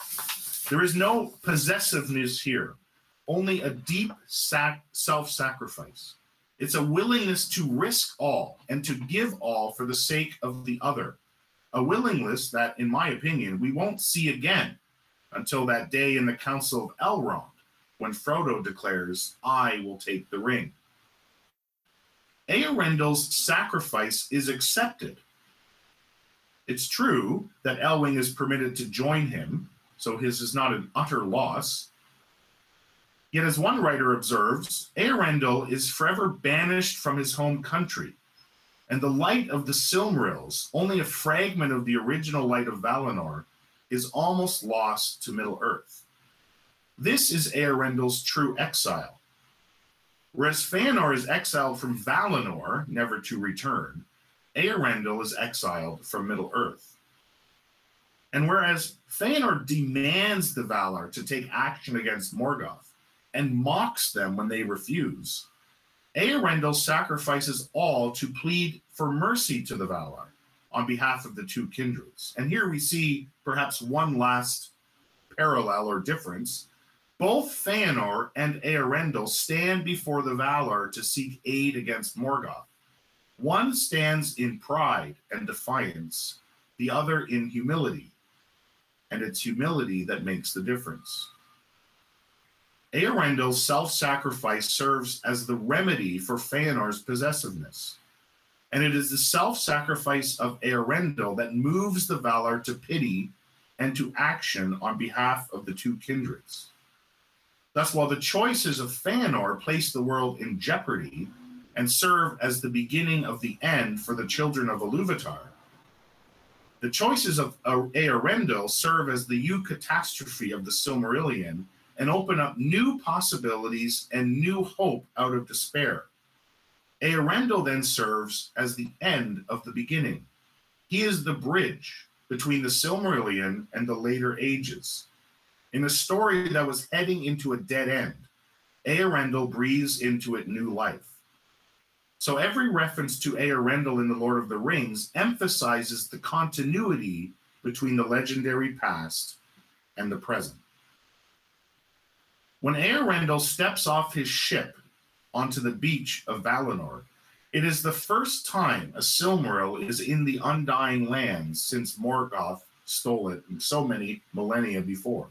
There 0.70 0.84
is 0.84 0.94
no 0.94 1.34
possessiveness 1.42 2.42
here, 2.42 2.76
only 3.26 3.60
a 3.60 3.70
deep 3.70 4.12
sac- 4.28 4.84
self 4.92 5.32
sacrifice. 5.32 6.14
It's 6.58 6.74
a 6.74 6.82
willingness 6.82 7.48
to 7.50 7.70
risk 7.70 8.14
all 8.18 8.58
and 8.68 8.84
to 8.84 8.94
give 8.94 9.34
all 9.40 9.72
for 9.72 9.86
the 9.86 9.94
sake 9.94 10.34
of 10.42 10.64
the 10.64 10.78
other. 10.82 11.16
A 11.72 11.82
willingness 11.82 12.50
that, 12.50 12.78
in 12.80 12.90
my 12.90 13.10
opinion, 13.10 13.60
we 13.60 13.72
won't 13.72 14.00
see 14.00 14.30
again 14.30 14.78
until 15.32 15.66
that 15.66 15.90
day 15.90 16.16
in 16.16 16.26
the 16.26 16.34
Council 16.34 16.84
of 16.84 16.96
Elrond 16.98 17.44
when 17.98 18.12
Frodo 18.12 18.62
declares, 18.62 19.36
I 19.44 19.80
will 19.84 19.98
take 19.98 20.30
the 20.30 20.38
ring. 20.38 20.72
Eärendil's 22.48 23.34
sacrifice 23.34 24.26
is 24.30 24.48
accepted. 24.48 25.18
It's 26.66 26.88
true 26.88 27.50
that 27.62 27.80
Elwing 27.80 28.18
is 28.18 28.30
permitted 28.30 28.74
to 28.76 28.88
join 28.88 29.26
him, 29.26 29.68
so 29.96 30.16
his 30.16 30.40
is 30.40 30.54
not 30.54 30.72
an 30.72 30.90
utter 30.94 31.24
loss. 31.24 31.88
Yet, 33.30 33.44
as 33.44 33.58
one 33.58 33.82
writer 33.82 34.14
observes, 34.14 34.90
Eärendil 34.96 35.70
is 35.70 35.90
forever 35.90 36.28
banished 36.28 36.96
from 36.96 37.18
his 37.18 37.34
home 37.34 37.62
country, 37.62 38.14
and 38.88 39.02
the 39.02 39.10
light 39.10 39.50
of 39.50 39.66
the 39.66 39.72
Silmarils, 39.72 40.70
only 40.72 41.00
a 41.00 41.04
fragment 41.04 41.72
of 41.72 41.84
the 41.84 41.96
original 41.96 42.46
light 42.46 42.68
of 42.68 42.80
Valinor, 42.80 43.44
is 43.90 44.10
almost 44.12 44.64
lost 44.64 45.22
to 45.24 45.32
Middle 45.32 45.58
Earth. 45.60 46.04
This 46.96 47.30
is 47.30 47.52
Eärendil's 47.52 48.22
true 48.22 48.56
exile. 48.58 49.20
Whereas 50.32 50.62
Fëanor 50.62 51.14
is 51.14 51.28
exiled 51.28 51.78
from 51.78 51.98
Valinor, 51.98 52.88
never 52.88 53.20
to 53.20 53.38
return, 53.38 54.04
Eärendil 54.56 55.22
is 55.22 55.36
exiled 55.38 56.06
from 56.06 56.26
Middle 56.26 56.50
Earth. 56.54 56.96
And 58.32 58.48
whereas 58.48 58.94
Fëanor 59.10 59.66
demands 59.66 60.54
the 60.54 60.62
Valar 60.62 61.12
to 61.12 61.24
take 61.24 61.48
action 61.52 61.96
against 61.96 62.36
Morgoth 62.36 62.88
and 63.38 63.55
mocks 63.55 64.12
them 64.12 64.37
when 64.37 64.48
they 64.48 64.64
refuse, 64.64 65.46
Eärendil 66.16 66.74
sacrifices 66.74 67.70
all 67.72 68.11
to 68.11 68.27
plead 68.33 68.83
for 68.92 69.12
mercy 69.12 69.62
to 69.62 69.77
the 69.77 69.87
Valar 69.87 70.27
on 70.72 70.87
behalf 70.87 71.24
of 71.24 71.37
the 71.37 71.44
two 71.44 71.68
kindreds. 71.68 72.35
And 72.37 72.51
here 72.51 72.68
we 72.68 72.81
see 72.81 73.29
perhaps 73.44 73.81
one 73.81 74.18
last 74.18 74.70
parallel 75.37 75.87
or 75.87 76.01
difference. 76.01 76.66
Both 77.18 77.51
Fëanor 77.51 78.31
and 78.35 78.61
Eärendil 78.62 79.29
stand 79.29 79.85
before 79.85 80.22
the 80.22 80.35
Valar 80.35 80.90
to 80.92 81.05
seek 81.05 81.40
aid 81.44 81.77
against 81.77 82.18
Morgoth. 82.18 82.66
One 83.37 83.72
stands 83.72 84.37
in 84.37 84.59
pride 84.59 85.14
and 85.31 85.46
defiance, 85.46 86.40
the 86.79 86.90
other 86.90 87.27
in 87.27 87.48
humility. 87.48 88.11
And 89.12 89.22
it's 89.22 89.40
humility 89.40 90.03
that 90.05 90.24
makes 90.24 90.53
the 90.53 90.62
difference. 90.62 91.31
Eärendil's 92.92 93.62
self 93.62 93.92
sacrifice 93.92 94.68
serves 94.68 95.20
as 95.24 95.46
the 95.46 95.57
remedy 95.57 96.18
for 96.18 96.37
Fëanor's 96.37 97.03
possessiveness. 97.03 97.96
And 98.72 98.83
it 98.83 98.94
is 98.94 99.11
the 99.11 99.18
self 99.18 99.59
sacrifice 99.59 100.38
of 100.38 100.61
Eärendil 100.61 101.37
that 101.37 101.55
moves 101.55 102.07
the 102.07 102.18
Valar 102.18 102.62
to 102.64 102.74
pity 102.74 103.31
and 103.79 103.94
to 103.96 104.12
action 104.16 104.79
on 104.81 104.98
behalf 104.98 105.48
of 105.53 105.66
the 105.66 105.72
two 105.72 105.96
kindreds. 105.96 106.68
Thus, 107.74 107.94
while 107.94 108.09
the 108.09 108.16
choices 108.16 108.81
of 108.81 108.90
Fëanor 108.90 109.61
place 109.61 109.92
the 109.92 110.03
world 110.03 110.40
in 110.40 110.59
jeopardy 110.59 111.29
and 111.77 111.90
serve 111.90 112.38
as 112.40 112.61
the 112.61 112.70
beginning 112.70 113.24
of 113.24 113.40
the 113.40 113.57
end 113.62 114.01
for 114.01 114.14
the 114.14 114.27
children 114.27 114.68
of 114.68 114.81
Iluvatar, 114.81 115.38
the 116.81 116.90
choices 116.90 117.38
of 117.38 117.62
Eärendil 117.64 118.70
serve 118.70 119.09
as 119.11 119.27
the 119.27 119.48
eucatastrophe 119.48 120.55
of 120.55 120.64
the 120.64 120.70
Silmarillion 120.70 121.64
and 121.98 122.08
open 122.08 122.40
up 122.40 122.56
new 122.56 122.98
possibilities 123.00 124.08
and 124.12 124.40
new 124.40 124.64
hope 124.64 125.04
out 125.16 125.34
of 125.34 125.48
despair. 125.48 126.04
Eärendil 127.02 127.64
then 127.64 127.82
serves 127.82 128.50
as 128.56 128.74
the 128.74 128.90
end 129.00 129.44
of 129.48 129.62
the 129.64 129.72
beginning. 129.72 130.24
He 130.88 131.02
is 131.02 131.22
the 131.22 131.34
bridge 131.34 132.06
between 132.28 132.62
the 132.62 132.68
Silmarillion 132.68 133.66
and 133.72 133.87
the 133.87 133.94
later 133.94 134.38
ages. 134.38 135.06
In 135.72 135.84
a 135.84 135.90
story 135.90 136.48
that 136.48 136.66
was 136.66 136.88
heading 136.92 137.24
into 137.24 137.52
a 137.52 137.58
dead 137.58 137.88
end, 137.88 138.14
Eärendil 138.87 139.50
breathes 139.50 140.00
into 140.00 140.37
it 140.37 140.48
new 140.48 140.72
life. 140.72 141.08
So 142.18 142.37
every 142.37 142.68
reference 142.70 143.18
to 143.20 143.32
Eärendil 143.32 144.00
in 144.00 144.08
The 144.08 144.14
Lord 144.14 144.42
of 144.42 144.48
the 144.48 144.58
Rings 144.58 145.11
emphasizes 145.14 146.08
the 146.08 146.18
continuity 146.18 147.32
between 147.62 147.96
the 147.96 148.04
legendary 148.04 148.72
past 148.72 149.37
and 149.96 150.11
the 150.11 150.16
present. 150.16 150.58
When 152.60 152.74
Eärendil 152.74 153.40
steps 153.40 153.86
off 153.86 154.14
his 154.14 154.28
ship 154.28 154.76
onto 155.32 155.60
the 155.60 155.70
beach 155.70 156.24
of 156.26 156.42
Valinor, 156.42 157.02
it 157.52 157.64
is 157.64 157.82
the 157.82 157.92
first 157.92 158.46
time 158.46 158.92
a 158.96 159.00
Silmaril 159.00 159.88
is 159.88 160.00
in 160.00 160.24
the 160.24 160.40
Undying 160.42 161.08
Lands 161.08 161.62
since 161.62 161.98
Morgoth 161.98 162.62
stole 162.84 163.28
it 163.28 163.42
so 163.58 163.86
many 163.86 164.22
millennia 164.32 164.80
before. 164.80 165.28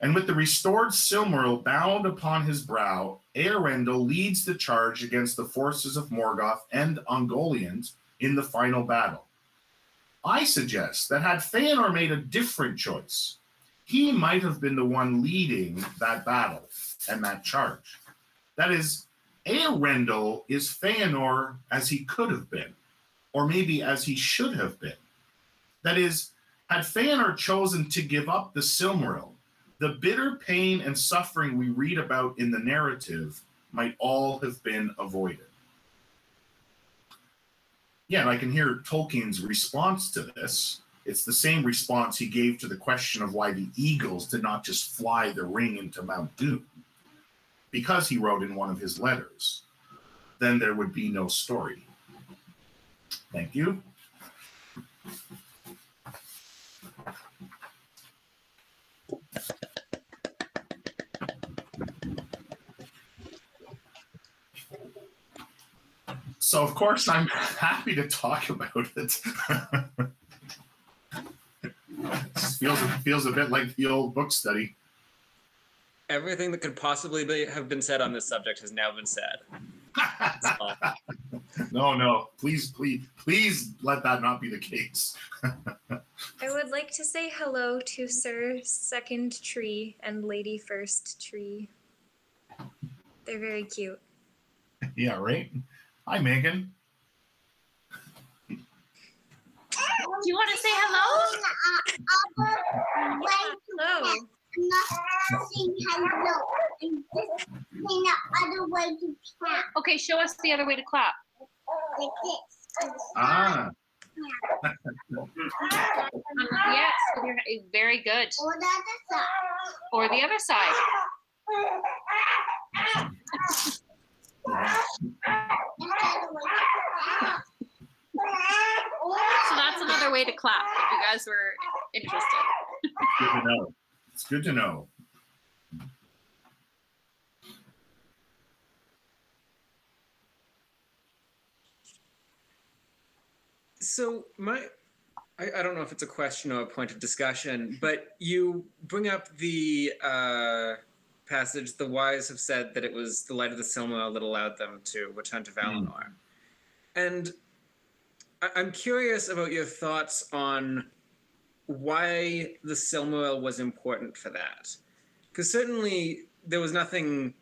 And 0.00 0.14
with 0.14 0.26
the 0.26 0.34
restored 0.34 0.88
Silmaril 0.88 1.62
bound 1.62 2.06
upon 2.06 2.46
his 2.46 2.62
brow, 2.62 3.20
Eärendil 3.36 4.06
leads 4.06 4.44
the 4.44 4.54
charge 4.54 5.04
against 5.04 5.36
the 5.36 5.44
forces 5.44 5.96
of 5.96 6.08
Morgoth 6.08 6.60
and 6.72 6.98
Ungoliant 7.10 7.92
in 8.20 8.34
the 8.34 8.42
final 8.42 8.82
battle. 8.82 9.24
I 10.24 10.44
suggest 10.44 11.10
that 11.10 11.22
had 11.22 11.38
Fëanor 11.38 11.92
made 11.92 12.12
a 12.12 12.16
different 12.16 12.78
choice, 12.78 13.36
he 13.90 14.12
might 14.12 14.40
have 14.40 14.60
been 14.60 14.76
the 14.76 14.84
one 14.84 15.20
leading 15.20 15.84
that 15.98 16.24
battle 16.24 16.62
and 17.08 17.24
that 17.24 17.42
charge. 17.42 17.98
That 18.54 18.70
is, 18.70 19.06
Eärendil 19.46 20.44
is 20.48 20.68
Fëanor 20.68 21.56
as 21.72 21.88
he 21.88 22.04
could 22.04 22.30
have 22.30 22.48
been, 22.48 22.72
or 23.32 23.48
maybe 23.48 23.82
as 23.82 24.04
he 24.04 24.14
should 24.14 24.54
have 24.54 24.78
been. 24.78 24.92
That 25.82 25.98
is, 25.98 26.30
had 26.68 26.82
Fëanor 26.82 27.36
chosen 27.36 27.90
to 27.90 28.00
give 28.00 28.28
up 28.28 28.54
the 28.54 28.60
Silmaril, 28.60 29.30
the 29.80 29.96
bitter 30.00 30.36
pain 30.36 30.82
and 30.82 30.96
suffering 30.96 31.58
we 31.58 31.70
read 31.70 31.98
about 31.98 32.38
in 32.38 32.52
the 32.52 32.60
narrative 32.60 33.40
might 33.72 33.96
all 33.98 34.38
have 34.38 34.62
been 34.62 34.94
avoided. 35.00 35.46
Yeah, 38.06 38.20
and 38.20 38.30
I 38.30 38.36
can 38.36 38.52
hear 38.52 38.82
Tolkien's 38.86 39.40
response 39.40 40.12
to 40.12 40.22
this 40.36 40.82
It's 41.10 41.24
the 41.24 41.32
same 41.32 41.64
response 41.64 42.16
he 42.16 42.26
gave 42.26 42.58
to 42.58 42.68
the 42.68 42.76
question 42.76 43.20
of 43.20 43.34
why 43.34 43.50
the 43.50 43.66
Eagles 43.74 44.28
did 44.28 44.44
not 44.44 44.62
just 44.62 44.96
fly 44.96 45.32
the 45.32 45.42
ring 45.42 45.76
into 45.76 46.02
Mount 46.02 46.36
Doom. 46.36 46.64
Because 47.72 48.08
he 48.08 48.16
wrote 48.16 48.44
in 48.44 48.54
one 48.54 48.70
of 48.70 48.78
his 48.78 49.00
letters, 49.00 49.62
then 50.38 50.60
there 50.60 50.72
would 50.72 50.92
be 50.92 51.08
no 51.08 51.26
story. 51.26 51.84
Thank 53.32 53.56
you. 53.56 53.82
So 66.38 66.62
of 66.62 66.76
course 66.76 67.08
I'm 67.08 67.26
happy 67.28 67.96
to 67.96 68.06
talk 68.06 68.48
about 68.48 68.86
it. 68.94 69.20
feels 72.60 72.78
feels 73.02 73.26
a 73.26 73.32
bit 73.32 73.50
like 73.50 73.74
the 73.76 73.86
old 73.86 74.14
book 74.14 74.30
study. 74.30 74.76
Everything 76.10 76.50
that 76.50 76.60
could 76.60 76.76
possibly 76.76 77.24
be, 77.24 77.46
have 77.46 77.68
been 77.68 77.80
said 77.80 78.00
on 78.00 78.12
this 78.12 78.26
subject 78.26 78.60
has 78.60 78.72
now 78.72 78.94
been 78.94 79.06
said. 79.06 79.38
no, 81.72 81.94
no, 81.94 82.28
please, 82.38 82.70
please, 82.72 83.06
please 83.16 83.72
let 83.82 84.02
that 84.02 84.20
not 84.20 84.40
be 84.40 84.50
the 84.50 84.58
case. 84.58 85.16
I 85.42 86.50
would 86.50 86.70
like 86.70 86.90
to 86.92 87.04
say 87.04 87.30
hello 87.34 87.80
to 87.80 88.08
Sir 88.08 88.60
Second 88.62 89.40
Tree 89.42 89.96
and 90.00 90.24
Lady 90.24 90.58
First 90.58 91.24
Tree. 91.24 91.68
They're 93.24 93.38
very 93.38 93.64
cute. 93.64 94.00
Yeah, 94.96 95.18
right. 95.18 95.50
Hi, 96.08 96.18
Megan. 96.18 96.72
Do 98.48 98.56
you 100.24 100.34
want 100.34 100.50
to 100.50 100.56
say 100.56 100.68
hello? 100.72 101.06
Hello. 103.78 104.14
not 104.56 104.88
saying 105.52 105.74
hello. 105.78 106.36
I'm 106.82 107.04
just 107.14 107.46
saying 107.48 108.04
the 108.04 108.12
other 108.42 108.68
way 108.68 108.96
to 109.00 109.16
clap. 109.38 109.64
Okay, 109.78 109.96
show 109.96 110.18
us 110.18 110.34
the 110.42 110.52
other 110.52 110.66
way 110.66 110.76
to 110.76 110.82
clap. 110.82 111.14
Like 111.98 112.10
this. 112.24 112.92
Ah. 113.16 113.70
yes, 116.72 116.92
very 117.72 118.02
good. 118.02 118.28
Or 118.42 118.54
the 118.58 118.66
other 118.66 118.98
side. 119.10 119.26
Or 119.92 120.08
the 120.08 120.22
other 120.22 120.38
side. 120.38 120.74
So 129.48 129.56
that's 129.56 129.80
another 129.80 130.09
way 130.20 130.30
to 130.30 130.36
clap 130.36 130.66
if 130.76 130.92
you 130.92 130.98
guys 131.10 131.26
were 131.26 131.54
interested. 131.94 132.38
Good 133.18 133.40
to 133.40 133.48
know. 133.48 133.74
It's 134.12 134.24
good 134.24 134.44
to 134.44 134.52
know. 134.52 134.88
So 143.80 144.24
my 144.38 144.60
I, 145.38 145.46
I, 145.58 145.62
don't 145.62 145.74
know 145.74 145.80
if 145.80 145.90
it's 145.90 146.02
a 146.02 146.06
question 146.06 146.52
or 146.52 146.60
a 146.60 146.66
point 146.66 146.90
of 146.90 147.00
discussion, 147.00 147.78
but 147.80 148.08
you 148.18 148.66
bring 148.84 149.08
up 149.08 149.34
the 149.38 149.90
uh, 150.02 150.74
passage, 151.26 151.78
the 151.78 151.86
wise 151.86 152.28
have 152.28 152.38
said 152.38 152.74
that 152.74 152.84
it 152.84 152.92
was 152.92 153.22
the 153.22 153.32
light 153.32 153.50
of 153.50 153.56
the 153.56 153.64
Silmaril 153.64 154.12
that 154.12 154.22
allowed 154.22 154.58
them 154.58 154.82
to 154.84 155.10
return 155.14 155.42
to 155.44 155.50
Valinor. 155.50 155.88
Mm. 155.88 156.12
And 156.94 157.32
I'm 158.42 158.72
curious 158.72 159.28
about 159.28 159.52
your 159.52 159.66
thoughts 159.66 160.28
on 160.32 160.86
why 161.66 162.54
the 162.64 162.74
Silmaril 162.74 163.42
was 163.42 163.60
important 163.60 164.16
for 164.16 164.30
that. 164.30 164.74
Because 165.30 165.52
certainly 165.52 166.22
there 166.46 166.60
was 166.60 166.72
nothing 166.72 167.34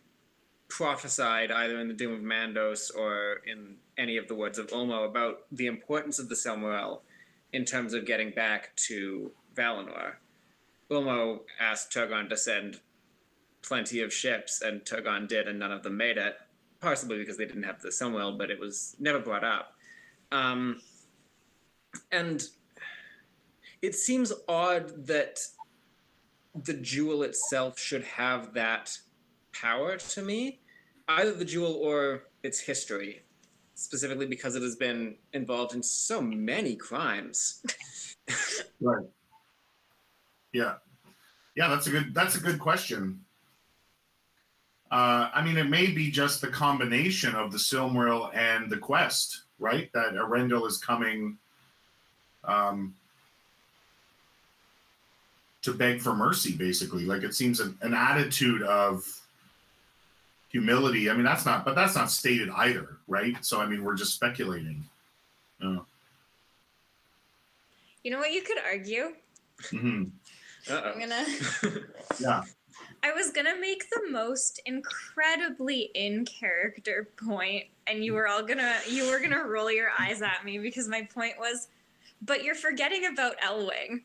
prophesied 0.69 1.51
either 1.51 1.81
in 1.81 1.89
the 1.89 1.95
Doom 1.95 2.15
of 2.15 2.21
Mandos 2.21 2.95
or 2.95 3.41
in 3.47 3.77
any 3.97 4.17
of 4.17 4.29
the 4.29 4.35
words 4.35 4.59
of 4.59 4.69
Ulmo 4.69 5.07
about 5.07 5.47
the 5.53 5.67
importance 5.67 6.19
of 6.19 6.29
the 6.29 6.35
Silmaril 6.35 7.01
in 7.53 7.65
terms 7.65 7.95
of 7.95 8.05
getting 8.05 8.31
back 8.31 8.75
to 8.77 9.31
Valinor. 9.55 10.15
Ulmo 10.91 11.41
asked 11.61 11.93
Turgon 11.93 12.29
to 12.29 12.37
send 12.37 12.81
plenty 13.63 14.03
of 14.03 14.13
ships, 14.13 14.63
and 14.63 14.83
Turgon 14.83 15.29
did, 15.29 15.49
and 15.49 15.59
none 15.59 15.73
of 15.73 15.83
them 15.83 15.97
made 15.97 16.19
it. 16.19 16.37
Possibly 16.81 17.19
because 17.19 17.37
they 17.37 17.47
didn't 17.47 17.65
have 17.65 17.81
the 17.81 17.89
Silmaril, 17.89 18.37
but 18.37 18.51
it 18.51 18.59
was 18.61 18.95
never 18.99 19.19
brought 19.19 19.45
up. 19.45 19.75
Um, 20.31 20.81
and 22.13 22.43
it 23.83 23.95
seems 23.95 24.33
odd 24.49 25.07
that 25.07 25.41
the 26.65 26.75
jewel 26.75 27.23
itself 27.23 27.79
should 27.79 28.05
have 28.05 28.55
that 28.55 28.97
power 29.53 29.97
to 29.97 30.23
me, 30.23 30.61
either 31.09 31.33
the 31.33 31.45
jewel 31.45 31.75
or 31.75 32.25
its 32.43 32.59
history, 32.59 33.23
specifically 33.75 34.27
because 34.27 34.57
it 34.57 34.63
has 34.63 34.77
been 34.77 35.17
involved 35.33 35.75
in 35.75 35.83
so 35.83 36.21
many 36.21 36.75
crimes. 36.75 37.63
right. 38.81 39.07
Yeah. 40.53 40.75
Yeah, 41.55 41.69
that's 41.69 41.87
a 41.89 41.91
good 41.91 42.15
that's 42.15 42.37
a 42.37 42.41
good 42.41 42.59
question. 42.59 43.25
Uh, 44.91 45.29
I 45.35 45.43
mean, 45.43 45.59
it 45.59 45.69
may 45.69 45.89
be 45.89 46.11
just 46.11 46.41
the 46.41 46.49
combination 46.49 47.35
of 47.35 47.53
the 47.53 47.59
Silmaril 47.59 48.35
and 48.35 48.71
the 48.71 48.79
quest, 48.79 49.45
right? 49.59 49.91
That 49.93 50.15
Eärendil 50.15 50.67
is 50.67 50.79
coming 50.79 51.37
um, 52.49 52.95
to 55.63 55.73
beg 55.73 56.01
for 56.01 56.15
mercy, 56.15 56.57
basically. 56.57 57.05
Like 57.05 57.23
it 57.23 57.35
seems 57.35 57.61
an, 57.61 57.79
an 57.83 57.95
attitude 57.95 58.63
of 58.63 59.07
humility. 60.49 61.11
I 61.11 61.15
mean, 61.15 61.25
that's 61.25 61.47
not, 61.47 61.65
but 61.65 61.75
that's 61.75 61.95
not 61.95 62.11
stated 62.11 62.49
either, 62.51 62.97
right? 63.07 63.37
So, 63.45 63.61
I 63.61 63.67
mean, 63.67 63.85
we're 63.85 63.97
just 63.97 64.15
speculating. 64.15 64.85
You 65.61 65.85
know 68.13 68.19
what 68.19 68.33
you 68.33 68.43
could 68.43 68.59
argue? 68.65 69.13
Mm-hmm. 69.65 70.05
I'm 70.73 70.99
gonna. 70.99 71.25
yeah. 72.21 72.43
I 73.03 73.13
was 73.13 73.31
gonna 73.31 73.59
make 73.61 73.89
the 73.91 74.11
most 74.11 74.61
incredibly 74.67 75.91
in 75.95 76.25
character 76.25 77.09
point, 77.17 77.67
and 77.87 78.05
you 78.05 78.15
were 78.15 78.29
all 78.29 78.43
gonna 78.43 78.77
you 78.89 79.11
were 79.11 79.21
gonna 79.21 79.45
roll 79.45 79.71
your 79.71 79.91
eyes 79.99 80.23
at 80.23 80.45
me 80.45 80.59
because 80.59 80.89
my 80.89 81.07
point 81.15 81.35
was, 81.39 81.69
but 82.23 82.45
you're 82.45 82.55
forgetting 82.55 83.07
about 83.07 83.41
Elwing. 83.41 84.03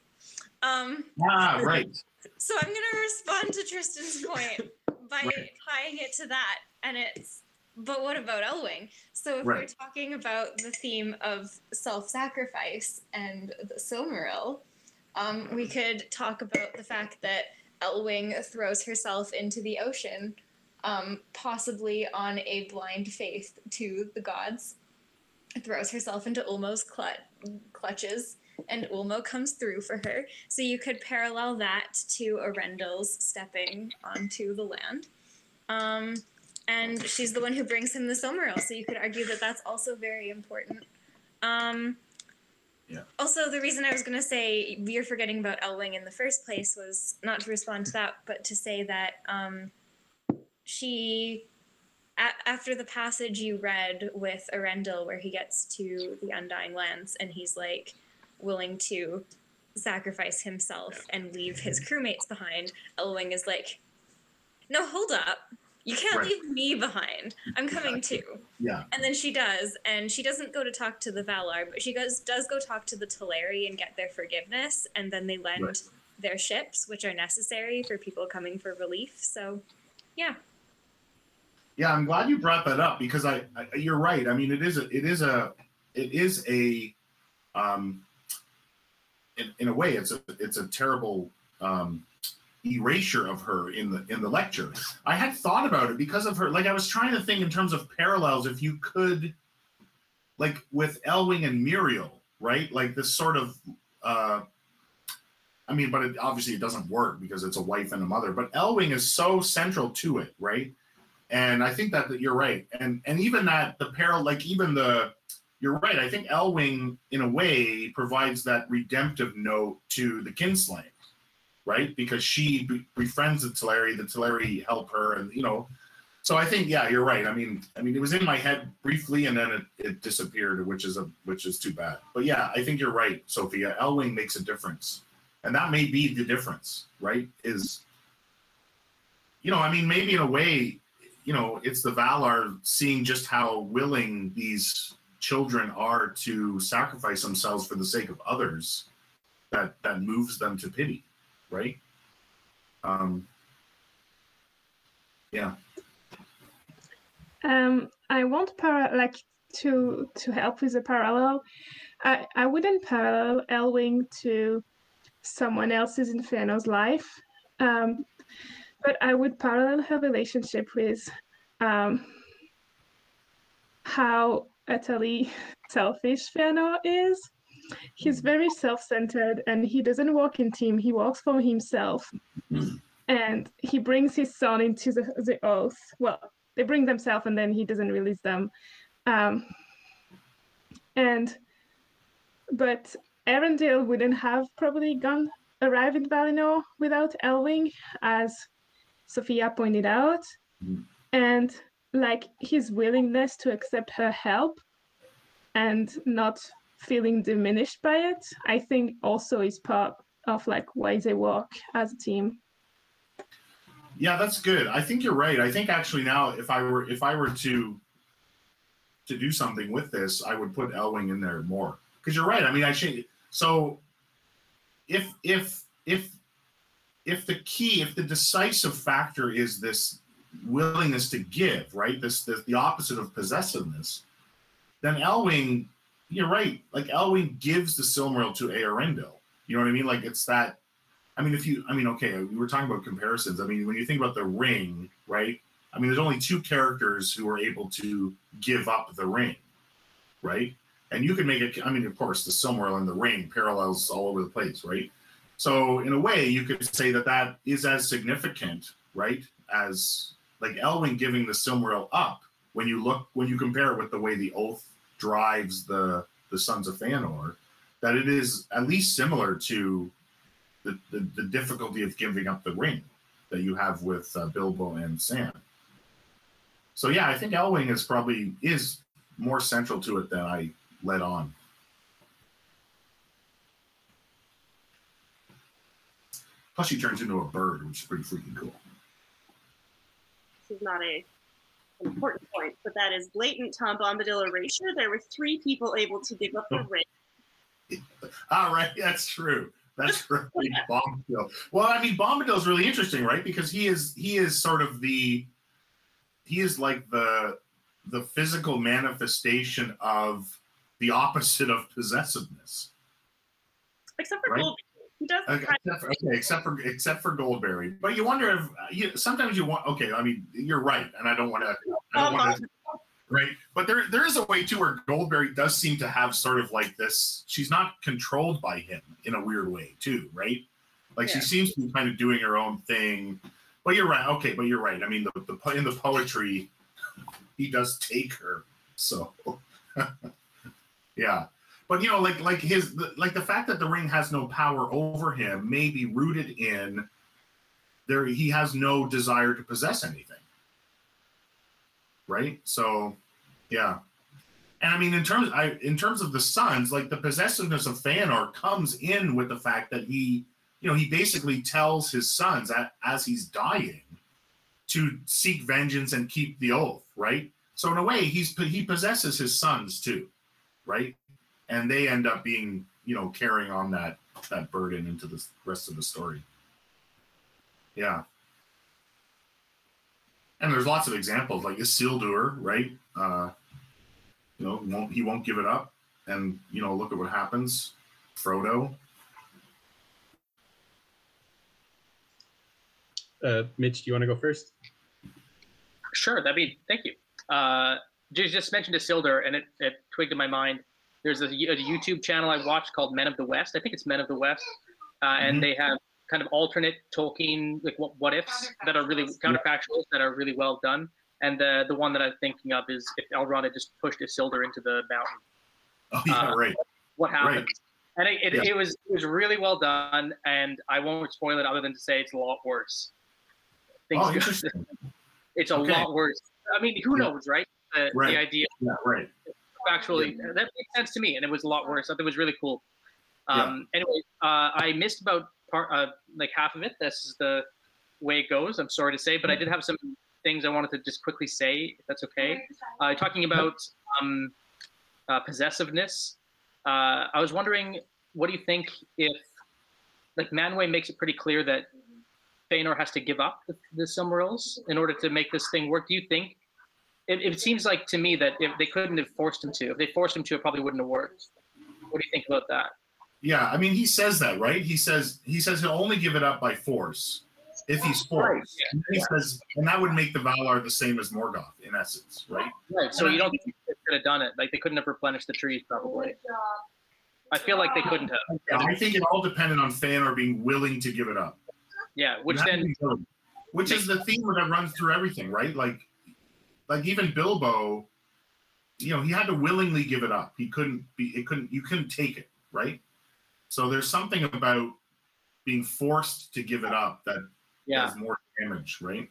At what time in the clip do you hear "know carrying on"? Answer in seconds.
372.96-373.72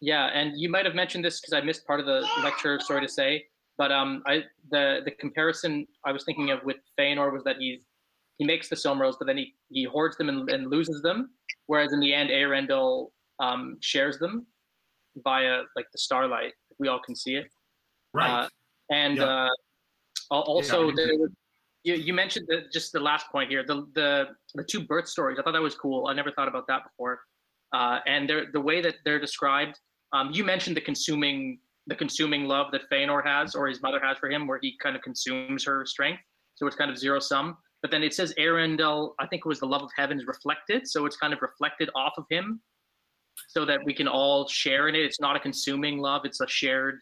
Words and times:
Yeah, 0.00 0.26
and 0.26 0.58
you 0.58 0.68
might 0.68 0.84
have 0.84 0.94
mentioned 0.94 1.24
this 1.24 1.40
because 1.40 1.52
I 1.52 1.60
missed 1.60 1.86
part 1.86 2.00
of 2.00 2.06
the 2.06 2.26
lecture. 2.42 2.78
Sorry 2.80 3.00
to 3.00 3.12
say, 3.12 3.46
but 3.76 3.90
um, 3.90 4.22
I 4.26 4.44
the 4.70 5.00
the 5.04 5.10
comparison 5.12 5.86
I 6.04 6.12
was 6.12 6.24
thinking 6.24 6.50
of 6.50 6.62
with 6.64 6.76
Feanor 6.98 7.32
was 7.32 7.42
that 7.44 7.56
he's 7.58 7.80
he 8.38 8.44
makes 8.44 8.68
the 8.68 8.76
Silmarils, 8.76 9.16
but 9.18 9.26
then 9.26 9.36
he 9.36 9.54
he 9.70 9.84
hoards 9.84 10.16
them 10.16 10.28
and, 10.28 10.48
and 10.50 10.70
loses 10.70 11.02
them, 11.02 11.30
whereas 11.66 11.92
in 11.92 12.00
the 12.00 12.14
end, 12.14 12.30
Eärendil 12.30 13.08
um, 13.40 13.76
shares 13.80 14.18
them 14.18 14.46
via 15.24 15.62
like 15.74 15.86
the 15.92 15.98
starlight. 15.98 16.52
We 16.78 16.88
all 16.88 17.00
can 17.00 17.16
see 17.16 17.36
it. 17.36 17.46
Right. 18.14 18.44
Uh, 18.44 18.48
and 18.90 19.16
yeah. 19.18 19.48
uh, 20.30 20.34
also, 20.34 20.88
yeah, 20.88 20.94
there, 20.96 21.12
you, 21.84 21.94
you 21.94 22.12
mentioned 22.12 22.46
the, 22.48 22.62
just 22.72 22.92
the 22.92 23.00
last 23.00 23.26
point 23.30 23.50
here, 23.50 23.64
the, 23.66 23.86
the 23.94 24.28
the 24.54 24.64
two 24.64 24.80
birth 24.80 25.08
stories. 25.08 25.38
I 25.38 25.42
thought 25.42 25.52
that 25.52 25.62
was 25.62 25.74
cool. 25.74 26.06
I 26.08 26.14
never 26.14 26.32
thought 26.32 26.48
about 26.48 26.66
that 26.68 26.82
before. 26.84 27.20
Uh, 27.74 27.98
and 28.06 28.28
they're, 28.28 28.46
the 28.52 28.60
way 28.60 28.80
that 28.80 28.96
they're 29.04 29.20
described, 29.20 29.78
um, 30.12 30.30
you 30.32 30.44
mentioned 30.44 30.76
the 30.76 30.80
consuming 30.80 31.58
the 31.86 31.94
consuming 31.94 32.44
love 32.44 32.66
that 32.72 32.82
Feanor 32.92 33.24
has 33.24 33.54
or 33.54 33.66
his 33.66 33.80
mother 33.80 34.00
has 34.02 34.18
for 34.18 34.30
him, 34.30 34.46
where 34.46 34.58
he 34.60 34.76
kind 34.82 34.94
of 34.94 35.00
consumes 35.02 35.64
her 35.64 35.86
strength. 35.86 36.22
So 36.54 36.66
it's 36.66 36.76
kind 36.76 36.90
of 36.90 36.98
zero 36.98 37.18
sum. 37.18 37.56
But 37.80 37.90
then 37.90 38.02
it 38.02 38.12
says 38.12 38.34
Eärendil, 38.38 39.12
I 39.20 39.26
think 39.26 39.42
it 39.46 39.48
was 39.48 39.60
the 39.60 39.66
love 39.66 39.82
of 39.82 39.90
heaven 39.96 40.18
is 40.18 40.26
reflected. 40.26 40.86
So 40.86 41.06
it's 41.06 41.16
kind 41.16 41.32
of 41.32 41.40
reflected 41.40 41.88
off 41.94 42.12
of 42.18 42.24
him 42.28 42.60
so 43.46 43.64
that 43.64 43.80
we 43.84 43.94
can 43.94 44.08
all 44.08 44.48
share 44.48 44.88
in 44.88 44.94
it. 44.94 45.00
It's 45.00 45.20
not 45.20 45.36
a 45.36 45.40
consuming 45.40 45.98
love, 45.98 46.24
it's 46.24 46.40
a 46.40 46.48
shared 46.48 47.00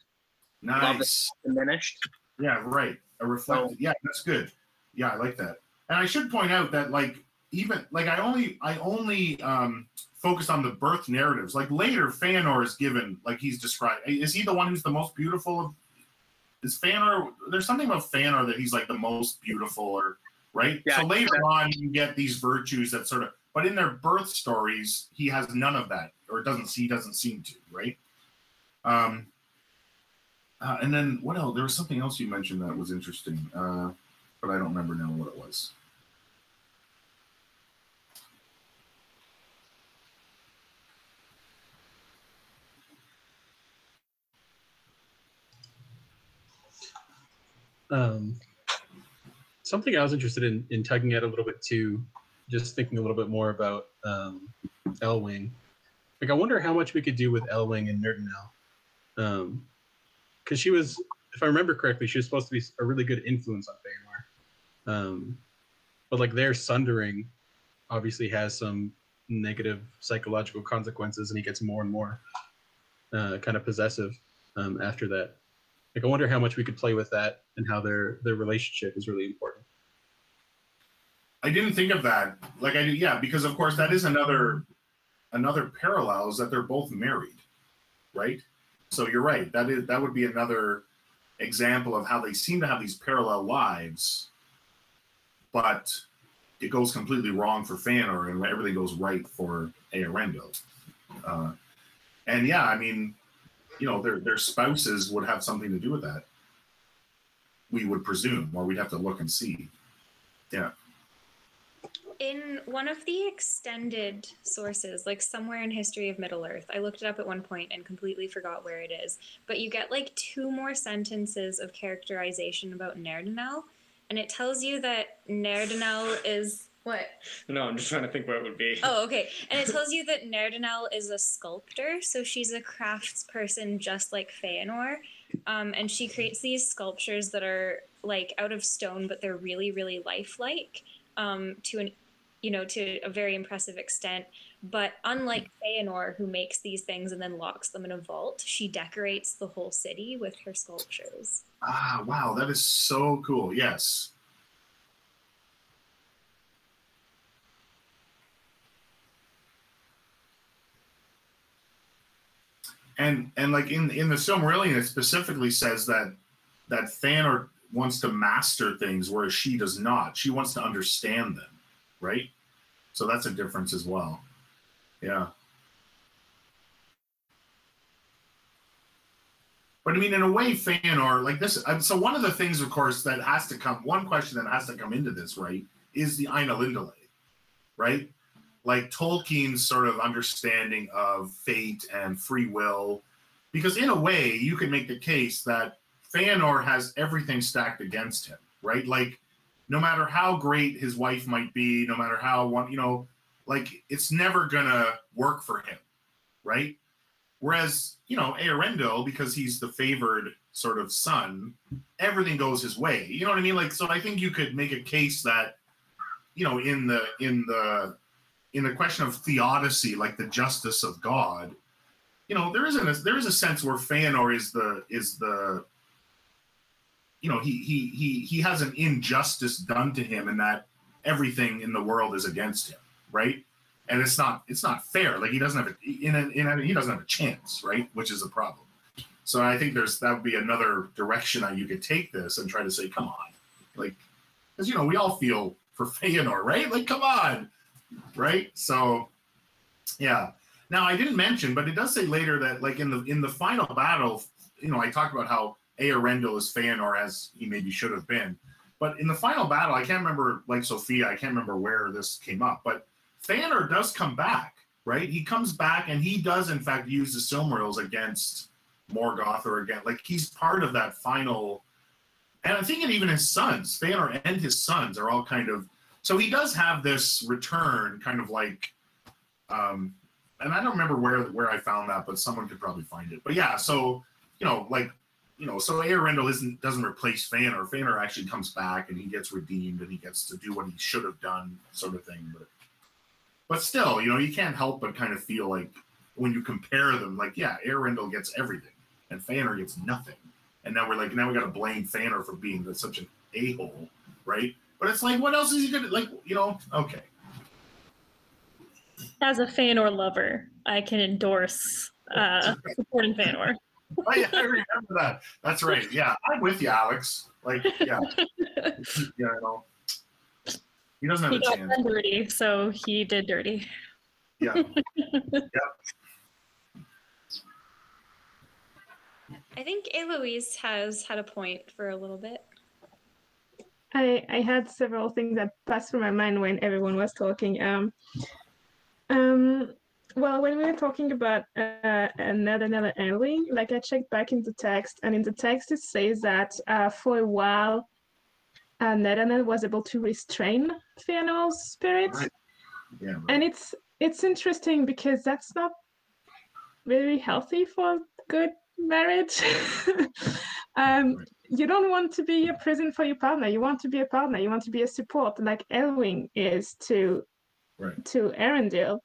nice. 0.62 0.82
love 0.82 0.98
that's 0.98 1.30
diminished. 1.44 1.98
Yeah, 2.38 2.62
right. 2.64 2.96
A 3.20 3.26
reflected. 3.26 3.70
So, 3.70 3.76
yeah, 3.78 3.92
that's 4.04 4.22
good 4.22 4.52
yeah, 4.96 5.10
I 5.10 5.16
like 5.16 5.36
that. 5.36 5.58
And 5.88 5.98
I 5.98 6.06
should 6.06 6.30
point 6.30 6.50
out 6.50 6.72
that 6.72 6.90
like 6.90 7.18
even 7.52 7.86
like 7.92 8.08
I 8.08 8.18
only 8.18 8.58
I 8.60 8.76
only 8.78 9.40
um 9.42 9.86
focused 10.14 10.50
on 10.50 10.62
the 10.62 10.70
birth 10.70 11.08
narratives. 11.08 11.54
Like 11.54 11.70
later, 11.70 12.08
Feanor 12.08 12.64
is 12.64 12.74
given 12.74 13.18
like 13.24 13.38
he's 13.38 13.60
described. 13.60 14.00
Is 14.06 14.34
he 14.34 14.42
the 14.42 14.54
one 14.54 14.68
who's 14.68 14.82
the 14.82 14.90
most 14.90 15.14
beautiful 15.14 15.60
of? 15.60 15.74
Is 16.62 16.78
Feanor? 16.78 17.28
There's 17.50 17.66
something 17.66 17.86
about 17.86 18.10
Feanor 18.10 18.46
that 18.46 18.56
he's 18.56 18.72
like 18.72 18.88
the 18.88 18.98
most 18.98 19.40
beautiful, 19.42 19.84
or 19.84 20.18
right? 20.52 20.82
Yeah, 20.84 21.00
so 21.00 21.06
later 21.06 21.36
on, 21.44 21.70
you 21.72 21.90
get 21.90 22.16
these 22.16 22.38
virtues 22.38 22.90
that 22.90 23.06
sort 23.06 23.22
of. 23.22 23.28
But 23.56 23.64
in 23.64 23.74
their 23.74 23.92
birth 23.92 24.28
stories, 24.28 25.06
he 25.14 25.28
has 25.28 25.54
none 25.54 25.76
of 25.76 25.88
that, 25.88 26.12
or 26.28 26.42
doesn't. 26.42 26.68
He 26.68 26.86
doesn't 26.86 27.14
seem 27.14 27.42
to, 27.42 27.54
right? 27.72 27.96
Um. 28.84 29.28
Uh, 30.60 30.76
and 30.82 30.92
then 30.92 31.20
what 31.22 31.38
else? 31.38 31.54
There 31.54 31.62
was 31.62 31.74
something 31.74 31.98
else 31.98 32.20
you 32.20 32.26
mentioned 32.26 32.60
that 32.60 32.76
was 32.76 32.92
interesting. 32.92 33.50
Uh, 33.54 33.92
but 34.42 34.50
I 34.50 34.58
don't 34.58 34.74
remember 34.74 34.94
now 34.94 35.10
what 35.10 35.28
it 35.28 35.38
was. 35.38 35.72
Um, 47.90 48.38
something 49.62 49.96
I 49.96 50.02
was 50.02 50.12
interested 50.12 50.44
in 50.44 50.66
in 50.68 50.82
tugging 50.82 51.14
at 51.14 51.22
a 51.22 51.26
little 51.26 51.46
bit 51.46 51.62
too, 51.62 52.04
just 52.48 52.74
thinking 52.74 52.98
a 52.98 53.00
little 53.00 53.16
bit 53.16 53.28
more 53.28 53.50
about 53.50 53.86
um, 54.04 54.48
Elwing. 55.02 55.50
Like, 56.20 56.30
I 56.30 56.34
wonder 56.34 56.58
how 56.60 56.72
much 56.72 56.94
we 56.94 57.02
could 57.02 57.16
do 57.16 57.30
with 57.30 57.44
Elwing 57.50 57.90
and 57.90 58.02
Nerdanel, 58.02 58.50
because 59.14 59.42
um, 59.42 60.56
she 60.56 60.70
was, 60.70 60.96
if 61.34 61.42
I 61.42 61.46
remember 61.46 61.74
correctly, 61.74 62.06
she 62.06 62.18
was 62.18 62.24
supposed 62.24 62.48
to 62.48 62.52
be 62.52 62.62
a 62.80 62.84
really 62.84 63.04
good 63.04 63.22
influence 63.26 63.68
on 63.68 63.74
Feanor. 63.76 64.92
Um, 64.92 65.38
but 66.10 66.20
like 66.20 66.32
their 66.32 66.54
sundering 66.54 67.28
obviously 67.90 68.28
has 68.28 68.56
some 68.56 68.92
negative 69.28 69.80
psychological 70.00 70.62
consequences, 70.62 71.30
and 71.30 71.38
he 71.38 71.42
gets 71.42 71.60
more 71.60 71.82
and 71.82 71.90
more 71.90 72.20
uh, 73.12 73.38
kind 73.38 73.56
of 73.56 73.64
possessive 73.64 74.18
um, 74.56 74.80
after 74.80 75.08
that. 75.08 75.32
Like 75.94 76.04
I 76.04 76.08
wonder 76.08 76.28
how 76.28 76.38
much 76.38 76.56
we 76.56 76.64
could 76.64 76.76
play 76.76 76.94
with 76.94 77.10
that 77.10 77.42
and 77.56 77.66
how 77.68 77.80
their 77.80 78.18
their 78.22 78.34
relationship 78.34 78.96
is 78.96 79.08
really 79.08 79.26
important. 79.26 79.55
I 81.42 81.50
didn't 81.50 81.74
think 81.74 81.92
of 81.92 82.02
that. 82.02 82.38
Like 82.60 82.76
I 82.76 82.82
do, 82.84 82.92
yeah, 82.92 83.18
because 83.18 83.44
of 83.44 83.56
course 83.56 83.76
that 83.76 83.92
is 83.92 84.04
another 84.04 84.64
another 85.32 85.70
parallel 85.80 86.28
is 86.28 86.36
that 86.38 86.50
they're 86.50 86.62
both 86.62 86.90
married, 86.90 87.36
right? 88.14 88.40
So 88.90 89.08
you're 89.08 89.22
right. 89.22 89.52
That 89.52 89.70
is 89.70 89.86
that 89.86 90.00
would 90.00 90.14
be 90.14 90.24
another 90.24 90.84
example 91.38 91.94
of 91.94 92.06
how 92.06 92.20
they 92.20 92.32
seem 92.32 92.60
to 92.60 92.66
have 92.66 92.80
these 92.80 92.96
parallel 92.96 93.42
lives 93.42 94.30
but 95.56 95.90
it 96.60 96.68
goes 96.68 96.92
completely 96.92 97.30
wrong 97.30 97.64
for 97.64 97.76
Feanor 97.76 98.30
and 98.30 98.44
everything 98.44 98.74
goes 98.74 98.92
right 98.92 99.26
for 99.26 99.72
Eärendil. 99.94 100.60
Uh, 101.26 101.52
and 102.26 102.46
yeah, 102.46 102.66
I 102.66 102.76
mean, 102.76 103.14
you 103.80 103.86
know, 103.86 104.02
their 104.02 104.20
their 104.20 104.36
spouses 104.36 105.10
would 105.10 105.24
have 105.24 105.42
something 105.42 105.70
to 105.70 105.78
do 105.78 105.92
with 105.92 106.02
that. 106.02 106.24
We 107.70 107.86
would 107.86 108.04
presume, 108.04 108.50
or 108.54 108.66
we'd 108.66 108.76
have 108.76 108.90
to 108.90 108.98
look 108.98 109.20
and 109.20 109.30
see. 109.30 109.70
Yeah. 110.52 110.72
In 112.18 112.60
one 112.66 112.88
of 112.88 113.04
the 113.04 113.26
extended 113.26 114.26
sources, 114.42 115.04
like 115.06 115.20
somewhere 115.20 115.62
in 115.62 115.70
History 115.70 116.08
of 116.08 116.18
Middle 116.18 116.46
Earth, 116.46 116.66
I 116.74 116.78
looked 116.78 117.02
it 117.02 117.06
up 117.06 117.18
at 117.18 117.26
one 117.26 117.42
point 117.42 117.72
and 117.72 117.84
completely 117.84 118.26
forgot 118.26 118.64
where 118.64 118.80
it 118.80 118.90
is. 118.90 119.18
But 119.46 119.60
you 119.60 119.70
get 119.70 119.90
like 119.90 120.14
two 120.14 120.50
more 120.50 120.74
sentences 120.74 121.58
of 121.58 121.72
characterization 121.72 122.72
about 122.72 122.98
Nerdanel 122.98 123.64
and 124.08 124.18
it 124.18 124.28
tells 124.28 124.62
you 124.62 124.80
that 124.80 125.18
Nerdanel 125.28 126.18
is 126.24 126.68
what? 126.84 127.08
No, 127.48 127.62
I'm 127.62 127.76
just 127.76 127.88
trying 127.88 128.02
to 128.02 128.08
think 128.08 128.28
what 128.28 128.36
it 128.36 128.44
would 128.44 128.56
be. 128.56 128.78
Oh, 128.84 129.02
okay. 129.04 129.28
And 129.50 129.58
it 129.58 129.66
tells 129.66 129.90
you 129.90 130.04
that 130.04 130.30
Nerdanel 130.30 130.86
is 130.92 131.10
a 131.10 131.18
sculptor, 131.18 132.00
so 132.00 132.22
she's 132.22 132.52
a 132.52 132.60
craftsperson 132.60 133.78
just 133.78 134.12
like 134.12 134.30
Feanor. 134.30 134.98
Um, 135.48 135.74
and 135.76 135.90
she 135.90 136.06
creates 136.06 136.40
these 136.40 136.68
sculptures 136.68 137.30
that 137.30 137.42
are 137.42 137.80
like 138.04 138.34
out 138.38 138.52
of 138.52 138.64
stone, 138.64 139.08
but 139.08 139.20
they're 139.20 139.36
really, 139.36 139.72
really 139.72 140.00
lifelike 140.06 140.84
um, 141.16 141.56
to 141.64 141.80
an 141.80 141.90
you 142.42 142.50
know, 142.50 142.64
to 142.64 143.00
a 143.00 143.08
very 143.08 143.34
impressive 143.34 143.76
extent. 143.76 144.26
But 144.62 144.92
unlike 145.04 145.50
Feanor, 145.62 146.16
who 146.16 146.26
makes 146.26 146.58
these 146.58 146.82
things 146.82 147.12
and 147.12 147.20
then 147.20 147.38
locks 147.38 147.70
them 147.70 147.84
in 147.84 147.92
a 147.92 147.98
vault, 147.98 148.42
she 148.44 148.68
decorates 148.68 149.34
the 149.34 149.48
whole 149.48 149.70
city 149.70 150.16
with 150.16 150.36
her 150.44 150.54
sculptures. 150.54 151.44
Ah, 151.62 152.02
wow, 152.06 152.34
that 152.34 152.50
is 152.50 152.64
so 152.64 153.22
cool. 153.26 153.54
Yes. 153.54 154.10
And 162.98 163.30
and 163.36 163.52
like 163.52 163.70
in 163.70 163.90
in 163.90 164.08
the 164.08 164.16
Silmarillion, 164.16 164.76
it 164.76 164.84
specifically 164.84 165.50
says 165.50 165.86
that 165.86 166.14
that 166.68 166.84
Feanor 166.84 167.48
wants 167.72 168.00
to 168.00 168.08
master 168.08 168.76
things, 168.76 169.10
whereas 169.10 169.34
she 169.34 169.58
does 169.58 169.78
not. 169.78 170.16
She 170.16 170.30
wants 170.30 170.54
to 170.54 170.62
understand 170.62 171.36
them, 171.36 171.55
right? 172.00 172.28
So 172.92 173.06
that's 173.06 173.26
a 173.26 173.30
difference 173.30 173.72
as 173.72 173.84
well. 173.84 174.20
Yeah. 175.02 175.28
But 179.84 179.94
I 179.94 179.98
mean, 179.98 180.14
in 180.14 180.22
a 180.22 180.30
way, 180.30 180.52
Feanor, 180.52 181.22
like 181.22 181.38
this. 181.38 181.62
So 181.80 181.96
one 181.96 182.16
of 182.16 182.22
the 182.22 182.32
things, 182.32 182.60
of 182.60 182.70
course, 182.70 183.04
that 183.04 183.20
has 183.20 183.46
to 183.48 183.56
come. 183.56 183.76
One 183.84 184.06
question 184.06 184.42
that 184.42 184.50
has 184.50 184.66
to 184.66 184.74
come 184.74 184.92
into 184.92 185.12
this, 185.12 185.38
right, 185.38 185.64
is 185.94 186.16
the 186.16 186.26
Ainulindalë, 186.26 186.90
right? 187.76 188.10
Like 188.64 188.90
Tolkien's 188.90 189.64
sort 189.66 189.86
of 189.86 190.00
understanding 190.00 190.88
of 190.92 191.30
fate 191.30 191.86
and 191.94 192.20
free 192.20 192.46
will, 192.46 193.02
because 193.52 193.76
in 193.76 193.90
a 193.90 193.94
way, 193.94 194.32
you 194.34 194.56
could 194.56 194.72
make 194.72 194.88
the 194.88 194.98
case 194.98 195.42
that 195.44 195.78
Feanor 196.12 196.64
has 196.64 196.92
everything 196.96 197.40
stacked 197.40 197.80
against 197.80 198.26
him, 198.26 198.38
right? 198.62 198.86
Like, 198.88 199.20
no 199.68 199.80
matter 199.80 200.04
how 200.04 200.36
great 200.36 200.78
his 200.78 200.96
wife 200.96 201.26
might 201.26 201.52
be, 201.54 201.86
no 201.86 201.96
matter 201.96 202.16
how 202.16 202.46
one, 202.46 202.70
you 202.70 202.76
know, 202.76 203.06
like 203.46 203.68
it's 203.88 204.12
never 204.12 204.46
gonna 204.46 204.94
work 205.14 205.42
for 205.42 205.58
him, 205.60 205.78
right? 206.44 206.76
Whereas, 207.40 207.96
you 208.06 208.16
know, 208.16 208.34
Eärendil, 208.40 209.04
because 209.04 209.34
he's 209.34 209.60
the 209.60 209.68
favored 209.68 210.28
sort 210.52 210.78
of 210.78 210.90
son, 210.92 211.52
everything 211.98 212.36
goes 212.36 212.62
his 212.62 212.78
way. 212.78 213.06
You 213.06 213.24
know 213.24 213.30
what 213.30 213.38
I 213.38 213.42
mean? 213.42 213.56
Like, 213.56 213.72
so 213.72 213.88
I 213.90 214.00
think 214.00 214.20
you 214.20 214.30
could 214.30 214.56
make 214.56 214.72
a 214.72 214.80
case 214.80 215.22
that, 215.22 215.56
you 216.34 216.44
know, 216.44 216.58
in 216.58 216.86
the 216.86 217.04
in 217.20 217.44
the 217.46 217.96
in 218.54 218.64
the 218.64 218.72
question 218.72 219.06
of 219.06 219.16
theodicy, 219.16 219.94
like 219.94 220.16
the 220.16 220.28
justice 220.28 220.82
of 220.82 221.00
God, 221.00 221.54
you 222.28 222.34
know, 222.34 222.52
there 222.52 222.66
isn't 222.66 222.88
a, 222.88 222.92
there 222.92 223.18
is 223.18 223.26
a 223.26 223.32
sense 223.32 223.62
where 223.62 223.76
Feanor 223.76 224.34
is 224.34 224.50
the 224.50 224.84
is 224.88 225.18
the 225.18 225.64
you 227.20 227.30
know 227.30 227.40
he 227.40 227.62
he 227.62 227.88
he 227.88 228.20
he 228.20 228.40
has 228.40 228.62
an 228.62 228.72
injustice 228.76 229.58
done 229.58 229.92
to 229.94 230.02
him 230.02 230.28
and 230.28 230.38
that 230.40 230.66
everything 231.04 231.60
in 231.60 231.72
the 231.72 231.82
world 231.82 232.14
is 232.14 232.24
against 232.24 232.70
him 232.70 232.78
right? 233.12 233.44
And 233.88 234.00
it's 234.00 234.18
not 234.18 234.42
it's 234.48 234.62
not 234.62 234.84
fair. 234.86 235.18
Like 235.18 235.30
he 235.30 235.38
doesn't 235.38 235.62
have 235.62 235.72
a 235.72 236.06
in 236.06 236.14
a, 236.14 236.28
in 236.28 236.46
a, 236.46 236.62
he 236.62 236.72
doesn't 236.72 236.92
have 236.92 237.02
a 237.02 237.06
chance 237.06 237.62
right? 237.64 237.88
Which 237.94 238.10
is 238.10 238.22
a 238.22 238.28
problem. 238.28 238.66
So 239.24 239.42
i 239.42 239.58
think 239.58 239.74
there's 239.74 239.98
that 240.00 240.12
would 240.12 240.22
be 240.22 240.36
another 240.36 240.88
direction 240.94 241.40
that 241.42 241.56
you 241.58 241.66
could 241.66 241.82
take 241.82 242.12
this 242.12 242.38
and 242.38 242.48
try 242.48 242.62
to 242.62 242.70
say 242.70 242.88
come 242.88 243.08
on 243.08 243.30
like 243.74 243.96
because 244.54 244.68
you 244.68 244.74
know 244.74 244.84
we 244.84 244.96
all 244.96 245.16
feel 245.16 245.56
for 245.74 245.86
Feanor, 245.98 246.42
right? 246.42 246.70
Like 246.70 246.86
come 246.86 247.02
on 247.02 247.50
right? 248.14 248.50
So 248.54 249.08
yeah. 249.98 250.32
Now 250.68 250.84
i 250.84 250.96
didn't 250.96 251.16
mention 251.16 251.54
but 251.54 251.68
it 251.68 251.76
does 251.76 251.94
say 251.94 252.06
later 252.06 252.38
that 252.40 252.60
like 252.60 252.80
in 252.80 252.90
the 252.90 253.02
in 253.04 253.20
the 253.20 253.28
final 253.28 253.72
battle 253.74 254.22
you 254.58 254.68
know 254.68 254.80
i 254.80 254.90
talked 254.90 255.14
about 255.14 255.28
how 255.28 255.56
Eärendil 255.80 256.38
is 256.38 256.52
Feanor 256.52 256.98
as 256.98 257.30
he 257.36 257.46
maybe 257.46 257.70
should 257.70 257.92
have 257.92 258.06
been. 258.06 258.36
But 258.78 259.00
in 259.00 259.06
the 259.06 259.14
final 259.14 259.46
battle, 259.46 259.74
I 259.74 259.84
can't 259.84 260.02
remember, 260.02 260.42
like 260.48 260.64
Sophia, 260.64 261.06
I 261.06 261.16
can't 261.16 261.32
remember 261.32 261.56
where 261.56 261.90
this 261.90 262.18
came 262.18 262.42
up, 262.42 262.60
but 262.64 262.86
Feanor 263.26 263.68
does 263.68 263.92
come 263.92 264.14
back, 264.14 264.56
right? 264.84 265.08
He 265.08 265.24
comes 265.24 265.52
back 265.52 265.86
and 265.88 266.02
he 266.02 266.20
does, 266.20 266.50
in 266.50 266.60
fact, 266.60 266.88
use 266.88 267.14
the 267.14 267.20
Silmarils 267.20 267.78
against 267.78 268.50
Morgoth 268.92 269.46
or 269.46 269.60
again, 269.60 269.80
like 269.84 270.00
he's 270.04 270.30
part 270.30 270.62
of 270.62 270.72
that 270.74 270.94
final. 270.94 271.64
And 272.44 272.56
I 272.56 272.62
think 272.62 272.88
even 272.88 273.08
his 273.08 273.28
sons, 273.28 273.78
Feanor 273.78 274.20
and 274.24 274.40
his 274.40 274.62
sons, 274.62 274.98
are 274.98 275.10
all 275.10 275.24
kind 275.24 275.48
of. 275.48 275.68
So 276.02 276.18
he 276.18 276.30
does 276.30 276.54
have 276.54 276.82
this 276.82 277.24
return, 277.26 278.00
kind 278.02 278.20
of 278.20 278.30
like. 278.30 278.72
Um, 279.48 279.94
and 280.40 280.52
I 280.52 280.62
don't 280.62 280.72
remember 280.72 280.96
where 280.96 281.22
where 281.24 281.50
I 281.50 281.58
found 281.58 281.90
that, 281.90 282.06
but 282.06 282.18
someone 282.18 282.48
could 282.48 282.60
probably 282.60 282.84
find 282.84 283.12
it. 283.12 283.22
But 283.24 283.34
yeah, 283.34 283.56
so 283.56 284.04
you 284.38 284.46
know, 284.46 284.66
like 284.70 284.90
you 285.38 285.46
know, 285.46 285.58
so 285.58 285.74
Eärendil 285.74 286.30
isn't 286.30 286.60
doesn't 286.62 286.84
replace 286.84 287.28
Feanor. 287.28 287.68
Feanor 287.68 288.02
actually 288.02 288.26
comes 288.26 288.50
back 288.50 288.88
and 288.88 288.98
he 288.98 289.06
gets 289.06 289.32
redeemed 289.32 289.80
and 289.80 289.90
he 289.90 289.98
gets 289.98 290.26
to 290.28 290.36
do 290.38 290.52
what 290.52 290.66
he 290.66 290.74
should 290.76 291.04
have 291.04 291.20
done, 291.20 291.58
sort 291.72 291.94
of 291.94 292.04
thing. 292.04 292.32
But 292.32 292.48
but 293.48 293.62
still, 293.62 294.00
you 294.00 294.08
know, 294.08 294.18
you 294.18 294.32
can't 294.32 294.56
help 294.56 294.80
but 294.80 294.94
kind 294.94 295.12
of 295.12 295.22
feel 295.22 295.48
like 295.48 295.70
when 296.14 296.32
you 296.32 296.40
compare 296.40 296.92
them, 296.92 297.16
like, 297.16 297.36
yeah, 297.36 297.56
Eärendil 297.66 298.10
gets 298.10 298.32
everything 298.38 298.72
and 299.10 299.20
Feanor 299.20 299.58
gets 299.58 299.76
nothing. 299.78 300.14
And 300.64 300.74
now 300.74 300.88
we're 300.88 300.96
like, 300.96 301.14
now 301.14 301.28
we 301.28 301.34
got 301.34 301.42
to 301.44 301.46
blame 301.48 301.86
Feanor 301.86 302.24
for 302.24 302.32
being 302.32 302.72
such 302.74 302.98
an 302.98 303.06
a 303.34 303.52
hole, 303.52 303.88
right? 304.24 304.54
But 304.80 304.88
it's 304.90 305.02
like, 305.02 305.20
what 305.20 305.34
else 305.34 305.52
is 305.52 305.62
he 305.62 305.70
gonna 305.70 305.88
like? 305.88 306.08
You 306.24 306.34
know, 306.34 306.58
okay. 306.72 307.02
As 309.20 309.38
a 309.38 309.46
Feanor 309.46 309.94
lover, 309.94 310.48
I 310.64 310.80
can 310.80 311.00
endorse 311.00 311.90
uh, 312.14 312.54
supporting 312.74 313.14
Feanor. 313.14 313.54
Oh, 313.98 314.12
yeah, 314.16 314.28
I 314.32 314.40
remember 314.40 314.94
that. 314.96 315.22
That's 315.42 315.62
right. 315.62 315.90
Yeah, 315.92 316.14
I'm 316.30 316.40
with 316.40 316.60
you, 316.60 316.68
Alex. 316.68 317.30
Like, 317.44 317.64
yeah, 317.80 318.00
yeah, 318.56 319.26
I 319.26 319.40
know. 319.40 319.64
He 321.00 321.06
doesn't 321.06 321.24
have 321.24 321.32
he 321.32 321.38
a 321.38 321.56
chance. 321.56 321.84
dirty, 321.84 322.28
so 322.28 322.70
he 322.70 323.04
did 323.04 323.26
dirty. 323.26 323.66
Yeah. 324.40 324.54
yep. 324.96 325.42
I 329.56 329.62
think 329.62 329.86
Eloise 329.94 330.56
has 330.56 331.04
had 331.04 331.18
a 331.18 331.24
point 331.24 331.70
for 331.74 331.90
a 331.90 331.96
little 331.96 332.18
bit. 332.18 332.44
I, 333.94 334.24
I 334.28 334.40
had 334.42 334.68
several 334.68 335.08
things 335.08 335.36
that 335.36 335.52
passed 335.64 335.90
through 335.90 336.00
my 336.00 336.10
mind 336.10 336.40
when 336.40 336.62
everyone 336.62 336.96
was 336.96 337.12
talking. 337.14 337.62
Um, 337.62 337.92
um, 339.08 339.74
well, 340.16 340.40
when 340.40 340.56
we 340.56 340.64
were 340.64 340.72
talking 340.72 341.12
about 341.12 341.42
uh, 341.56 342.08
another 342.18 342.64
another 342.64 342.92
Elwing, 342.98 343.44
like 343.52 343.70
I 343.72 343.78
checked 343.78 344.10
back 344.10 344.32
in 344.32 344.42
the 344.42 344.52
text, 344.54 344.98
and 345.02 345.14
in 345.14 345.22
the 345.22 345.32
text 345.32 345.72
it 345.72 345.80
says 345.80 346.20
that 346.22 346.52
uh, 346.66 346.88
for 346.88 347.18
a 347.18 347.26
while, 347.26 347.88
uh, 348.80 348.94
Nerdanel 348.94 349.44
was 349.44 349.62
able 349.64 349.82
to 349.82 350.00
restrain 350.00 350.70
Feanor's 351.06 351.58
spirit, 351.72 352.12
Right. 352.14 352.30
Yeah. 353.00 353.12
right. 353.12 353.22
and 353.28 353.42
it's 353.42 353.74
it's 354.00 354.24
interesting 354.24 354.86
because 354.86 355.22
that's 355.22 355.54
not 355.54 355.72
very 356.86 357.18
healthy 357.18 357.64
for 357.64 357.96
a 357.96 357.98
good 358.28 358.50
marriage. 358.78 359.42
um, 360.76 361.16
you 361.48 361.66
don't 361.66 361.90
want 361.90 362.12
to 362.14 362.22
be 362.24 362.48
a 362.48 362.54
prison 362.54 362.92
for 362.92 363.04
your 363.04 363.16
partner. 363.16 363.48
You 363.48 363.60
want 363.60 363.80
to 363.80 363.88
be 363.88 364.00
a 364.00 364.06
partner. 364.06 364.38
You 364.38 364.50
want 364.50 364.62
to 364.64 364.70
be 364.70 364.82
a 364.82 364.86
support, 364.86 365.38
like 365.42 365.64
Elwing 365.70 366.28
is 366.34 366.74
to 366.88 367.22
Right. 367.78 368.02
to 368.06 368.30
Eärendil. 368.38 368.98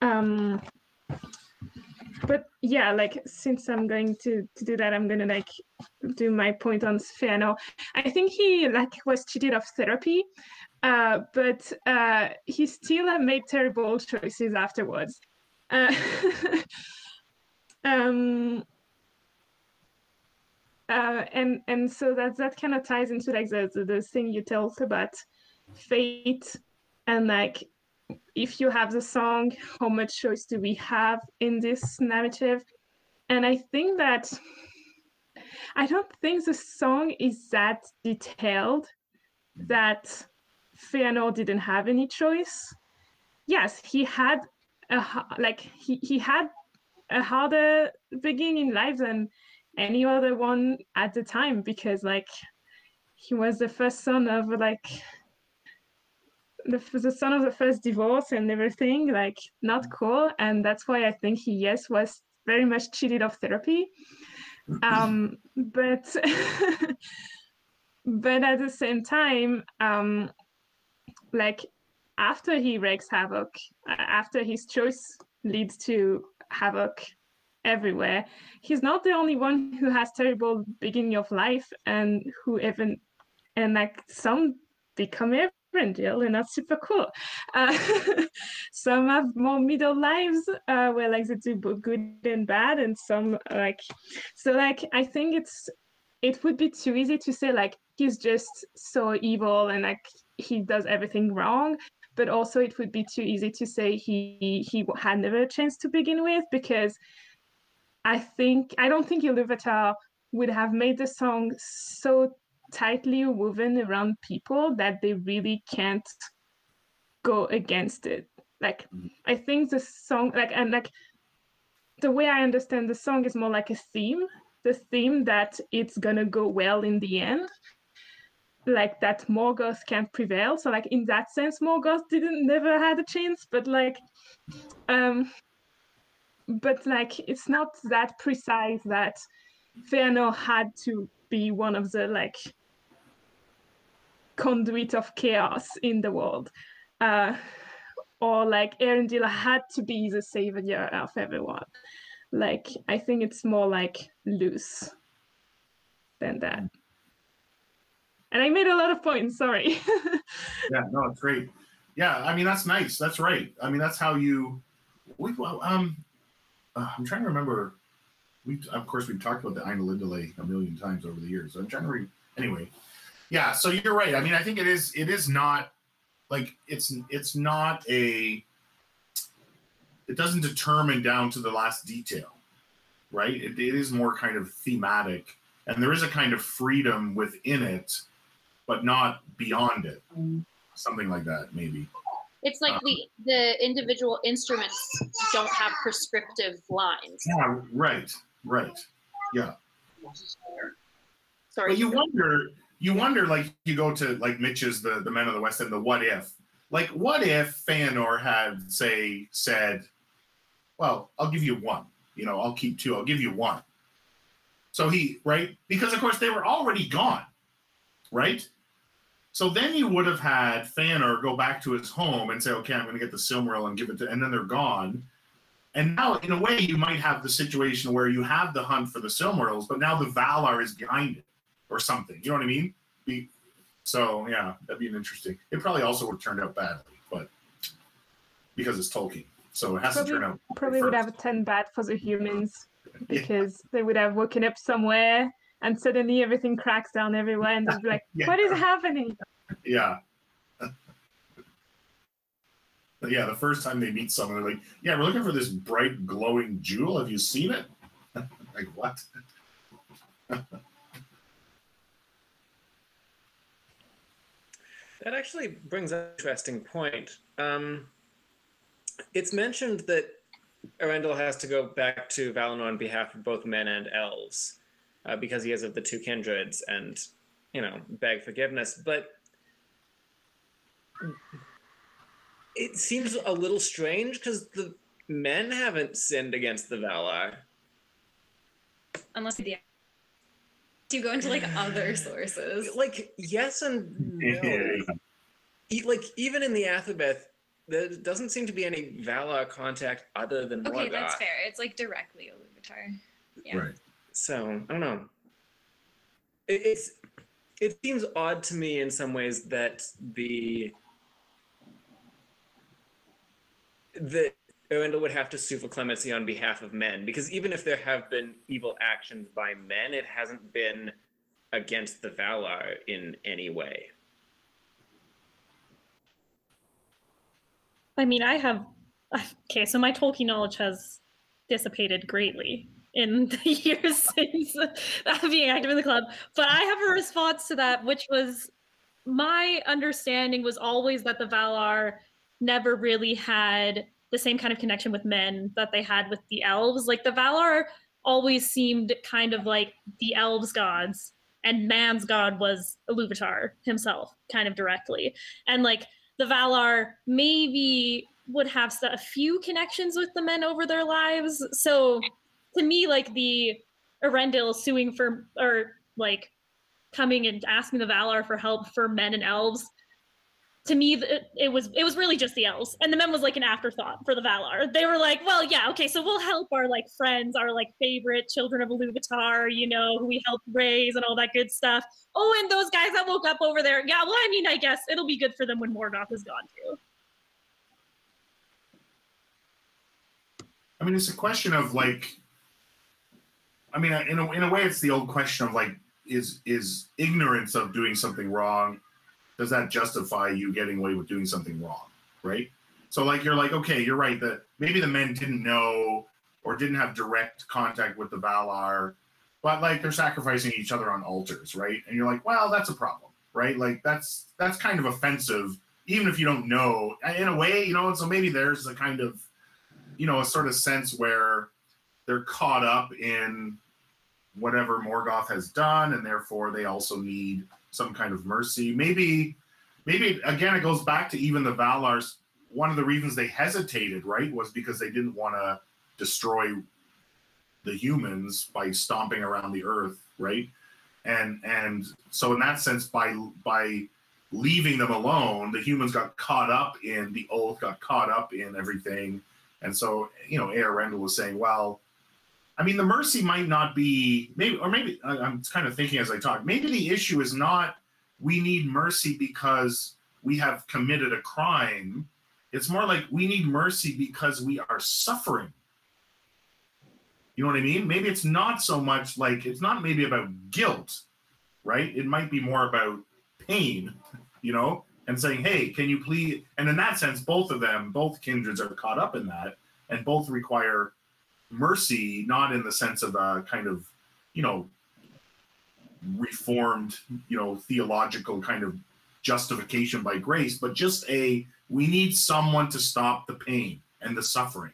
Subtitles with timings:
[0.00, 0.60] Um,
[2.26, 5.48] but yeah, like since I'm going to to do that, I'm gonna like
[6.16, 7.56] do my point on Feanor.
[7.94, 10.24] I think he like was cheated of therapy,
[10.82, 15.20] uh, but uh, he still uh, made terrible choices afterwards.
[15.70, 15.94] Uh,
[17.84, 18.64] um,
[20.88, 24.32] uh, and and so that that kind of ties into like the, the the thing
[24.32, 25.14] you told about
[25.74, 26.56] fate
[27.06, 27.62] and like
[28.34, 32.64] if you have the song how much choice do we have in this narrative?
[33.28, 34.32] And i think that
[35.76, 38.86] i don't think the song is that detailed
[39.56, 40.26] that
[40.78, 42.72] Feanor didn't have any choice.
[43.46, 44.40] Yes he had
[44.90, 45.04] a
[45.38, 46.48] like he, he had
[47.10, 47.90] a harder
[48.20, 49.28] beginning in life than
[49.76, 52.28] any other one at the time because like
[53.14, 54.86] he was the first son of like
[56.68, 60.30] the, the son of the first divorce and everything like not cool.
[60.38, 63.88] And that's why i think he yes was very much cheated of therapy.
[64.82, 66.04] Um but
[68.04, 70.30] but at the same time um
[71.32, 71.64] like
[72.18, 73.48] after he wreaks havoc,
[73.86, 77.04] after his choice leads to havoc
[77.64, 78.24] everywhere,
[78.60, 82.98] he's not the only one who has terrible beginning of life and who even
[83.56, 84.56] and like some
[84.96, 85.32] become
[85.74, 87.06] Eärendil and that's super cool.
[87.54, 87.76] Uh,
[88.72, 92.96] some have more middle lives uh, where like they do both good and bad, and
[92.98, 93.80] some like
[94.34, 95.68] so like I think it's
[96.22, 100.04] it would be too easy to say like he's just so evil and like
[100.36, 101.76] he does everything wrong
[102.18, 105.76] but also it would be too easy to say he he had never a chance
[105.76, 106.98] to begin with because
[108.04, 109.94] I think I don't think Iluvatar
[110.32, 112.32] would have made the song so
[112.72, 116.08] tightly woven around people that they really can't
[117.24, 118.28] go against it.
[118.60, 119.10] Like mm.
[119.26, 120.90] I think the song like and like
[122.00, 124.22] the way I understand the song is more like a theme.
[124.64, 127.48] The theme that it's gonna go well in the end.
[128.66, 130.58] Like that Morgoth can't prevail.
[130.58, 133.96] So like in that sense, Morgoth didn't never had a chance, but like
[134.88, 135.30] um
[136.48, 139.16] but like it's not that precise that
[139.90, 142.36] Feanor had to be one of the like
[144.38, 146.50] conduit of chaos in the world.
[147.00, 147.36] Uh,
[148.20, 151.64] or like Eärendil had to be the savior of everyone.
[152.32, 154.90] Like I think it's more like loose
[156.20, 156.62] than that.
[158.30, 159.78] And I made a lot of points, sorry.
[160.70, 161.48] yeah, no, it's great.
[161.96, 162.98] Yeah, I mean that's nice.
[162.98, 163.52] That's right.
[163.62, 164.60] I mean that's how you
[165.16, 165.96] we well, um
[166.76, 167.74] uh, I'm trying to remember.
[168.44, 171.56] We of course we've talked about the Ainulindalë a million times over the years.
[171.56, 172.68] I'm trying to re- anyway.
[173.30, 174.14] Yeah, so you're right.
[174.14, 174.92] I mean, I think it is.
[174.94, 175.72] It is not
[176.30, 178.44] like it's it's not a.
[180.06, 182.32] It doesn't determine down to the last detail,
[183.12, 183.34] right?
[183.34, 187.62] it, it is more kind of thematic, and there is a kind of freedom within
[187.62, 187.92] it,
[188.66, 190.02] but not beyond it.
[190.74, 191.86] Something like that, maybe.
[192.42, 194.78] It's like the um, the individual instruments
[195.32, 197.24] don't have prescriptive lines.
[197.26, 198.10] Yeah, right,
[198.44, 198.78] right,
[199.34, 199.54] yeah.
[201.50, 201.72] Sorry.
[201.72, 202.48] But you wonder,
[202.78, 205.72] you wonder, like you go to like Mitch's the the Men of the West and
[205.72, 206.30] the What If,
[206.70, 209.84] like what if Feanor had say said,
[210.78, 213.62] well, I'll give you one, you know, I'll keep two, I'll give you one.
[214.72, 217.24] So he right because of course they were already gone,
[218.12, 218.46] right?
[219.32, 222.74] So then you would have had Feanor go back to his home and say, okay,
[222.74, 225.04] I'm going to get the Silmaril and give it to, and then they're gone.
[225.74, 228.88] And now, in a way, you might have the situation where you have the hunt
[228.88, 231.24] for the Silmarils, but now the Valar is behind it
[231.70, 232.20] or something.
[232.22, 232.74] You know what I mean?
[233.04, 233.28] Be,
[233.84, 235.38] so, yeah, that'd be an interesting.
[235.50, 237.28] It probably also would have turned out badly, but
[238.54, 239.24] because it's Tolkien.
[239.52, 240.40] So it has probably, to turn out.
[240.56, 242.66] Probably would have turned bad for the humans
[243.08, 243.68] because yeah.
[243.72, 247.88] they would have woken up somewhere and suddenly everything cracks down everywhere and they'll be
[247.88, 248.26] like, yeah.
[248.26, 249.16] what is happening?
[249.64, 249.98] Yeah.
[253.08, 256.06] yeah, the first time they meet someone, they're like, yeah, we're looking for this bright
[256.06, 256.98] glowing jewel.
[256.98, 257.64] Have you seen it?
[258.14, 259.02] like, what?
[265.02, 267.10] that actually brings up an interesting point.
[267.38, 267.86] Um,
[269.14, 270.06] it's mentioned that
[270.80, 274.58] Eärendil has to go back to Valinor on behalf of both men and elves
[275.06, 276.98] uh, because he is of the two kindreds and,
[277.52, 278.80] you know, beg forgiveness.
[278.84, 279.08] But
[282.56, 284.74] it seems a little strange because the
[285.08, 287.36] men haven't sinned against the Valar.
[289.14, 289.56] Unless the
[290.88, 292.70] do you go into like other sources?
[292.76, 294.78] Like yes and no.
[295.84, 297.20] like even in the Athrabeth,
[297.66, 301.28] there doesn't seem to be any Valar contact other than Okay, that's fair.
[301.46, 302.94] It's like directly Iluvatar.
[303.44, 303.56] Yeah.
[303.56, 303.74] Right.
[304.12, 305.04] So I don't know.
[306.46, 306.92] It, it's
[307.60, 309.82] it seems odd to me in some ways that
[310.14, 310.72] the
[313.94, 314.34] that
[314.70, 317.76] Eärendil would have to sue for clemency on behalf of men because even if there
[317.76, 320.92] have been evil actions by men, it hasn't been
[321.52, 323.86] against the Valar in any way.
[327.96, 328.66] I mean, I have
[329.50, 331.00] okay, so my Tolkien knowledge has
[331.48, 334.56] dissipated greatly in the years since
[335.22, 336.04] being active in the club.
[336.36, 338.50] But I have a response to that, which was
[339.06, 341.94] my understanding was always that the Valar
[342.40, 346.42] never really had the same kind of connection with men that they had with the
[346.42, 346.86] elves.
[346.86, 347.64] Like the Valar
[348.04, 351.12] always seemed kind of like the elves' gods,
[351.44, 355.14] and man's god was Iluvatar himself, kind of directly.
[355.46, 355.84] And like
[356.18, 361.46] the Valar maybe would have a few connections with the men over their lives.
[361.52, 362.00] So
[362.56, 363.58] to me, like the
[364.04, 366.30] Eärendil suing for or like
[366.92, 369.66] coming and asking the Valar for help for men and elves
[370.68, 371.02] to me
[371.36, 372.76] it, was it was really just the elves.
[372.80, 374.72] And the men was like an afterthought for the valar.
[374.72, 378.28] They were like well yeah okay so we'll help our like friends our like favorite
[378.28, 381.84] children of Iluvatar, you know who we helped raise and all that good stuff.
[382.14, 383.86] Oh and those guys that woke up over there.
[383.86, 386.36] Yeah well i mean i guess it'll be good for them when morgoth is gone
[386.54, 386.78] too.
[390.80, 392.16] I mean it's a question of like
[393.72, 395.72] i mean in a, in a way it's the old question of like
[396.06, 398.80] is is ignorance of doing something wrong
[399.38, 401.88] does that justify you getting away with doing something wrong
[402.22, 402.50] right?
[402.90, 406.06] So like you're like okay you're right that maybe the men didn't know
[406.44, 408.94] or didn't have direct contact with the valar
[409.42, 411.80] but like they're sacrificing each other on altars right?
[411.86, 413.56] And you're like well that's a problem right?
[413.56, 416.96] Like that's that's kind of offensive even if you don't know.
[417.16, 419.20] In a way you know so maybe there's a kind of
[419.96, 421.48] you know a sort of sense where
[422.06, 423.58] they're caught up in
[424.34, 428.74] whatever morgoth has done and therefore they also need some kind of mercy.
[428.74, 429.36] Maybe,
[429.84, 432.16] maybe again, it goes back to even the Valars.
[432.50, 435.60] One of the reasons they hesitated, right, was because they didn't want to
[435.96, 436.54] destroy
[437.64, 440.48] the humans by stomping around the earth, right?
[441.04, 443.14] And and so in that sense, by
[443.44, 443.88] by
[444.32, 448.56] leaving them alone, the humans got caught up in the oath, got caught up in
[448.56, 449.22] everything.
[449.62, 451.80] And so, you know, Eärendil was saying, well,
[452.58, 456.10] I mean, the mercy might not be maybe, or maybe I'm kind of thinking as
[456.10, 456.44] I talk.
[456.44, 457.76] Maybe the issue is not
[458.20, 462.08] we need mercy because we have committed a crime.
[462.52, 465.52] It's more like we need mercy because we are suffering.
[467.36, 467.86] You know what I mean?
[467.86, 471.02] Maybe it's not so much like it's not maybe about guilt,
[471.62, 471.96] right?
[471.96, 472.98] It might be more about
[473.46, 473.94] pain,
[474.42, 476.42] you know, and saying, hey, can you please?
[476.58, 479.54] And in that sense, both of them, both kindreds are caught up in that,
[479.88, 480.94] and both require
[481.50, 483.86] mercy, not in the sense of a kind of,
[484.34, 484.68] you know,
[486.16, 486.96] reformed,
[487.28, 488.76] you know, theological kind of
[489.22, 494.22] justification by grace, but just a we need someone to stop the pain and the
[494.22, 494.72] suffering,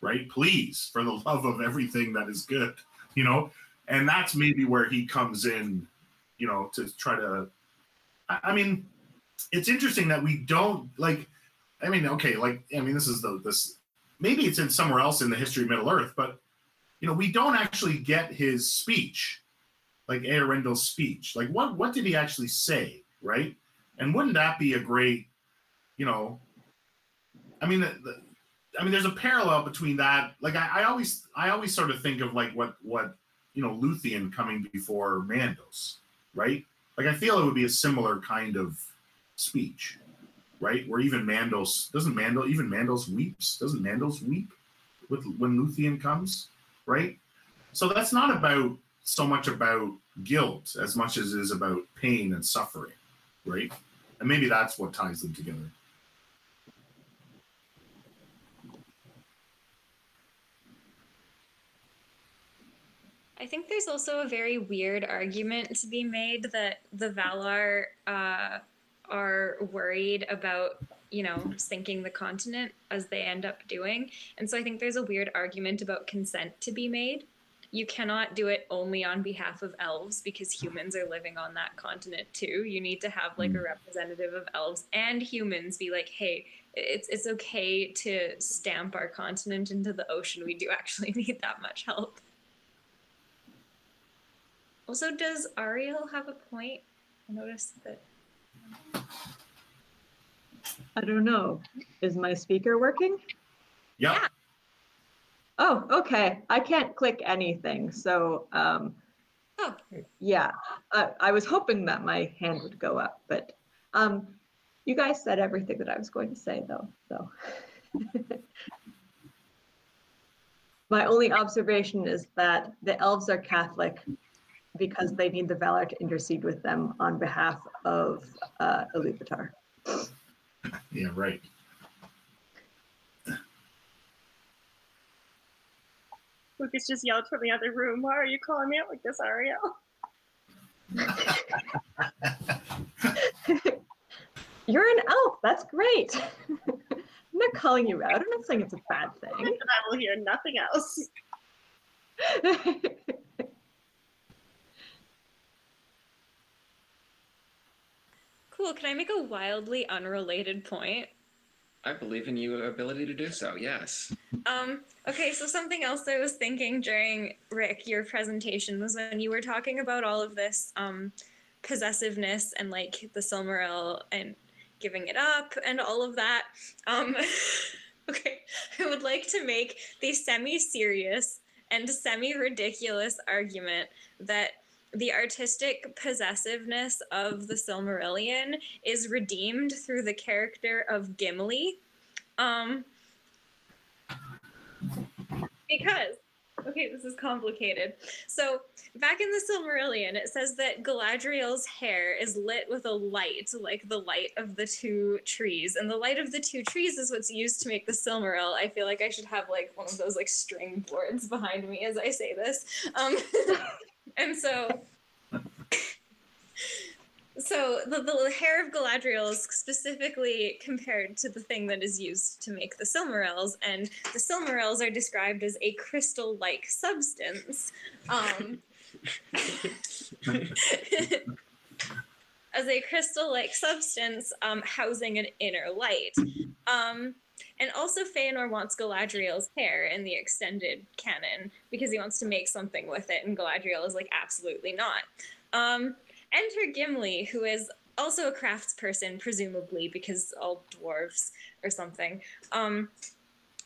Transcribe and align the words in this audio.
right? 0.00 0.28
Please, 0.28 0.90
for 0.92 1.04
the 1.04 1.12
love 1.12 1.44
of 1.44 1.60
everything 1.60 2.12
that 2.12 2.28
is 2.28 2.42
good, 2.42 2.74
you 3.14 3.24
know, 3.24 3.50
and 3.88 4.08
that's 4.08 4.34
maybe 4.34 4.64
where 4.64 4.88
he 4.88 5.06
comes 5.06 5.46
in, 5.46 5.86
you 6.38 6.46
know, 6.46 6.70
to 6.74 6.94
try 6.96 7.16
to. 7.16 7.48
I 8.28 8.54
mean, 8.54 8.86
it's 9.52 9.68
interesting 9.68 10.08
that 10.08 10.22
we 10.22 10.38
don't 10.38 10.88
like. 10.98 11.28
I 11.82 11.88
mean, 11.88 12.06
okay, 12.06 12.36
like 12.36 12.62
I 12.76 12.80
mean, 12.80 12.94
this 12.94 13.08
is 13.08 13.20
the 13.20 13.40
this 13.44 13.76
maybe 14.24 14.46
it's 14.46 14.58
in 14.58 14.70
somewhere 14.70 15.00
else 15.00 15.20
in 15.20 15.28
the 15.28 15.36
history 15.36 15.64
of 15.64 15.68
Middle 15.68 15.90
Earth, 15.90 16.14
but 16.16 16.40
you 17.00 17.06
know, 17.06 17.12
we 17.12 17.30
don't 17.30 17.54
actually 17.54 17.98
get 17.98 18.32
his 18.32 18.72
speech, 18.72 19.42
like 20.08 20.22
Eärendil's 20.22 20.88
speech. 20.88 21.36
Like, 21.36 21.50
what 21.50 21.76
what 21.76 21.92
did 21.92 22.06
he 22.06 22.16
actually 22.16 22.48
say, 22.48 23.02
right? 23.20 23.54
And 23.98 24.14
wouldn't 24.14 24.34
that 24.34 24.58
be 24.58 24.72
a 24.72 24.80
great, 24.80 25.26
you 25.98 26.06
know? 26.06 26.40
I 27.60 27.66
mean, 27.66 27.80
the, 27.80 27.94
the, 28.02 28.22
I 28.80 28.82
mean, 28.82 28.92
there's 28.92 29.04
a 29.04 29.10
parallel 29.10 29.62
between 29.62 29.98
that. 29.98 30.32
Like, 30.40 30.56
I, 30.56 30.80
I 30.80 30.84
always 30.84 31.26
I 31.36 31.50
always 31.50 31.74
sort 31.74 31.90
of 31.90 32.00
think 32.00 32.22
of 32.22 32.32
like 32.32 32.52
what 32.54 32.76
what 32.80 33.16
you 33.52 33.62
know 33.62 33.76
Luthien 33.76 34.32
coming 34.32 34.66
before 34.72 35.20
Mandos, 35.28 35.96
right? 36.34 36.64
Like, 36.96 37.08
I 37.08 37.12
feel 37.12 37.38
it 37.38 37.44
would 37.44 37.54
be 37.54 37.64
a 37.64 37.80
similar 37.84 38.20
kind 38.20 38.56
of 38.56 38.78
speech 39.36 39.98
right? 40.64 40.88
Where 40.88 41.00
even 41.00 41.26
Mandos 41.26 41.92
doesn't 41.92 42.14
Mandel 42.14 42.48
even 42.48 42.70
Mandos 42.70 43.06
weeps 43.06 43.58
doesn't 43.58 43.82
Mandos 43.82 44.22
weep 44.22 44.50
with 45.10 45.22
when 45.36 45.58
Luthien 45.58 46.00
comes, 46.00 46.48
right? 46.86 47.18
So 47.72 47.88
that's 47.88 48.14
not 48.14 48.34
about 48.34 48.78
so 49.02 49.26
much 49.26 49.46
about 49.46 49.90
guilt 50.22 50.74
as 50.80 50.96
much 50.96 51.18
as 51.18 51.34
it 51.34 51.40
is 51.40 51.50
about 51.50 51.82
pain 52.00 52.32
and 52.32 52.44
suffering, 52.44 52.94
right? 53.44 53.70
And 54.20 54.28
maybe 54.28 54.48
that's 54.48 54.78
what 54.78 54.94
ties 54.94 55.20
them 55.20 55.34
together. 55.34 55.70
I 63.38 63.46
think 63.46 63.68
there's 63.68 63.88
also 63.88 64.20
a 64.20 64.28
very 64.28 64.56
weird 64.56 65.04
argument 65.04 65.76
to 65.80 65.86
be 65.86 66.04
made 66.04 66.50
that 66.52 66.78
the 66.94 67.10
Valar 67.10 67.84
uh, 68.06 68.60
are 69.08 69.56
worried 69.72 70.26
about 70.28 70.78
you 71.10 71.22
know 71.22 71.52
sinking 71.56 72.02
the 72.02 72.10
continent 72.10 72.72
as 72.90 73.06
they 73.06 73.22
end 73.22 73.44
up 73.44 73.66
doing. 73.68 74.10
And 74.38 74.48
so 74.48 74.58
i 74.58 74.62
think 74.62 74.80
there's 74.80 74.96
a 74.96 75.02
weird 75.02 75.30
argument 75.34 75.82
about 75.82 76.06
consent 76.06 76.60
to 76.62 76.72
be 76.72 76.88
made. 76.88 77.24
You 77.70 77.86
cannot 77.86 78.36
do 78.36 78.48
it 78.48 78.66
only 78.70 79.04
on 79.04 79.22
behalf 79.22 79.62
of 79.62 79.74
elves 79.80 80.20
because 80.20 80.52
humans 80.52 80.94
are 80.94 81.08
living 81.08 81.36
on 81.36 81.54
that 81.54 81.76
continent 81.76 82.28
too. 82.32 82.64
You 82.64 82.80
need 82.80 83.00
to 83.00 83.10
have 83.10 83.32
like 83.36 83.50
a 83.50 83.54
mm. 83.54 83.64
representative 83.64 84.32
of 84.32 84.48
elves 84.54 84.84
and 84.92 85.22
humans 85.22 85.76
be 85.76 85.90
like 85.90 86.08
hey 86.08 86.46
it's 86.76 87.08
it's 87.08 87.26
okay 87.26 87.92
to 87.92 88.40
stamp 88.40 88.96
our 88.96 89.08
continent 89.08 89.70
into 89.70 89.92
the 89.92 90.10
ocean. 90.10 90.44
We 90.44 90.54
do 90.54 90.68
actually 90.72 91.12
need 91.16 91.38
that 91.42 91.62
much 91.62 91.84
help. 91.84 92.20
Also 94.88 95.14
does 95.14 95.46
ariel 95.56 96.08
have 96.12 96.28
a 96.28 96.32
point? 96.32 96.80
I 97.28 97.32
noticed 97.32 97.82
that 97.84 98.00
I 100.96 101.00
don't 101.00 101.24
know. 101.24 101.60
Is 102.02 102.16
my 102.16 102.34
speaker 102.34 102.78
working? 102.78 103.18
Yeah. 103.98 104.28
Oh, 105.58 105.84
okay. 105.90 106.40
I 106.48 106.60
can't 106.60 106.94
click 106.94 107.20
anything. 107.24 107.90
So, 107.90 108.46
um, 108.52 108.94
oh. 109.58 109.74
yeah, 110.20 110.50
I, 110.92 111.10
I 111.20 111.32
was 111.32 111.44
hoping 111.44 111.84
that 111.86 112.04
my 112.04 112.32
hand 112.38 112.62
would 112.62 112.78
go 112.78 112.98
up, 112.98 113.20
but 113.28 113.52
um, 113.92 114.26
you 114.84 114.94
guys 114.94 115.22
said 115.22 115.38
everything 115.38 115.78
that 115.78 115.88
I 115.88 115.96
was 115.96 116.10
going 116.10 116.30
to 116.30 116.36
say, 116.36 116.64
though. 116.66 116.88
So, 117.08 117.30
my 120.90 121.06
only 121.06 121.32
observation 121.32 122.06
is 122.06 122.26
that 122.36 122.72
the 122.82 123.00
elves 123.00 123.28
are 123.28 123.38
Catholic 123.38 123.98
because 124.76 125.12
they 125.12 125.28
need 125.28 125.46
the 125.48 125.54
Valar 125.54 125.88
to 125.88 125.96
intercede 126.00 126.42
with 126.44 126.62
them 126.62 126.94
on 126.98 127.18
behalf 127.18 127.58
of 127.84 128.24
uh, 128.60 128.84
Iluvatar. 128.96 129.50
Yeah, 130.92 131.08
right. 131.14 131.40
Lucas 136.58 136.86
just 136.86 137.04
yelled 137.04 137.26
from 137.28 137.40
the 137.42 137.50
other 137.50 137.72
room, 137.72 138.00
Why 138.02 138.16
are 138.16 138.24
you 138.24 138.38
calling 138.44 138.68
me 138.68 138.78
out 138.78 138.88
like 138.88 139.02
this, 139.02 139.18
Ariel? 139.24 139.58
You're 144.66 144.88
an 144.88 145.00
elf. 145.08 145.38
That's 145.42 145.64
great. 145.64 146.14
I'm 146.14 146.58
not 147.34 147.52
calling 147.54 147.86
you 147.86 148.02
out. 148.02 148.14
I'm 148.14 148.30
not 148.30 148.46
saying 148.46 148.62
it's 148.62 148.72
a 148.72 148.78
bad 148.88 149.10
thing. 149.20 149.30
I 149.34 149.50
will 149.90 149.98
hear 149.98 150.16
nothing 150.16 150.54
else. 150.58 151.10
Cool. 158.56 158.72
Can 158.74 158.90
I 158.90 158.94
make 158.94 159.10
a 159.10 159.22
wildly 159.22 159.88
unrelated 159.88 160.64
point? 160.64 161.08
I 161.84 161.92
believe 161.92 162.28
in 162.28 162.36
your 162.36 162.68
ability 162.68 163.04
to 163.06 163.14
do 163.14 163.30
so. 163.30 163.56
Yes. 163.56 164.14
Um, 164.46 164.80
okay, 165.06 165.32
so 165.32 165.46
something 165.46 165.84
else 165.84 166.08
I 166.08 166.18
was 166.18 166.32
thinking 166.32 166.80
during 166.80 167.34
Rick 167.50 167.86
your 167.86 168.04
presentation 168.04 168.80
was 168.80 168.94
when 168.96 169.20
you 169.20 169.30
were 169.30 169.42
talking 169.42 169.80
about 169.80 170.02
all 170.02 170.22
of 170.22 170.34
this 170.34 170.72
um, 170.76 171.12
possessiveness 171.62 172.54
and 172.58 172.70
like 172.70 173.10
the 173.12 173.20
Silmaril 173.20 174.00
and 174.12 174.34
giving 174.80 175.08
it 175.08 175.16
up 175.16 175.54
and 175.66 175.80
all 175.80 176.02
of 176.02 176.16
that. 176.16 176.44
Um, 176.86 177.16
okay, 178.10 178.40
I 178.78 178.86
would 178.86 179.02
like 179.02 179.26
to 179.28 179.44
make 179.44 179.76
the 180.00 180.12
semi 180.14 180.58
serious 180.58 181.40
and 181.70 181.88
semi 181.88 182.34
ridiculous 182.34 183.18
argument 183.28 183.88
that 184.20 184.50
the 184.94 185.12
artistic 185.12 185.96
possessiveness 185.96 187.00
of 187.10 187.46
the 187.46 187.54
Silmarillion 187.54 188.56
is 188.84 189.08
redeemed 189.08 189.72
through 189.72 190.02
the 190.02 190.14
character 190.14 190.84
of 190.88 191.16
Gimli. 191.16 191.78
Um, 192.38 192.84
because 195.68 196.16
okay, 196.66 196.90
this 196.90 197.04
is 197.04 197.14
complicated. 197.16 197.94
So 198.26 198.60
back 198.96 199.20
in 199.20 199.28
the 199.30 199.42
Silmarillion, 199.50 200.14
it 200.14 200.28
says 200.28 200.56
that 200.56 200.82
Galadriel's 200.82 201.66
hair 201.66 202.14
is 202.14 202.36
lit 202.36 202.66
with 202.68 202.86
a 202.86 202.90
light, 202.92 203.50
like 203.60 203.88
the 203.88 203.98
light 203.98 204.30
of 204.36 204.56
the 204.56 204.66
two 204.66 205.18
trees. 205.24 205.76
And 205.76 205.90
the 205.90 205.96
light 205.96 206.18
of 206.18 206.32
the 206.32 206.40
two 206.40 206.62
trees 206.62 206.98
is 206.98 207.10
what's 207.10 207.30
used 207.30 207.60
to 207.62 207.68
make 207.68 207.86
the 207.86 207.92
Silmaril. 207.92 208.54
I 208.54 208.68
feel 208.68 208.86
like 208.86 209.02
I 209.02 209.08
should 209.08 209.26
have 209.26 209.48
like 209.48 209.72
one 209.74 209.86
of 209.86 209.98
those 209.98 210.16
like 210.16 210.28
string 210.28 210.84
boards 210.88 211.28
behind 211.28 211.68
me 211.68 211.84
as 211.84 211.96
I 211.98 212.10
say 212.10 212.34
this. 212.34 212.64
Um, 212.94 213.16
and 214.16 214.36
so 214.36 214.80
so 217.38 217.80
the, 217.86 218.02
the 218.02 218.32
hair 218.38 218.64
of 218.64 218.72
Galadriel 218.72 219.30
is 219.30 219.42
specifically 219.42 220.58
compared 220.62 221.16
to 221.18 221.28
the 221.28 221.40
thing 221.40 221.66
that 221.66 221.82
is 221.82 222.00
used 222.00 222.40
to 222.42 222.52
make 222.52 222.76
the 222.76 222.84
Silmarils, 222.84 223.56
and 223.66 223.90
the 224.12 224.20
Silmarils 224.20 224.80
are 224.80 224.90
described 224.90 225.42
as 225.42 225.58
a 225.60 225.72
crystal-like 225.72 226.64
substance. 226.66 227.72
Um, 228.08 228.58
as 232.54 232.68
a 232.68 232.80
crystal-like 232.88 233.52
substance 233.52 234.32
um, 234.42 234.62
housing 234.64 235.18
an 235.18 235.26
inner 235.40 235.66
light. 235.76 236.12
Um, 236.66 237.16
and 237.64 237.72
also 237.74 238.02
Feanor 238.04 238.50
wants 238.50 238.76
Galadriel's 238.76 239.48
hair 239.56 239.86
in 239.86 240.04
the 240.04 240.14
extended 240.14 240.84
canon 240.98 241.50
because 241.70 241.90
he 241.90 241.98
wants 241.98 242.18
to 242.18 242.26
make 242.26 242.46
something 242.46 242.86
with 242.86 243.08
it, 243.08 243.24
and 243.24 243.38
Galadriel 243.38 243.86
is 243.86 243.94
like, 243.94 244.10
absolutely 244.12 244.72
not. 244.72 245.04
Um, 245.54 245.96
enter 246.30 246.72
Gimli, 246.74 247.24
who 247.24 247.44
is 247.44 247.70
also 247.96 248.28
a 248.28 248.32
craftsperson, 248.32 249.18
presumably 249.18 249.88
because 249.88 250.34
all 250.38 250.66
dwarves 250.76 251.30
or 251.62 251.70
something. 251.70 252.20
Um, 252.52 252.90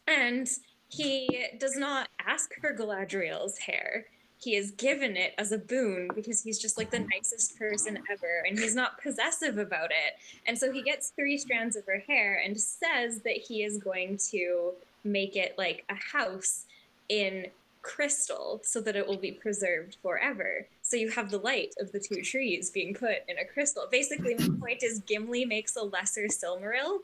and 0.06 0.48
he 0.88 1.46
does 1.58 1.76
not 1.76 2.08
ask 2.24 2.54
for 2.60 2.72
Galadriel's 2.72 3.58
hair. 3.58 4.06
He 4.40 4.54
is 4.54 4.70
given 4.72 5.16
it 5.16 5.34
as 5.36 5.52
a 5.52 5.58
boon 5.58 6.08
because 6.14 6.42
he's 6.42 6.58
just 6.58 6.78
like 6.78 6.90
the 6.90 7.00
nicest 7.00 7.58
person 7.58 7.98
ever 8.10 8.44
and 8.48 8.58
he's 8.58 8.74
not 8.74 9.02
possessive 9.02 9.58
about 9.58 9.90
it. 9.90 10.14
And 10.46 10.56
so 10.56 10.72
he 10.72 10.82
gets 10.82 11.10
three 11.10 11.36
strands 11.36 11.74
of 11.74 11.84
her 11.86 12.02
hair 12.06 12.40
and 12.44 12.58
says 12.58 13.20
that 13.22 13.36
he 13.36 13.64
is 13.64 13.78
going 13.78 14.18
to 14.30 14.72
make 15.04 15.36
it 15.36 15.56
like 15.58 15.84
a 15.88 15.94
house 15.94 16.66
in 17.08 17.48
crystal 17.82 18.60
so 18.62 18.80
that 18.80 18.96
it 18.96 19.06
will 19.06 19.16
be 19.16 19.32
preserved 19.32 19.96
forever. 20.02 20.66
So 20.82 20.96
you 20.96 21.10
have 21.10 21.30
the 21.30 21.38
light 21.38 21.74
of 21.80 21.90
the 21.92 22.00
two 22.00 22.22
trees 22.22 22.70
being 22.70 22.94
put 22.94 23.18
in 23.28 23.38
a 23.38 23.44
crystal. 23.44 23.88
Basically, 23.90 24.34
my 24.34 24.48
point 24.60 24.82
is 24.82 25.00
Gimli 25.00 25.44
makes 25.44 25.76
a 25.76 25.82
lesser 25.82 26.26
Silmaril, 26.26 27.00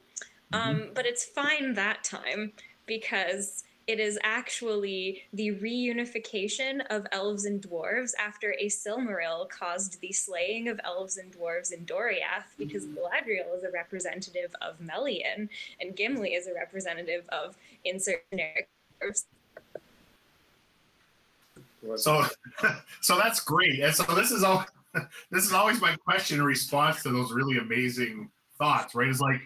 um, 0.53 0.76
mm-hmm. 0.76 0.95
but 0.95 1.07
it's 1.07 1.24
fine 1.24 1.74
that 1.74 2.05
time 2.05 2.53
because 2.87 3.64
it 3.87 4.01
is 4.01 4.18
actually 4.22 5.22
the 5.32 5.53
reunification 5.57 6.80
of 6.91 7.07
elves 7.12 7.45
and 7.45 7.61
dwarves 7.61 8.12
after 8.18 8.55
a 8.59 8.66
Silmaril 8.66 9.49
caused 9.49 10.01
the 10.01 10.12
slaying 10.12 10.68
of 10.68 10.80
elves 10.85 11.18
and 11.18 11.32
dwarves 11.32 11.72
in 11.72 11.85
Doriath 11.85 12.47
because 12.57 12.85
mm-hmm. 12.85 12.99
Galadriel 12.99 13.57
is 13.57 13.64
a 13.64 13.70
representative 13.70 14.55
of 14.62 14.80
Melian 14.80 15.49
and 15.80 15.95
Gimli 15.97 16.35
is 16.35 16.47
a 16.47 16.55
representative 16.55 17.24
of 17.28 17.57
insert 17.85 18.24
dwarves. 18.32 19.24
So, 21.97 22.24
so 23.03 23.18
that's 23.18 23.41
great. 23.41 23.80
And 23.80 23.95
so 23.95 24.05
this 24.14 24.30
is 24.30 24.43
all. 24.43 24.64
This 25.32 25.45
is 25.45 25.53
always 25.53 25.80
my 25.80 25.97
question 25.97 26.39
in 26.39 26.45
response 26.45 27.03
to 27.03 27.11
those 27.11 27.32
really 27.32 27.59
amazing 27.59 28.30
thoughts, 28.59 28.95
right? 28.95 29.09
It's 29.09 29.18
like, 29.18 29.41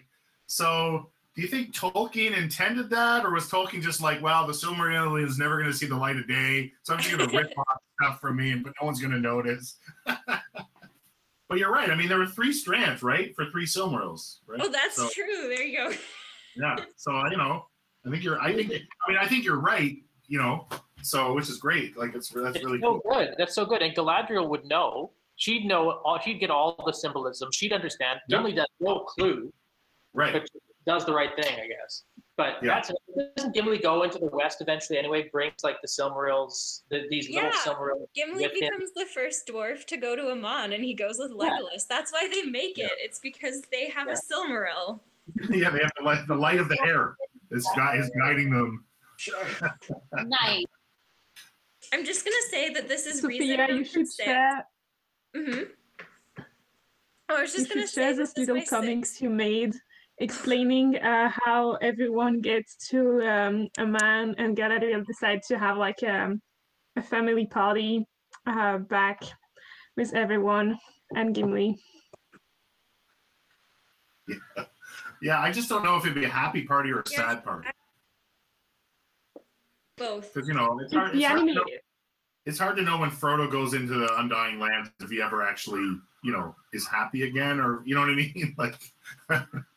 so 0.45 1.09
do 1.39 1.43
you 1.43 1.47
think 1.47 1.73
Tolkien 1.73 2.37
intended 2.37 2.89
that, 2.89 3.23
or 3.23 3.31
was 3.31 3.49
Tolkien 3.49 3.81
just 3.81 4.01
like, 4.01 4.21
well, 4.21 4.45
the 4.45 4.51
Silmarillion 4.51 5.25
is 5.25 5.37
never 5.37 5.55
going 5.55 5.71
to 5.71 5.77
see 5.77 5.85
the 5.85 5.95
light 5.95 6.17
of 6.17 6.27
day, 6.27 6.73
so 6.83 6.93
I'm 6.93 6.99
just 6.99 7.15
going 7.15 7.29
to 7.29 7.37
rip 7.37 7.53
off 7.57 7.77
stuff 8.01 8.19
from 8.19 8.35
me, 8.35 8.55
but 8.55 8.73
no 8.81 8.87
one's 8.87 8.99
going 8.99 9.13
to 9.13 9.21
notice. 9.21 9.77
but 10.05 11.57
you're 11.57 11.71
right. 11.71 11.89
I 11.89 11.95
mean, 11.95 12.09
there 12.09 12.17
were 12.17 12.27
three 12.27 12.51
strands, 12.51 13.03
right, 13.03 13.33
for 13.37 13.45
three 13.45 13.65
Silmarils, 13.65 14.39
right? 14.47 14.59
Oh, 14.61 14.69
that's 14.69 14.97
so, 14.97 15.07
true. 15.07 15.47
There 15.47 15.63
you 15.63 15.77
go. 15.77 15.95
yeah. 16.57 16.75
So 16.97 17.11
you 17.31 17.37
know, 17.37 17.67
I 18.05 18.09
think 18.09 18.21
you're. 18.21 18.41
I 18.41 18.53
think. 18.53 18.73
I 18.73 19.09
mean, 19.09 19.17
I 19.17 19.25
think 19.25 19.45
you're 19.45 19.61
right. 19.61 19.95
You 20.27 20.39
know, 20.39 20.67
so, 21.03 21.35
which 21.35 21.47
is 21.47 21.55
great. 21.55 21.95
Like 21.95 22.15
it's 22.15 22.27
that's 22.27 22.57
it's 22.57 22.65
really 22.65 22.81
so 22.81 22.99
cool. 22.99 23.13
good. 23.13 23.35
That's 23.37 23.55
so 23.55 23.65
good. 23.65 23.81
And 23.81 23.95
Galadriel 23.95 24.49
would 24.49 24.65
know. 24.65 25.11
She'd 25.37 25.65
know. 25.65 26.01
All, 26.03 26.19
she'd 26.19 26.41
get 26.41 26.49
all 26.51 26.83
the 26.85 26.91
symbolism. 26.91 27.47
She'd 27.53 27.71
understand. 27.71 28.19
Yeah. 28.27 28.39
Gimli 28.39 28.55
does 28.55 28.67
no 28.81 29.05
clue. 29.05 29.53
Right. 30.13 30.33
But 30.33 30.49
does 30.85 31.05
the 31.05 31.13
right 31.13 31.29
thing, 31.35 31.53
I 31.53 31.67
guess. 31.67 32.03
But 32.37 32.63
yeah. 32.63 32.75
that's 32.75 32.91
doesn't 33.35 33.53
Gimli 33.53 33.79
go 33.79 34.03
into 34.03 34.17
the 34.17 34.27
west 34.27 34.61
eventually 34.61 34.97
anyway? 34.97 35.29
Brings 35.29 35.55
like 35.61 35.75
the 35.81 35.89
Silmarils, 35.89 36.83
the, 36.89 37.01
these 37.09 37.27
yeah. 37.27 37.51
little 37.51 37.51
Silmarils. 37.59 38.07
Gimli 38.15 38.47
becomes 38.47 38.83
him. 38.83 38.89
the 38.95 39.05
first 39.13 39.45
dwarf 39.45 39.85
to 39.87 39.97
go 39.97 40.15
to 40.15 40.31
Aman, 40.31 40.71
and 40.71 40.81
he 40.81 40.93
goes 40.93 41.17
with 41.19 41.31
Legolas. 41.31 41.49
Yeah. 41.73 41.79
That's 41.89 42.13
why 42.13 42.29
they 42.33 42.43
make 42.43 42.77
it. 42.77 42.91
It's 42.97 43.19
because 43.19 43.61
they 43.73 43.89
have 43.89 44.07
a 44.07 44.13
Silmaril. 44.13 45.01
yeah, 45.49 45.69
they 45.69 45.79
have 45.79 45.91
the 45.97 46.05
light, 46.05 46.27
the 46.27 46.35
light 46.35 46.59
of 46.59 46.69
the 46.69 46.77
hair 46.77 47.17
is, 47.51 47.67
is 47.95 48.11
guiding 48.17 48.51
them. 48.51 48.85
nice. 50.13 50.63
I'm 51.93 52.05
just 52.05 52.23
gonna 52.23 52.35
say 52.49 52.71
that 52.73 52.87
this 52.87 53.05
is 53.05 53.21
Sophia, 53.21 53.39
reason 53.39 53.77
you 53.77 53.83
should 53.83 54.07
six. 54.07 54.25
share. 54.25 54.65
Mm-hmm. 55.35 55.63
Oh, 57.29 57.35
I 57.37 57.41
was 57.41 57.53
just 57.53 57.67
you 57.67 57.75
gonna 57.75 57.87
say 57.87 58.13
this 58.13 58.37
little 58.37 58.61
comics 58.69 59.09
six. 59.09 59.21
you 59.21 59.29
made 59.29 59.75
explaining 60.19 60.97
uh, 60.97 61.31
how 61.45 61.75
everyone 61.75 62.41
gets 62.41 62.75
to 62.89 63.21
um, 63.21 63.67
Aman 63.77 64.35
and 64.37 64.55
Galadriel 64.55 65.05
decide 65.05 65.41
to 65.47 65.57
have 65.57 65.77
like 65.77 66.01
a, 66.03 66.25
um, 66.25 66.41
a 66.95 67.01
family 67.01 67.47
party 67.47 68.05
uh, 68.45 68.77
back 68.79 69.21
with 69.95 70.13
everyone 70.13 70.77
and 71.15 71.33
Gimli. 71.33 71.77
Yeah. 74.27 74.35
yeah, 75.21 75.39
I 75.39 75.51
just 75.51 75.69
don't 75.69 75.83
know 75.83 75.95
if 75.95 76.03
it'd 76.03 76.15
be 76.15 76.25
a 76.25 76.29
happy 76.29 76.63
party 76.63 76.91
or 76.91 77.01
a 77.01 77.07
sad 77.07 77.43
party. 77.43 77.69
Both. 79.97 80.33
Because 80.33 80.47
you 80.47 80.53
know, 80.53 80.79
it's 80.79 80.93
hard. 80.93 81.15
It's 81.15 81.25
hard, 81.25 81.45
know, 81.45 81.65
it's 82.45 82.59
hard 82.59 82.77
to 82.77 82.83
know 82.83 82.97
when 82.97 83.11
Frodo 83.11 83.51
goes 83.51 83.73
into 83.73 83.95
the 83.95 84.09
Undying 84.17 84.59
Lands 84.59 84.89
if 85.01 85.09
he 85.09 85.21
ever 85.21 85.43
actually, 85.43 85.99
you 86.23 86.31
know, 86.31 86.55
is 86.71 86.87
happy 86.87 87.23
again, 87.23 87.59
or 87.59 87.81
you 87.85 87.95
know 87.95 88.01
what 88.01 88.09
I 88.09 88.15
mean, 88.15 88.55
like. 88.57 88.79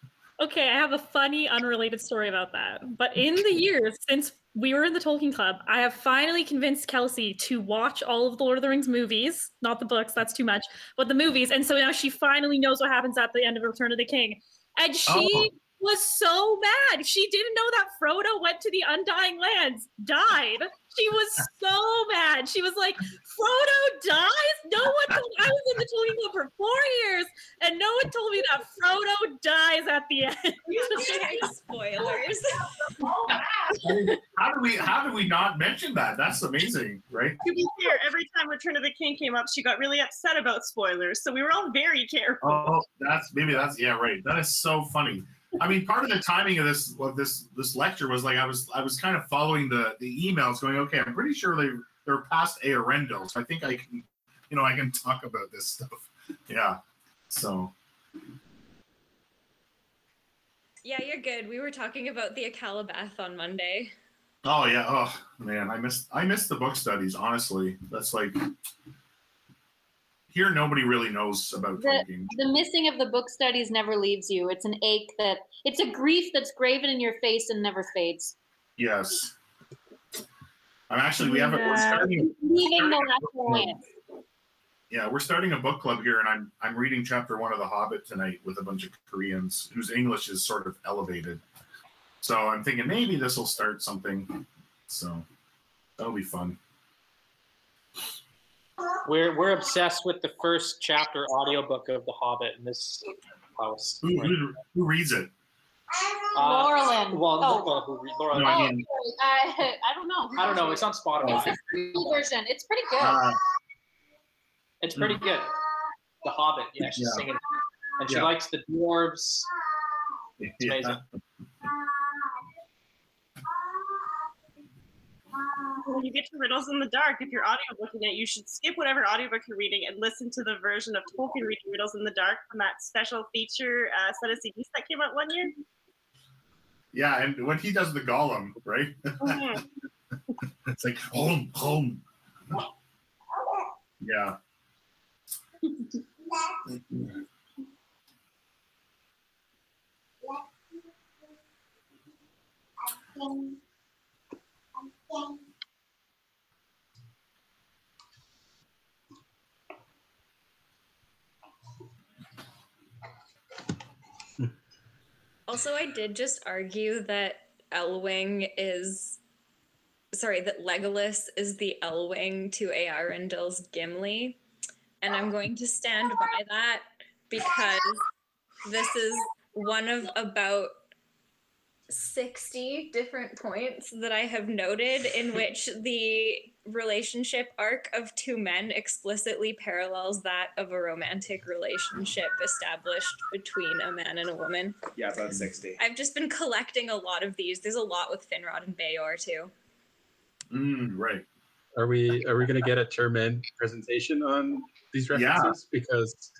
okay, 0.42 0.68
I 0.68 0.74
have 0.74 0.92
a 0.92 0.98
funny, 0.98 1.48
unrelated 1.48 2.00
story 2.00 2.28
about 2.28 2.52
that. 2.52 2.80
But 2.96 3.16
in 3.16 3.34
the 3.34 3.54
years 3.54 3.96
since 4.08 4.32
we 4.54 4.74
were 4.74 4.84
in 4.84 4.92
the 4.92 5.00
Tolkien 5.00 5.34
Club, 5.34 5.56
I 5.66 5.80
have 5.80 5.94
finally 5.94 6.44
convinced 6.44 6.88
Kelsey 6.88 7.34
to 7.34 7.60
watch 7.60 8.02
all 8.02 8.26
of 8.26 8.38
the 8.38 8.44
Lord 8.44 8.58
of 8.58 8.62
the 8.62 8.68
Rings 8.68 8.88
movies, 8.88 9.50
not 9.62 9.80
the 9.80 9.86
books, 9.86 10.12
that's 10.12 10.32
too 10.32 10.44
much, 10.44 10.64
but 10.96 11.08
the 11.08 11.14
movies. 11.14 11.50
And 11.50 11.64
so 11.64 11.74
now 11.74 11.92
she 11.92 12.10
finally 12.10 12.58
knows 12.58 12.80
what 12.80 12.90
happens 12.90 13.16
at 13.16 13.30
the 13.34 13.44
end 13.44 13.56
of 13.56 13.62
Return 13.62 13.92
of 13.92 13.98
the 13.98 14.04
King. 14.04 14.40
And 14.78 14.94
she 14.94 15.10
oh 15.12 15.48
was 15.82 16.00
so 16.00 16.58
mad. 16.60 17.04
She 17.04 17.28
didn't 17.28 17.54
know 17.54 17.70
that 17.72 17.88
Frodo 18.00 18.40
went 18.40 18.60
to 18.60 18.70
the 18.70 18.84
Undying 18.86 19.38
Lands, 19.38 19.88
died. 20.04 20.68
She 20.98 21.08
was 21.08 21.48
so 21.62 22.04
mad. 22.12 22.48
She 22.48 22.62
was 22.62 22.72
like, 22.76 22.96
Frodo 22.96 23.80
dies? 24.06 24.56
No 24.72 24.82
one 24.82 25.18
told 25.18 25.32
I 25.40 25.48
was 25.48 25.62
in 25.72 25.78
the 25.78 25.84
Tolkien 25.84 26.16
Club 26.20 26.32
for 26.32 26.52
four 26.56 26.68
years, 27.04 27.26
and 27.62 27.78
no 27.78 27.86
one 28.02 28.10
told 28.10 28.30
me 28.32 28.42
that 28.50 28.62
Frodo 28.82 29.40
dies 29.42 29.86
at 29.88 30.04
the 30.10 30.24
end. 30.24 30.36
Spoilers. 31.52 32.42
how 34.38 34.54
do 34.54 34.60
we 34.60 34.76
how 34.76 35.06
do 35.06 35.12
we 35.12 35.26
not 35.26 35.58
mention 35.58 35.94
that? 35.94 36.16
That's 36.16 36.42
amazing, 36.42 37.02
right? 37.10 37.36
To 37.46 37.52
be 37.52 37.66
fair, 37.82 37.98
every 38.06 38.28
time 38.36 38.48
Return 38.48 38.76
of 38.76 38.82
the 38.82 38.92
King 38.92 39.16
came 39.16 39.34
up, 39.34 39.46
she 39.52 39.62
got 39.62 39.78
really 39.78 40.00
upset 40.00 40.36
about 40.36 40.64
spoilers. 40.64 41.22
So 41.22 41.32
we 41.32 41.42
were 41.42 41.52
all 41.52 41.70
very 41.72 42.06
careful. 42.06 42.50
Oh, 42.50 42.82
that's 43.00 43.32
maybe 43.34 43.52
that's 43.52 43.80
yeah, 43.80 43.96
right. 43.96 44.22
That 44.24 44.38
is 44.38 44.56
so 44.56 44.84
funny. 44.92 45.22
I 45.60 45.68
mean, 45.68 45.84
part 45.84 46.04
of 46.04 46.10
the 46.10 46.18
timing 46.18 46.58
of 46.58 46.64
this 46.64 46.94
of 46.98 47.16
this 47.16 47.48
this 47.56 47.76
lecture 47.76 48.08
was 48.08 48.24
like 48.24 48.38
I 48.38 48.46
was 48.46 48.68
I 48.74 48.82
was 48.82 48.98
kind 49.00 49.16
of 49.16 49.26
following 49.26 49.68
the 49.68 49.96
the 50.00 50.26
emails, 50.26 50.60
going, 50.60 50.76
okay, 50.76 51.00
I'm 51.00 51.14
pretty 51.14 51.34
sure 51.34 51.56
they 51.56 51.70
they're 52.04 52.22
past 52.32 52.60
Eärendil, 52.62 53.30
so 53.30 53.40
I 53.40 53.44
think 53.44 53.62
I 53.62 53.76
can, 53.76 54.02
you 54.50 54.56
know, 54.56 54.64
I 54.64 54.74
can 54.74 54.90
talk 54.90 55.24
about 55.24 55.50
this 55.52 55.66
stuff. 55.66 55.88
Yeah, 56.48 56.78
so. 57.28 57.74
Yeah, 60.84 60.98
you're 61.04 61.20
good. 61.20 61.48
We 61.48 61.58
were 61.58 61.70
talking 61.70 62.08
about 62.08 62.36
the 62.36 62.44
Akallabêth 62.48 63.18
on 63.18 63.36
Monday. 63.36 63.90
Oh 64.44 64.66
yeah. 64.66 64.84
Oh 64.88 65.14
man, 65.38 65.70
I 65.70 65.76
missed 65.78 66.08
I 66.12 66.24
missed 66.24 66.48
the 66.48 66.56
book 66.56 66.76
studies. 66.76 67.14
Honestly, 67.14 67.76
that's 67.90 68.14
like 68.14 68.34
here 70.32 70.50
nobody 70.50 70.82
really 70.82 71.10
knows 71.10 71.52
about 71.56 71.80
the, 71.82 71.88
Tolkien. 71.88 72.26
the 72.36 72.48
missing 72.52 72.88
of 72.88 72.98
the 72.98 73.06
book 73.06 73.28
studies 73.28 73.70
never 73.70 73.96
leaves 73.96 74.30
you. 74.30 74.48
It's 74.48 74.64
an 74.64 74.76
ache 74.82 75.12
that 75.18 75.38
it's 75.64 75.80
a 75.80 75.90
grief 75.90 76.30
that's 76.32 76.52
graven 76.56 76.88
in 76.88 77.00
your 77.00 77.14
face 77.20 77.50
and 77.50 77.62
never 77.62 77.84
fades. 77.94 78.36
Yes. 78.76 79.36
I'm 80.90 80.98
actually 80.98 81.30
we 81.30 81.38
have 81.38 81.54
a 81.54 81.56
we're 81.56 81.76
starting, 81.76 82.34
Leaving 82.42 82.70
the 82.70 82.76
starting 82.76 82.92
a 82.92 83.42
last 83.42 83.66
book 83.66 84.22
yeah 84.90 85.08
we're 85.08 85.20
starting 85.20 85.52
a 85.52 85.58
book 85.58 85.80
club 85.80 86.02
here, 86.02 86.20
and 86.20 86.28
I'm 86.28 86.52
I'm 86.60 86.76
reading 86.76 87.02
chapter 87.04 87.38
one 87.38 87.52
of 87.52 87.58
The 87.58 87.66
Hobbit 87.66 88.06
tonight 88.06 88.40
with 88.44 88.58
a 88.58 88.62
bunch 88.62 88.84
of 88.84 88.90
Koreans 89.10 89.70
whose 89.74 89.90
English 89.90 90.28
is 90.28 90.44
sort 90.44 90.66
of 90.66 90.76
elevated. 90.84 91.40
So 92.20 92.36
I'm 92.36 92.62
thinking 92.62 92.86
maybe 92.86 93.16
this 93.16 93.36
will 93.36 93.46
start 93.46 93.82
something. 93.82 94.46
So 94.86 95.24
that'll 95.96 96.12
be 96.12 96.22
fun. 96.22 96.58
We're 99.08 99.36
we're 99.36 99.52
obsessed 99.52 100.04
with 100.04 100.20
the 100.22 100.30
first 100.40 100.80
chapter 100.80 101.26
audiobook 101.26 101.88
of 101.88 102.04
The 102.06 102.12
Hobbit 102.12 102.52
in 102.58 102.64
this 102.64 103.02
house. 103.58 103.98
Who, 104.02 104.20
who, 104.20 104.54
who 104.74 104.84
reads 104.84 105.12
it? 105.12 105.28
Uh, 106.36 106.64
Laurelin. 106.66 107.12
Well, 107.18 107.44
Oh. 107.44 107.62
Laura, 107.64 107.80
who 107.82 108.00
read- 108.02 108.14
Laura, 108.18 108.38
No, 108.38 108.44
I 108.46 108.54
Oh, 108.54 108.58
mean- 108.70 108.84
sorry. 109.18 109.56
I, 109.58 109.76
I 109.90 109.94
don't 109.94 110.08
know. 110.08 110.30
I 110.42 110.46
don't 110.46 110.56
know. 110.56 110.70
It's 110.70 110.82
on 110.82 110.92
Spotify. 110.92 111.36
It's 111.36 111.44
the 111.44 111.56
free 111.70 111.92
version. 112.10 112.44
It's 112.48 112.64
pretty 112.64 112.82
good. 112.90 113.00
Uh, 113.02 113.32
It's 114.80 114.94
pretty 114.94 115.18
good. 115.18 115.40
The 116.24 116.30
Hobbit. 116.30 116.66
Yeah, 116.74 116.90
she's 116.90 117.06
Yeah. 117.08 117.16
singing, 117.18 117.36
and 118.00 118.08
she 118.10 118.16
Yeah. 118.16 118.22
likes 118.22 118.46
the 118.48 118.62
dwarves. 118.70 119.42
It's 120.40 120.54
yeah. 120.60 120.72
amazing. 120.72 120.96
When 125.86 126.04
you 126.04 126.12
get 126.12 126.26
to 126.26 126.38
Riddles 126.38 126.68
in 126.68 126.78
the 126.78 126.88
Dark, 126.88 127.16
if 127.20 127.30
you're 127.30 127.44
audiobooking 127.44 128.00
it, 128.02 128.14
you 128.14 128.26
should 128.26 128.48
skip 128.48 128.76
whatever 128.76 129.04
audiobook 129.06 129.42
you're 129.48 129.56
reading 129.56 129.82
and 129.88 129.98
listen 130.00 130.30
to 130.30 130.42
the 130.42 130.56
version 130.60 130.94
of 130.96 131.02
Tolkien 131.16 131.46
reading 131.46 131.70
Riddles 131.70 131.94
in 131.94 132.04
the 132.04 132.10
Dark 132.12 132.38
from 132.50 132.58
that 132.58 132.80
special 132.80 133.24
feature 133.32 133.88
uh, 133.96 134.12
set 134.22 134.30
of 134.30 134.38
CDs 134.38 134.66
that 134.74 134.86
came 134.88 135.00
out 135.00 135.14
one 135.14 135.28
year. 135.34 135.50
Yeah, 136.92 137.22
and 137.22 137.46
when 137.46 137.58
he 137.58 137.72
does 137.72 137.94
the 137.94 138.00
Gollum, 138.00 138.52
right? 138.64 138.94
Mhm. 139.04 139.66
it's 140.66 140.84
like 140.84 140.98
home, 140.98 141.50
home. 141.54 142.02
Yeah. 144.00 144.36
Also, 165.52 165.74
I 165.74 165.84
did 165.84 166.16
just 166.16 166.42
argue 166.46 167.02
that 167.02 167.34
Elwing 167.70 168.48
is 168.56 169.18
sorry, 170.14 170.40
that 170.40 170.64
Legolas 170.64 171.24
is 171.36 171.58
the 171.58 171.76
Elwing 171.82 172.50
to 172.52 172.68
Eärendil's 172.68 173.66
Gimli. 173.70 174.38
And 175.02 175.14
I'm 175.14 175.30
going 175.30 175.56
to 175.56 175.66
stand 175.66 176.10
by 176.18 176.44
that 176.48 176.80
because 177.28 177.80
this 178.70 178.96
is 178.96 179.12
one 179.52 179.88
of 179.88 180.08
about 180.16 180.68
60 181.90 182.90
different 182.94 183.38
points 183.38 183.92
that 184.00 184.10
I 184.10 184.20
have 184.20 184.48
noted 184.48 185.04
in 185.04 185.34
which 185.34 185.68
the 185.82 186.36
relationship 186.66 187.48
arc 187.58 187.90
of 187.92 188.14
two 188.14 188.38
men 188.38 188.70
explicitly 188.70 189.52
parallels 189.54 190.22
that 190.22 190.48
of 190.56 190.72
a 190.72 190.78
romantic 190.80 191.46
relationship 191.46 192.28
established 192.42 193.14
between 193.32 193.80
a 193.80 193.92
man 193.92 194.18
and 194.18 194.30
a 194.30 194.34
woman. 194.34 194.74
Yeah, 194.96 195.12
about 195.12 195.34
60. 195.34 195.76
I've 195.80 195.96
just 195.96 196.14
been 196.14 196.28
collecting 196.30 196.90
a 196.90 196.96
lot 196.96 197.24
of 197.24 197.36
these. 197.36 197.60
There's 197.60 197.74
a 197.74 197.82
lot 197.82 198.10
with 198.10 198.28
Finrod 198.30 198.66
and 198.66 198.76
Bëor 198.76 199.20
too. 199.20 199.50
Mm, 200.52 200.96
right. 200.96 201.24
Are 201.78 201.86
we 201.86 202.24
are 202.26 202.36
we 202.36 202.46
gonna 202.46 202.60
get 202.60 202.78
a 202.78 202.84
term 202.84 203.16
end 203.16 203.44
presentation 203.56 204.22
on 204.22 204.60
these 204.92 205.08
references? 205.08 205.22
Yeah. 205.22 205.36
references? 205.38 205.68
Because 205.72 206.32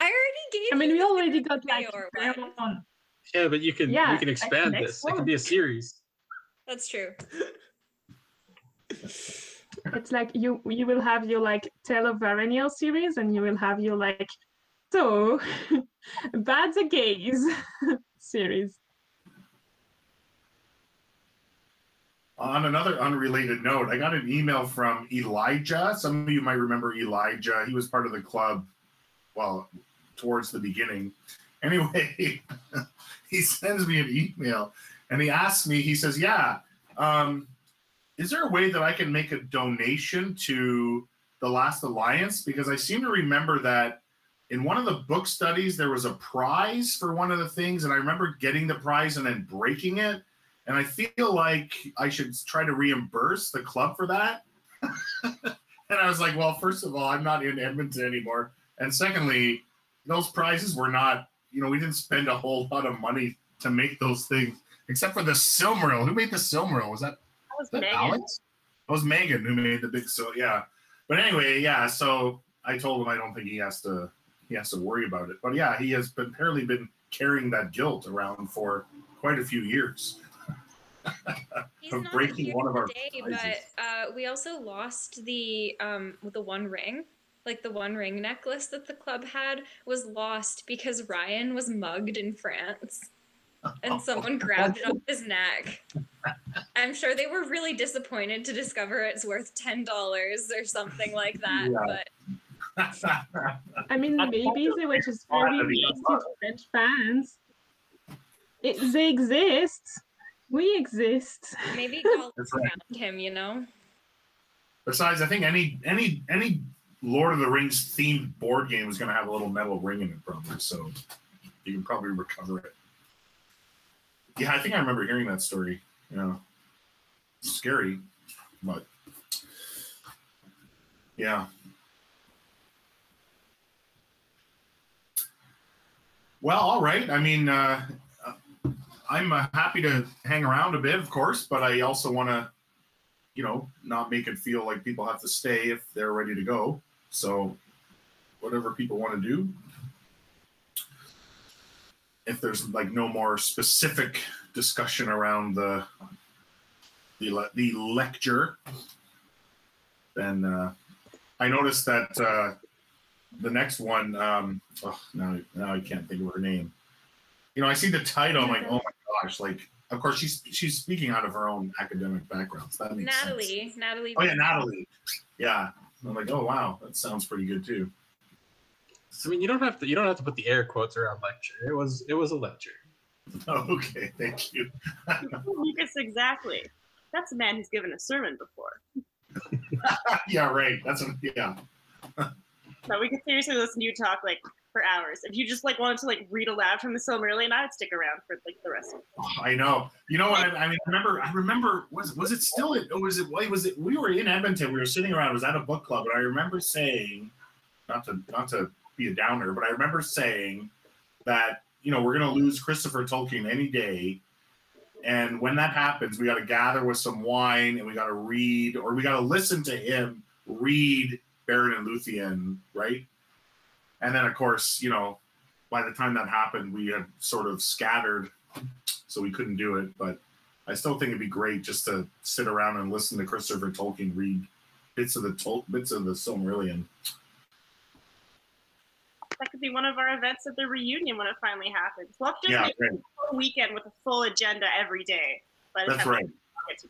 I 0.00 0.04
already 0.04 0.64
gave. 0.64 0.68
I 0.72 0.76
mean, 0.76 0.92
we 0.92 1.02
already 1.02 1.40
got 1.40 1.64
like 1.66 1.88
Bëor 1.88 2.36
one. 2.38 2.52
one. 2.56 2.84
yeah, 3.34 3.48
but 3.48 3.60
you 3.60 3.72
can 3.74 3.90
Yeah, 3.90 4.12
we 4.12 4.18
can 4.18 4.28
expand 4.30 4.72
next 4.72 4.86
this. 4.86 5.04
It 5.04 5.14
can 5.14 5.24
be 5.24 5.34
a 5.34 5.38
series. 5.38 6.00
That's 6.66 6.88
true. 6.88 7.12
It's 9.02 10.12
like 10.12 10.30
you 10.34 10.60
you 10.66 10.86
will 10.86 11.00
have 11.00 11.28
your 11.28 11.40
like 11.40 11.72
Varenial 11.86 12.70
series, 12.70 13.16
and 13.16 13.34
you 13.34 13.42
will 13.42 13.56
have 13.56 13.80
your 13.80 13.96
like 13.96 14.28
so 14.92 15.40
bad 16.32 16.74
the 16.74 16.84
gays 16.84 17.44
series. 18.18 18.76
On 22.38 22.64
another 22.64 22.98
unrelated 22.98 23.62
note, 23.62 23.90
I 23.90 23.98
got 23.98 24.14
an 24.14 24.26
email 24.26 24.66
from 24.66 25.06
Elijah. 25.12 25.94
Some 25.96 26.22
of 26.22 26.30
you 26.30 26.40
might 26.40 26.54
remember 26.54 26.94
Elijah. 26.94 27.64
He 27.66 27.74
was 27.74 27.86
part 27.86 28.06
of 28.06 28.12
the 28.12 28.22
club, 28.22 28.66
well, 29.34 29.68
towards 30.16 30.50
the 30.50 30.58
beginning. 30.58 31.12
Anyway, 31.62 32.40
he 33.28 33.42
sends 33.42 33.86
me 33.86 34.00
an 34.00 34.08
email 34.08 34.72
and 35.10 35.20
he 35.20 35.28
asks 35.28 35.68
me, 35.68 35.82
he 35.82 35.94
says, 35.94 36.18
Yeah, 36.18 36.60
um, 36.96 37.46
is 38.20 38.28
there 38.28 38.44
a 38.44 38.50
way 38.50 38.70
that 38.70 38.82
I 38.82 38.92
can 38.92 39.10
make 39.10 39.32
a 39.32 39.40
donation 39.40 40.36
to 40.44 41.08
the 41.40 41.48
Last 41.48 41.82
Alliance? 41.82 42.42
Because 42.42 42.68
I 42.68 42.76
seem 42.76 43.00
to 43.00 43.08
remember 43.08 43.58
that 43.60 44.02
in 44.50 44.62
one 44.62 44.76
of 44.76 44.84
the 44.84 45.04
book 45.08 45.26
studies, 45.26 45.74
there 45.74 45.88
was 45.88 46.04
a 46.04 46.12
prize 46.14 46.96
for 46.96 47.14
one 47.14 47.30
of 47.30 47.38
the 47.38 47.48
things, 47.48 47.84
and 47.84 47.92
I 47.94 47.96
remember 47.96 48.36
getting 48.38 48.66
the 48.66 48.74
prize 48.74 49.16
and 49.16 49.24
then 49.24 49.46
breaking 49.48 49.98
it. 49.98 50.20
And 50.66 50.76
I 50.76 50.84
feel 50.84 51.34
like 51.34 51.72
I 51.96 52.10
should 52.10 52.34
try 52.44 52.62
to 52.62 52.74
reimburse 52.74 53.50
the 53.52 53.62
club 53.62 53.96
for 53.96 54.06
that. 54.08 54.44
and 55.22 55.98
I 55.98 56.06
was 56.06 56.20
like, 56.20 56.36
well, 56.36 56.58
first 56.58 56.84
of 56.84 56.94
all, 56.94 57.08
I'm 57.08 57.24
not 57.24 57.44
in 57.44 57.58
Edmonton 57.58 58.04
anymore. 58.04 58.52
And 58.78 58.94
secondly, 58.94 59.62
those 60.04 60.28
prizes 60.28 60.76
were 60.76 60.90
not, 60.90 61.28
you 61.52 61.62
know, 61.62 61.70
we 61.70 61.78
didn't 61.80 61.94
spend 61.94 62.28
a 62.28 62.36
whole 62.36 62.68
lot 62.70 62.84
of 62.84 63.00
money 63.00 63.38
to 63.60 63.70
make 63.70 63.98
those 63.98 64.26
things, 64.26 64.58
except 64.90 65.14
for 65.14 65.22
the 65.22 65.32
Silmaril. 65.32 66.06
Who 66.06 66.12
made 66.12 66.30
the 66.30 66.36
Silmaril? 66.36 66.90
Was 66.90 67.00
that, 67.00 67.14
That 67.14 67.18
was 67.60 67.70
that 67.70 67.82
Megan. 67.82 67.96
Alex? 67.96 68.40
It 68.88 68.92
was 68.92 69.04
Megan 69.04 69.44
who 69.44 69.54
made 69.54 69.82
the 69.82 69.88
big 69.88 70.08
so 70.08 70.32
yeah. 70.34 70.62
But 71.08 71.18
anyway, 71.18 71.60
yeah, 71.60 71.86
so 71.86 72.40
I 72.64 72.78
told 72.78 73.02
him 73.02 73.08
I 73.08 73.16
don't 73.16 73.34
think 73.34 73.48
he 73.48 73.58
has 73.58 73.80
to 73.82 74.10
he 74.48 74.54
has 74.56 74.70
to 74.70 74.80
worry 74.80 75.06
about 75.06 75.30
it. 75.30 75.36
But 75.42 75.54
yeah, 75.54 75.78
he 75.78 75.90
has 75.92 76.10
been 76.10 76.26
apparently 76.26 76.64
been 76.64 76.88
carrying 77.10 77.50
that 77.50 77.72
guilt 77.72 78.06
around 78.08 78.48
for 78.48 78.86
quite 79.20 79.38
a 79.38 79.44
few 79.44 79.60
years. 79.60 80.20
He's 81.80 81.92
Of 81.92 82.04
not 82.04 82.12
breaking 82.12 82.46
here 82.46 82.56
one 82.56 82.66
of 82.66 82.76
our 82.76 82.86
today, 82.86 83.22
but 83.22 83.56
uh, 83.78 84.12
we 84.14 84.26
also 84.26 84.60
lost 84.60 85.24
the 85.24 85.76
um 85.80 86.14
with 86.22 86.34
the 86.34 86.42
one 86.42 86.66
ring. 86.66 87.04
Like 87.46 87.62
the 87.62 87.70
one 87.70 87.94
ring 87.94 88.20
necklace 88.20 88.66
that 88.68 88.86
the 88.86 88.94
club 88.94 89.24
had 89.24 89.62
was 89.86 90.04
lost 90.04 90.64
because 90.66 91.08
Ryan 91.08 91.54
was 91.54 91.70
mugged 91.70 92.16
in 92.16 92.34
France. 92.34 93.00
And 93.82 94.00
someone 94.02 94.38
grabbed 94.38 94.78
it 94.78 94.86
off 94.86 94.98
his 95.06 95.26
neck. 95.26 95.80
I'm 96.76 96.94
sure 96.94 97.14
they 97.14 97.26
were 97.26 97.44
really 97.44 97.72
disappointed 97.72 98.44
to 98.46 98.52
discover 98.52 99.00
it's 99.00 99.24
worth 99.24 99.54
ten 99.54 99.84
dollars 99.84 100.50
or 100.56 100.64
something 100.64 101.12
like 101.12 101.40
that. 101.40 101.68
Yeah. 101.70 101.78
But 101.86 102.08
I 103.90 103.96
mean, 103.96 104.16
That's 104.16 104.30
maybe 104.30 104.46
also 104.46 104.76
they 104.76 104.86
were 104.86 105.00
just 105.00 105.28
part 105.28 105.50
very 105.50 105.60
of 105.60 105.68
the 105.68 105.82
invested 105.88 106.28
French 106.40 106.62
fans. 106.72 107.36
It, 108.62 108.92
they 108.92 109.08
exist. 109.08 109.82
We 110.50 110.76
exist. 110.76 111.54
maybe 111.76 112.02
Gollum 112.06 112.30
That's 112.36 112.52
right. 112.52 112.62
found 112.62 112.96
him, 112.96 113.18
you 113.18 113.32
know. 113.32 113.66
Besides, 114.84 115.22
I 115.22 115.26
think 115.26 115.44
any 115.44 115.78
any 115.84 116.22
any 116.28 116.62
Lord 117.02 117.32
of 117.32 117.38
the 117.38 117.48
Rings 117.48 117.96
themed 117.96 118.38
board 118.38 118.68
game 118.68 118.88
is 118.88 118.98
going 118.98 119.08
to 119.08 119.14
have 119.14 119.28
a 119.28 119.32
little 119.32 119.48
metal 119.48 119.78
ring 119.78 120.02
in 120.02 120.10
it, 120.10 120.24
probably. 120.24 120.58
So 120.58 120.90
you 121.64 121.72
can 121.72 121.82
probably 121.82 122.10
recover 122.10 122.58
it. 122.58 122.74
Yeah, 124.38 124.52
I 124.52 124.58
think 124.58 124.74
I 124.74 124.78
remember 124.78 125.04
hearing 125.04 125.26
that 125.26 125.42
story. 125.42 125.80
You 126.10 126.16
know, 126.16 126.40
scary, 127.40 128.00
but 128.62 128.84
yeah. 131.16 131.46
Well, 136.42 136.58
all 136.58 136.80
right. 136.80 137.08
I 137.10 137.18
mean, 137.18 137.48
uh, 137.48 137.86
I'm 139.08 139.32
uh, 139.32 139.46
happy 139.52 139.82
to 139.82 140.06
hang 140.24 140.44
around 140.44 140.74
a 140.74 140.80
bit, 140.80 140.98
of 140.98 141.10
course, 141.10 141.46
but 141.46 141.62
I 141.62 141.82
also 141.82 142.10
want 142.10 142.30
to 142.30 142.50
you 143.34 143.46
know, 143.46 143.68
not 143.84 144.10
make 144.10 144.26
it 144.26 144.38
feel 144.38 144.66
like 144.66 144.84
people 144.84 145.06
have 145.06 145.20
to 145.20 145.28
stay 145.28 145.70
if 145.70 145.84
they're 145.94 146.12
ready 146.12 146.34
to 146.34 146.42
go. 146.42 146.80
So, 147.10 147.56
whatever 148.40 148.72
people 148.72 148.98
want 148.98 149.14
to 149.14 149.28
do. 149.28 149.48
If 152.26 152.40
there's 152.40 152.68
like 152.68 152.92
no 152.92 153.08
more 153.08 153.38
specific 153.38 154.20
discussion 154.54 155.08
around 155.08 155.54
the 155.54 155.84
the, 157.18 157.30
le- 157.30 157.50
the 157.54 157.72
lecture, 157.74 158.56
then 160.16 160.44
uh, 160.44 160.72
I 161.38 161.48
noticed 161.48 161.84
that 161.86 162.18
uh, 162.18 162.54
the 163.40 163.50
next 163.50 163.78
one, 163.78 164.16
um, 164.16 164.60
oh, 164.82 164.98
now 165.14 165.38
now 165.54 165.74
I 165.74 165.80
can't 165.80 166.08
think 166.08 166.22
of 166.22 166.32
her 166.32 166.40
name. 166.40 166.72
You 167.54 167.62
know, 167.62 167.68
I 167.68 167.74
see 167.74 167.90
the 167.90 168.02
title, 168.02 168.44
I'm 168.44 168.50
like, 168.50 168.66
oh 168.68 168.80
my 168.84 169.22
gosh, 169.22 169.40
like 169.40 169.68
of 169.90 170.00
course 170.00 170.18
she's 170.18 170.42
she's 170.50 170.78
speaking 170.78 171.10
out 171.10 171.24
of 171.24 171.32
her 171.32 171.48
own 171.48 171.72
academic 171.80 172.28
background. 172.28 172.72
So 172.72 172.84
that 172.84 172.96
makes 172.96 173.12
Natalie. 173.24 173.44
sense. 173.44 173.76
Natalie. 173.76 174.14
Oh 174.16 174.22
yeah, 174.22 174.34
Natalie. 174.34 174.86
Yeah. 175.38 175.70
I'm 176.06 176.14
like, 176.14 176.30
oh 176.30 176.44
wow, 176.44 176.78
that 176.82 176.96
sounds 176.96 177.26
pretty 177.26 177.44
good 177.44 177.64
too. 177.64 177.90
So, 179.10 179.28
I 179.28 179.30
mean, 179.32 179.42
you 179.42 179.48
don't 179.48 179.60
have 179.60 179.78
to 179.80 179.86
you 179.86 179.94
don't 179.94 180.06
have 180.06 180.16
to 180.16 180.22
put 180.22 180.36
the 180.36 180.46
air 180.46 180.64
quotes 180.64 180.96
around 180.96 181.18
lecture. 181.22 181.54
It 181.66 181.74
was 181.74 182.02
it 182.08 182.14
was 182.14 182.30
a 182.30 182.36
lecture. 182.36 182.70
Okay, 183.48 184.12
thank 184.18 184.52
you. 184.52 184.70
Lucas, 185.46 185.92
exactly. 185.96 186.62
That's 187.12 187.32
a 187.32 187.36
man 187.36 187.56
who's 187.56 187.68
given 187.68 187.92
a 187.92 187.98
sermon 187.98 188.36
before. 188.38 188.80
yeah, 190.28 190.50
right. 190.50 190.80
That's 190.84 191.02
a, 191.02 191.16
yeah. 191.22 191.56
No, 192.88 192.98
we 192.98 193.08
could 193.08 193.20
seriously 193.24 193.54
listen 193.54 193.80
to 193.80 193.86
you 193.86 193.94
talk 193.94 194.20
like 194.24 194.40
for 194.72 194.82
hours. 194.84 195.20
If 195.24 195.36
you 195.36 195.46
just 195.46 195.64
like 195.64 195.78
wanted 195.78 195.98
to 195.98 196.06
like 196.06 196.26
read 196.30 196.48
aloud 196.48 196.80
from 196.80 196.92
the 196.92 196.98
Silmarillion, 196.98 197.52
I 197.52 197.62
would 197.62 197.72
stick 197.72 197.90
around 197.92 198.20
for 198.26 198.40
like 198.46 198.56
the 198.64 198.70
rest 198.70 198.94
of 198.94 199.00
it. 199.00 199.06
Oh, 199.18 199.42
I 199.42 199.54
know. 199.54 199.90
You 200.08 200.18
know 200.18 200.30
what? 200.30 200.40
I, 200.40 200.64
I 200.64 200.68
mean, 200.68 200.78
I 200.86 200.90
remember. 200.90 201.20
I 201.22 201.32
remember. 201.32 201.86
Was 201.90 202.16
was 202.16 202.32
it 202.32 202.42
still? 202.42 202.76
Or 202.92 203.00
was 203.00 203.18
it? 203.18 203.28
Was 203.28 203.66
it? 203.66 203.78
We 203.78 203.96
were 203.96 204.10
in 204.10 204.28
Edmonton. 204.28 204.72
We 204.72 204.80
were 204.80 204.86
sitting 204.86 205.12
around. 205.12 205.30
It 205.30 205.34
was 205.34 205.44
at 205.44 205.56
a 205.56 205.60
book 205.60 205.84
club, 205.84 206.06
and 206.06 206.16
I 206.16 206.22
remember 206.22 206.60
saying, 206.60 207.30
not 207.88 208.04
to 208.04 208.22
not 208.30 208.48
to 208.48 208.70
be 208.96 209.08
a 209.08 209.14
downer, 209.14 209.52
but 209.52 209.64
I 209.64 209.68
remember 209.68 210.02
saying 210.02 210.70
that 211.24 211.62
you 211.82 211.90
know 211.90 212.02
we're 212.02 212.18
going 212.18 212.28
to 212.28 212.34
lose 212.34 212.60
Christopher 212.60 213.04
Tolkien 213.04 213.50
any 213.50 213.68
day, 213.68 214.20
and 215.04 215.40
when 215.40 215.56
that 215.56 215.70
happens, 215.70 216.18
we 216.18 216.26
got 216.26 216.36
to 216.36 216.44
gather 216.44 216.84
with 216.84 216.98
some 216.98 217.22
wine 217.22 217.78
and 217.78 217.86
we 217.86 217.94
got 217.94 218.06
to 218.06 218.14
read, 218.14 218.76
or 218.76 218.94
we 218.94 219.02
got 219.02 219.16
to 219.16 219.20
listen 219.20 219.62
to 219.64 219.76
him 219.76 220.22
read 220.46 221.18
Beren 221.48 221.76
and 221.76 221.86
Luthien, 221.86 222.58
right? 222.74 223.04
And 224.00 224.14
then, 224.14 224.24
of 224.24 224.34
course, 224.34 224.80
you 224.82 224.90
know, 224.90 225.18
by 225.70 225.82
the 225.82 225.92
time 225.92 226.14
that 226.14 226.28
happened, 226.28 226.72
we 226.72 226.88
had 226.88 227.06
sort 227.18 227.46
of 227.46 227.62
scattered, 227.62 228.30
so 229.06 229.20
we 229.20 229.30
couldn't 229.30 229.56
do 229.56 229.76
it. 229.76 229.96
But 229.98 230.18
I 230.66 230.74
still 230.74 230.98
think 230.98 231.08
it'd 231.08 231.20
be 231.20 231.26
great 231.26 231.62
just 231.62 231.84
to 231.86 232.06
sit 232.22 232.48
around 232.48 232.78
and 232.78 232.92
listen 232.92 233.18
to 233.18 233.24
Christopher 233.24 233.70
Tolkien 233.70 234.16
read 234.16 234.42
bits 234.94 235.16
of 235.16 235.22
the 235.22 235.32
Tol- 235.32 235.64
bits 235.70 235.92
of 235.92 236.04
the 236.04 236.12
Silmarillion. 236.12 236.84
That 239.40 239.50
could 239.50 239.60
be 239.60 239.70
one 239.70 239.84
of 239.86 239.96
our 239.98 240.16
events 240.16 240.46
at 240.46 240.54
the 240.56 240.66
reunion 240.66 241.16
when 241.16 241.26
it 241.26 241.34
finally 241.40 241.70
happens. 241.70 242.14
We'll 242.20 242.28
have 242.28 242.40
to 242.42 242.48
just 242.48 242.60
Yeah, 242.60 242.66
make 242.66 242.76
great. 242.76 242.92
a 242.92 243.28
full 243.30 243.38
weekend 243.38 243.74
with 243.74 243.86
a 243.86 243.92
full 244.04 244.22
agenda 244.24 244.66
every 244.78 245.04
day. 245.04 245.42
by 245.74 245.84
the 245.86 245.92
That's 245.94 246.06
right. 246.06 246.24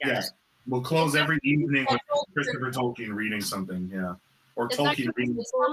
Get. 0.02 0.08
Yes, 0.08 0.30
we'll 0.66 0.80
close 0.82 1.14
every 1.16 1.38
evening 1.44 1.86
with 1.90 2.00
Christopher 2.34 2.70
Tolkien 2.70 3.14
reading 3.14 3.40
something. 3.40 3.88
Yeah, 3.92 4.14
or 4.56 4.68
Is 4.70 4.76
Tolkien 4.76 5.10
reading. 5.16 5.34
before 5.34 5.68